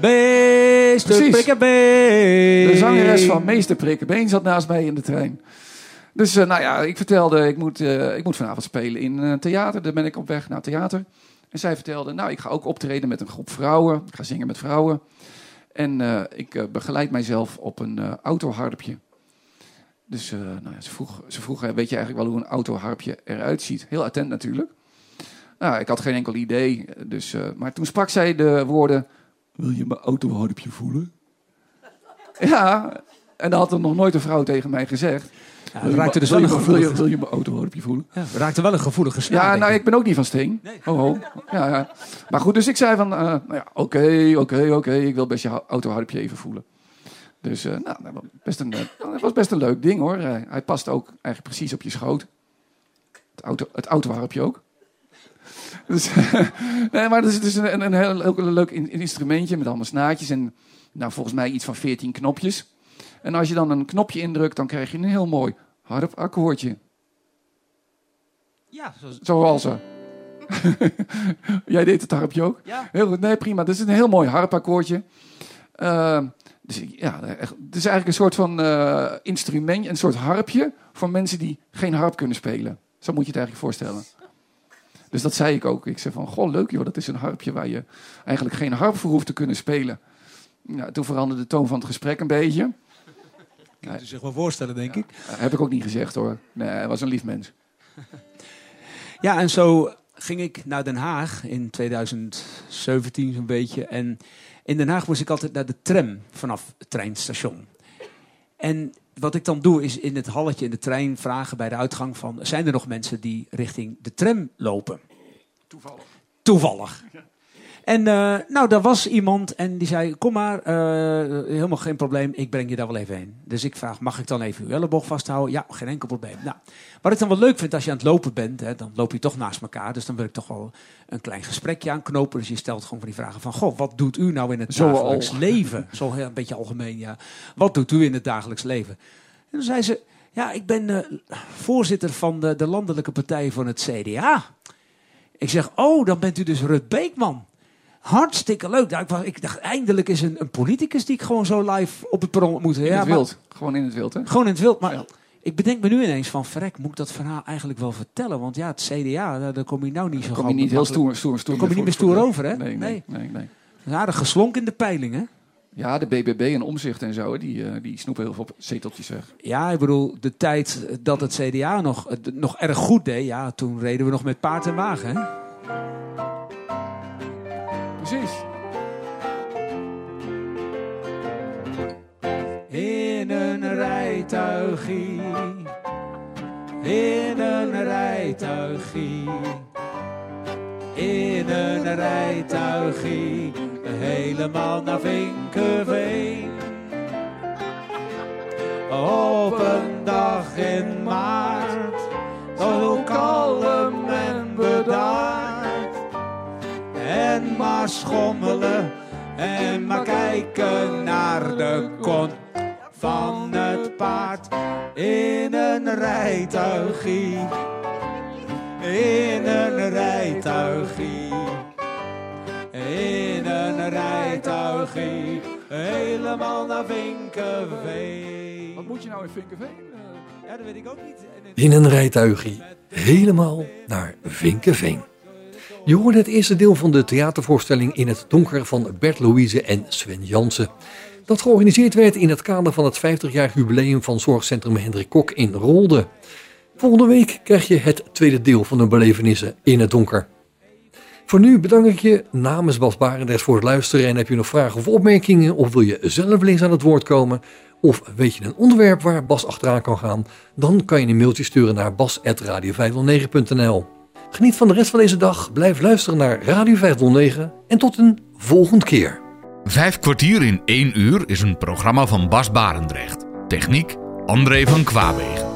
Meester 0.00 1.16
Precies. 1.16 1.30
Prikkebeen! 1.30 2.66
De 2.66 2.76
zangeres 2.76 3.24
van 3.24 3.44
Meester 3.44 3.76
Prikkenbeen 3.76 4.28
zat 4.28 4.42
naast 4.42 4.68
mij 4.68 4.84
in 4.84 4.94
de 4.94 5.00
trein. 5.00 5.40
Dus 6.12 6.36
eh, 6.36 6.46
nou 6.46 6.60
ja, 6.60 6.80
ik 6.80 6.96
vertelde, 6.96 7.48
ik 7.48 7.56
moet, 7.56 7.80
eh, 7.80 8.16
ik 8.16 8.24
moet 8.24 8.36
vanavond 8.36 8.62
spelen 8.62 9.00
in 9.00 9.18
een 9.18 9.38
theater. 9.38 9.82
Daar 9.82 9.92
ben 9.92 10.04
ik 10.04 10.16
op 10.16 10.28
weg 10.28 10.48
naar 10.48 10.60
theater. 10.60 11.04
En 11.50 11.58
zij 11.58 11.74
vertelde, 11.74 12.12
nou, 12.12 12.30
ik 12.30 12.38
ga 12.38 12.48
ook 12.48 12.64
optreden 12.64 13.08
met 13.08 13.20
een 13.20 13.28
groep 13.28 13.50
vrouwen. 13.50 14.02
Ik 14.06 14.14
ga 14.14 14.22
zingen 14.22 14.46
met 14.46 14.58
vrouwen. 14.58 15.00
En 15.74 16.00
eh, 16.00 16.22
ik 16.34 16.54
eh, 16.54 16.64
begeleid 16.72 17.10
mijzelf 17.10 17.58
op 17.58 17.78
een 17.78 17.98
eh, 17.98 18.12
autoharpje. 18.22 18.98
Dus 20.06 20.30
nou 20.30 20.74
ja, 20.74 20.80
ze, 20.80 20.90
vroeg, 20.90 21.22
ze 21.28 21.40
vroeg, 21.40 21.60
weet 21.60 21.88
je 21.88 21.96
eigenlijk 21.96 22.16
wel 22.24 22.34
hoe 22.34 22.44
een 22.44 22.50
autoharpje 22.50 23.18
eruit 23.24 23.62
ziet? 23.62 23.86
Heel 23.88 24.04
attent 24.04 24.28
natuurlijk. 24.28 24.70
Nou, 25.58 25.80
ik 25.80 25.88
had 25.88 26.00
geen 26.00 26.14
enkel 26.14 26.34
idee. 26.34 26.84
Dus, 27.06 27.36
maar 27.56 27.72
toen 27.72 27.86
sprak 27.86 28.08
zij 28.08 28.34
de 28.34 28.64
woorden, 28.64 29.06
wil 29.54 29.70
je 29.70 29.86
mijn 29.86 30.00
autoharpje 30.00 30.70
voelen? 30.70 31.12
Ja, 32.38 33.00
en 33.36 33.50
dat 33.50 33.58
had 33.58 33.72
er 33.72 33.80
nog 33.80 33.94
nooit 33.94 34.14
een 34.14 34.20
vrouw 34.20 34.42
tegen 34.42 34.70
mij 34.70 34.86
gezegd. 34.86 35.30
Ja, 35.74 35.86
je 35.88 35.94
raakte 35.94 36.18
dus 36.18 36.30
wel 36.30 36.38
een 36.42 36.44
me- 36.44 36.48
wil 36.50 36.58
je- 36.58 36.64
gevoelige- 36.64 36.94
Wil 36.94 37.06
je 37.06 37.16
mijn 37.18 37.30
autoharpje 37.30 37.80
voelen? 37.80 38.06
Ja, 38.12 38.24
we 38.32 38.38
raakten 38.38 38.62
wel 38.62 38.72
een 38.72 38.80
gevoelige 38.80 39.20
snaar. 39.20 39.44
Ja, 39.52 39.56
nou, 39.56 39.72
ik. 39.72 39.84
ben 39.84 39.94
ook 39.94 40.04
niet 40.04 40.14
van 40.14 40.24
steen. 40.24 40.60
Ho, 40.82 40.96
ho. 40.96 41.18
Ja, 41.50 41.68
ja. 41.68 41.90
Maar 42.30 42.40
goed, 42.40 42.54
dus 42.54 42.68
ik 42.68 42.76
zei 42.76 42.96
van, 42.96 43.12
eh, 43.12 43.18
nou 43.20 43.42
ja, 43.54 43.66
oké, 43.72 44.32
oké, 44.36 44.70
oké, 44.74 44.94
ik 44.94 45.14
wil 45.14 45.26
best 45.26 45.42
je 45.42 45.62
autoharpje 45.68 46.20
even 46.20 46.36
voelen. 46.36 46.64
Dus, 47.40 47.64
eh, 47.64 47.70
nou, 47.72 47.96
dat 48.02 48.12
was 48.12 48.22
best 48.44 48.60
een, 48.60 48.72
eh, 48.72 48.78
dat 48.98 49.20
was 49.20 49.32
best 49.32 49.50
een 49.50 49.58
leuk 49.58 49.82
ding 49.82 50.00
hoor. 50.00 50.16
Hij, 50.16 50.44
hij 50.48 50.62
past 50.62 50.88
ook 50.88 51.06
eigenlijk 51.06 51.42
precies 51.42 51.72
op 51.72 51.82
je 51.82 51.90
schoot. 51.90 52.26
Het, 53.34 53.44
auto, 53.44 53.66
het 53.72 53.86
autoharpje 53.86 54.40
ook. 54.42 54.62
Dus, 55.86 56.10
nee, 56.92 57.08
maar 57.08 57.22
het 57.22 57.24
is, 57.24 57.34
het 57.34 57.44
is 57.44 57.54
een, 57.56 57.80
een, 57.80 57.92
heel 57.92 58.14
leuk, 58.14 58.38
leuk 58.38 58.70
in- 58.70 58.90
instrumentje 58.90 59.56
met 59.56 59.66
allemaal 59.66 59.84
snaadjes 59.84 60.30
en 60.30 60.54
nou, 60.92 61.12
volgens 61.12 61.34
mij 61.34 61.50
iets 61.50 61.64
van 61.64 61.74
14 61.74 62.12
knopjes. 62.12 62.72
En 63.22 63.34
als 63.34 63.48
je 63.48 63.54
dan 63.54 63.70
een 63.70 63.84
knopje 63.84 64.20
indrukt, 64.20 64.56
dan 64.56 64.66
krijg 64.66 64.90
je 64.90 64.98
een 64.98 65.04
heel 65.04 65.26
mooi 65.26 65.54
harpakkoordje. 65.84 66.78
Ja, 68.68 68.94
zo- 69.00 69.12
Zoals 69.22 69.62
ze. 69.62 69.76
Jij 71.66 71.84
deed 71.84 72.00
het 72.00 72.10
harpje 72.10 72.42
ook? 72.42 72.60
Ja. 72.64 72.88
Heel 72.92 73.06
goed, 73.06 73.20
nee, 73.20 73.36
prima. 73.36 73.64
Dat 73.64 73.74
is 73.74 73.80
een 73.80 73.88
heel 73.88 74.08
mooi 74.08 74.28
harpakkoordje. 74.28 75.02
Ehm, 75.74 76.26
dus 76.62 76.82
ja, 76.96 77.20
het 77.24 77.76
is 77.76 77.84
eigenlijk 77.84 78.06
een 78.06 78.12
soort 78.12 78.34
van 78.34 78.60
eh, 78.60 79.12
instrument, 79.22 79.86
een 79.86 79.96
soort 79.96 80.14
harpje 80.14 80.72
voor 80.92 81.10
mensen 81.10 81.38
die 81.38 81.58
geen 81.70 81.94
harp 81.94 82.16
kunnen 82.16 82.36
spelen. 82.36 82.78
Zo 82.98 83.12
moet 83.12 83.22
je 83.26 83.30
het 83.32 83.36
eigenlijk 83.36 83.64
voorstellen. 83.66 84.02
Dus 85.10 85.22
dat 85.22 85.34
zei 85.34 85.54
ik 85.54 85.64
ook. 85.64 85.86
Ik 85.86 85.98
zei 85.98 86.14
van, 86.14 86.26
goh, 86.26 86.50
leuk 86.50 86.70
joh, 86.70 86.84
dat 86.84 86.96
is 86.96 87.06
een 87.06 87.14
harpje 87.16 87.52
waar 87.52 87.68
je 87.68 87.84
eigenlijk 88.24 88.56
geen 88.56 88.72
harp 88.72 88.96
voor 88.96 89.10
hoeft 89.10 89.26
te 89.26 89.32
kunnen 89.32 89.56
spelen. 89.56 90.00
Nou, 90.62 90.92
toen 90.92 91.04
veranderde 91.04 91.42
de 91.42 91.48
toon 91.48 91.66
van 91.66 91.76
het 91.78 91.86
gesprek 91.86 92.20
een 92.20 92.26
beetje. 92.26 92.72
Kunt 93.84 94.02
u 94.02 94.06
zich 94.06 94.20
wel 94.20 94.32
voorstellen, 94.32 94.74
denk 94.74 94.94
ik. 94.94 95.04
Heb 95.26 95.52
ik 95.52 95.60
ook 95.60 95.70
niet 95.70 95.82
gezegd 95.82 96.14
hoor. 96.14 96.38
Nee, 96.52 96.68
hij 96.68 96.88
was 96.88 97.00
een 97.00 97.08
lief 97.08 97.24
mens. 97.24 97.52
Ja, 99.20 99.40
en 99.40 99.50
zo 99.50 99.94
ging 100.14 100.40
ik 100.40 100.64
naar 100.64 100.84
Den 100.84 100.96
Haag 100.96 101.44
in 101.44 101.70
2017 101.70 103.32
zo'n 103.32 103.46
beetje. 103.46 103.86
En 103.86 104.18
in 104.64 104.76
Den 104.76 104.88
Haag 104.88 105.06
moest 105.06 105.20
ik 105.20 105.30
altijd 105.30 105.52
naar 105.52 105.66
de 105.66 105.82
tram 105.82 106.18
vanaf 106.30 106.74
het 106.78 106.90
treinstation. 106.90 107.66
En 108.56 108.94
wat 109.14 109.34
ik 109.34 109.44
dan 109.44 109.60
doe 109.60 109.82
is 109.82 109.98
in 109.98 110.16
het 110.16 110.26
halletje 110.26 110.64
in 110.64 110.70
de 110.70 110.78
trein 110.78 111.16
vragen 111.16 111.56
bij 111.56 111.68
de 111.68 111.76
uitgang 111.76 112.16
van... 112.16 112.38
zijn 112.42 112.66
er 112.66 112.72
nog 112.72 112.86
mensen 112.86 113.20
die 113.20 113.46
richting 113.50 113.96
de 114.00 114.14
tram 114.14 114.50
lopen? 114.56 115.00
Toevallig. 115.66 116.04
Toevallig. 116.42 117.04
En 117.84 118.06
eh, 118.06 118.36
nou, 118.48 118.68
daar 118.68 118.80
was 118.80 119.06
iemand 119.06 119.54
en 119.54 119.78
die 119.78 119.88
zei: 119.88 120.14
Kom 120.14 120.32
maar, 120.32 120.58
eh, 120.58 120.74
helemaal 121.46 121.76
geen 121.76 121.96
probleem, 121.96 122.30
ik 122.34 122.50
breng 122.50 122.70
je 122.70 122.76
daar 122.76 122.86
wel 122.86 122.96
even 122.96 123.16
heen. 123.16 123.34
Dus 123.44 123.64
ik 123.64 123.76
vraag: 123.76 124.00
Mag 124.00 124.18
ik 124.18 124.26
dan 124.26 124.42
even 124.42 124.64
uw 124.64 124.70
elleboog 124.70 125.06
vasthouden? 125.06 125.52
Ja, 125.52 125.66
geen 125.68 125.88
enkel 125.88 126.08
probleem. 126.08 126.36
Nou, 126.44 126.56
wat 127.02 127.12
ik 127.12 127.18
dan 127.18 127.28
wel 127.28 127.38
leuk 127.38 127.58
vind 127.58 127.74
als 127.74 127.84
je 127.84 127.90
aan 127.90 127.96
het 127.96 128.06
lopen 128.06 128.32
bent, 128.32 128.60
hè, 128.60 128.74
dan 128.74 128.92
loop 128.94 129.12
je 129.12 129.18
toch 129.18 129.36
naast 129.36 129.62
elkaar. 129.62 129.92
Dus 129.92 130.06
dan 130.06 130.16
wil 130.16 130.24
ik 130.24 130.32
toch 130.32 130.46
wel 130.46 130.70
een 131.08 131.20
klein 131.20 131.42
gesprekje 131.42 131.90
aanknopen. 131.90 132.38
Dus 132.38 132.48
je 132.48 132.56
stelt 132.56 132.82
gewoon 132.82 132.98
van 132.98 133.08
die 133.08 133.18
vragen: 133.18 133.40
van, 133.40 133.52
Goh, 133.52 133.78
wat 133.78 133.92
doet 133.96 134.18
u 134.18 134.32
nou 134.32 134.52
in 134.52 134.60
het 134.60 134.74
Zo 134.74 134.92
dagelijks 134.92 135.30
al. 135.30 135.38
leven? 135.38 135.88
Zo 135.92 136.12
heel, 136.12 136.26
een 136.26 136.32
beetje 136.32 136.54
algemeen, 136.54 136.98
ja. 136.98 137.16
Wat 137.56 137.74
doet 137.74 137.90
u 137.90 138.04
in 138.04 138.12
het 138.12 138.24
dagelijks 138.24 138.62
leven? 138.62 138.98
En 138.98 139.50
toen 139.50 139.62
zei 139.62 139.82
ze: 139.82 140.00
Ja, 140.32 140.52
ik 140.52 140.66
ben 140.66 140.90
eh, 140.90 141.36
voorzitter 141.54 142.10
van 142.10 142.40
de, 142.40 142.56
de 142.56 142.66
landelijke 142.66 143.12
partij 143.12 143.52
van 143.52 143.66
het 143.66 143.88
CDA. 143.90 144.44
Ik 145.38 145.50
zeg: 145.50 145.70
Oh, 145.74 146.06
dan 146.06 146.18
bent 146.18 146.38
u 146.38 146.42
dus 146.42 146.62
Rut 146.62 146.88
Beekman. 146.88 147.44
Hartstikke 148.04 148.70
leuk. 148.70 148.90
Ik, 148.90 149.08
was, 149.08 149.22
ik 149.22 149.42
dacht, 149.42 149.58
eindelijk 149.58 150.08
is 150.08 150.22
een, 150.22 150.36
een 150.38 150.48
politicus 150.50 151.04
die 151.04 151.14
ik 151.14 151.22
gewoon 151.22 151.46
zo 151.46 151.70
live 151.72 152.10
op 152.10 152.20
het 152.20 152.30
perron 152.30 152.52
ontmoet. 152.54 152.76
In 152.76 152.84
Ja, 152.84 152.90
het 152.90 152.98
maar- 152.98 153.06
wild. 153.16 153.38
Gewoon 153.56 153.76
in 153.76 153.84
het 153.84 153.94
wild, 153.94 154.14
hè? 154.14 154.20
Gewoon 154.24 154.46
in 154.46 154.52
het 154.52 154.60
wild. 154.60 154.80
Maar 154.80 155.04
Ik 155.40 155.54
bedenk 155.56 155.82
me 155.82 155.88
nu 155.88 156.02
ineens 156.04 156.28
van, 156.28 156.44
verrek, 156.44 156.78
moet 156.78 156.90
ik 156.90 156.96
dat 156.96 157.12
verhaal 157.12 157.42
eigenlijk 157.46 157.78
wel 157.78 157.92
vertellen? 157.92 158.40
Want 158.40 158.56
ja, 158.56 158.66
het 158.66 158.90
CDA, 158.92 159.38
daar, 159.38 159.52
daar 159.52 159.64
kom 159.64 159.84
je 159.84 159.92
nou 159.92 160.08
niet 160.10 160.24
zo 160.24 160.32
kom 160.32 160.48
je 160.48 160.54
niet 160.54 160.70
heel 160.70 160.84
stoer, 160.84 161.16
stoer, 161.16 161.38
stoer. 161.38 161.56
Kom 161.56 161.68
je 161.68 161.74
niet 161.74 161.84
meer 161.84 161.92
stoer 161.92 162.16
over, 162.16 162.44
hè? 162.44 162.56
Nee, 162.56 162.76
nee, 162.76 163.02
nee. 163.06 163.48
aardig 163.94 164.16
geslonken 164.18 164.60
in 164.60 164.66
de 164.66 164.72
peiling, 164.72 165.14
hè? 165.14 165.22
Ja, 165.76 165.98
de 165.98 166.06
BBB 166.06 166.40
en 166.54 166.62
omzicht 166.62 167.02
en 167.02 167.14
zo, 167.14 167.38
die, 167.38 167.56
uh, 167.56 167.72
die 167.82 167.98
snoepen 167.98 168.24
heel 168.24 168.34
veel 168.34 168.46
zeteltjes 168.58 169.08
weg. 169.08 169.34
Ja, 169.40 169.70
ik 169.70 169.78
bedoel, 169.78 170.16
de 170.20 170.36
tijd 170.36 170.86
dat 171.00 171.20
het 171.20 171.40
CDA 171.40 171.80
nog, 171.80 172.08
nog 172.32 172.56
erg 172.58 172.76
goed 172.76 173.04
deed, 173.04 173.26
ja, 173.26 173.50
toen 173.50 173.80
reden 173.80 174.06
we 174.06 174.12
nog 174.12 174.24
met 174.24 174.40
paard 174.40 174.66
en 174.66 174.74
wagen, 174.74 175.16
hè? 175.16 175.22
Precies. 178.04 178.44
In 182.68 183.30
een 183.30 183.74
rijtuigie, 183.74 185.20
in 186.82 187.40
een 187.40 187.84
rijtuigie, 187.84 189.30
in 190.94 191.48
een 191.48 191.94
rijtuigie, 191.94 193.52
helemaal 193.84 194.82
naar 194.82 195.00
Vinkenveen. 195.00 196.50
Op 198.90 199.58
een 199.58 200.04
dag 200.04 200.56
in 200.56 201.02
maart, 201.02 202.00
zo 202.58 203.02
kalm 203.04 204.08
en 204.08 204.54
bedaard, 204.56 205.23
maar 207.56 207.88
schommelen 207.88 208.92
en 209.36 209.86
maar 209.86 210.02
kijken 210.02 211.02
naar 211.04 211.56
de 211.56 211.90
kont 212.00 212.32
van 212.90 213.52
het 213.52 213.96
paard 213.96 214.48
in 214.94 215.54
een 215.54 215.94
rijtuigie. 215.94 217.38
In 218.80 219.46
een 219.46 219.90
rijtuigie. 219.90 221.32
In 222.70 223.46
een 223.46 223.90
rijtuigie. 223.90 225.40
Helemaal 225.68 226.66
naar 226.66 226.84
Vinkenveen. 226.84 228.74
Wat 228.74 228.86
moet 228.86 229.02
je 229.02 229.08
nou 229.08 229.24
in 229.24 229.30
Vinkenveen? 229.30 229.92
Ja, 230.46 230.56
dat 230.56 230.66
weet 230.66 230.76
ik 230.76 230.88
ook 230.88 230.98
niet. 231.04 231.26
In 231.54 231.72
een 231.72 231.88
rijtuigie. 231.88 232.62
Helemaal 232.88 233.64
naar 233.86 234.14
Vinkenveen. 234.24 235.02
Je 235.86 235.96
hoorde 235.96 236.18
het 236.18 236.26
eerste 236.26 236.56
deel 236.56 236.74
van 236.74 236.90
de 236.90 237.04
theatervoorstelling 237.04 237.94
In 237.94 238.08
het 238.08 238.24
Donker 238.28 238.64
van 238.64 238.96
Bert 238.98 239.18
Louise 239.18 239.62
en 239.62 239.84
Sven 239.88 240.24
Jansen. 240.24 240.68
Dat 241.24 241.42
georganiseerd 241.42 241.94
werd 241.94 242.16
in 242.16 242.28
het 242.28 242.42
kader 242.42 242.72
van 242.72 242.84
het 242.84 242.98
50-jarig 242.98 243.54
jubileum 243.54 244.02
van 244.02 244.20
Zorgcentrum 244.20 244.76
Hendrik 244.76 245.08
Kok 245.08 245.30
in 245.30 245.52
Rolde. 245.52 246.06
Volgende 246.76 247.06
week 247.06 247.40
krijg 247.44 247.68
je 247.68 247.78
het 247.78 248.02
tweede 248.12 248.40
deel 248.40 248.64
van 248.64 248.78
de 248.78 248.86
belevenissen 248.86 249.54
In 249.62 249.80
het 249.80 249.90
Donker. 249.90 250.26
Voor 251.26 251.40
nu 251.40 251.58
bedank 251.58 251.86
ik 251.86 251.98
je 251.98 252.24
namens 252.30 252.78
Bas 252.78 252.96
Barendrecht 252.96 253.42
voor 253.42 253.54
het 253.54 253.64
luisteren. 253.64 254.06
En 254.06 254.16
heb 254.16 254.28
je 254.28 254.34
nog 254.34 254.46
vragen 254.46 254.78
of 254.78 254.88
opmerkingen 254.88 255.56
of 255.56 255.72
wil 255.72 255.82
je 255.82 255.98
zelf 256.02 256.42
links 256.42 256.62
aan 256.62 256.70
het 256.70 256.82
woord 256.82 257.04
komen? 257.04 257.40
Of 257.80 258.02
weet 258.16 258.34
je 258.34 258.44
een 258.44 258.54
onderwerp 258.54 259.02
waar 259.02 259.26
Bas 259.26 259.46
achteraan 259.46 259.82
kan 259.82 259.98
gaan? 259.98 260.26
Dan 260.54 260.84
kan 260.84 261.00
je 261.00 261.06
een 261.06 261.16
mailtje 261.16 261.44
sturen 261.44 261.74
naar 261.74 261.94
bas.radio509.nl 261.94 263.93
Geniet 264.34 264.56
van 264.56 264.68
de 264.68 264.74
rest 264.74 264.90
van 264.90 265.00
deze 265.00 265.16
dag, 265.16 265.52
blijf 265.52 265.80
luisteren 265.80 266.18
naar 266.18 266.42
Radio 266.42 266.74
509 266.74 267.52
en 267.68 267.78
tot 267.78 267.98
een 267.98 268.18
volgende 268.36 268.84
keer. 268.84 269.20
Vijf 269.64 269.98
kwartier 269.98 270.42
in 270.42 270.62
één 270.64 271.00
uur 271.00 271.22
is 271.26 271.40
een 271.40 271.58
programma 271.58 272.06
van 272.06 272.28
Bas 272.28 272.50
Barendrecht. 272.50 273.24
Techniek 273.48 273.96
André 274.26 274.66
van 274.66 274.84
Kwaabegen. 274.84 275.53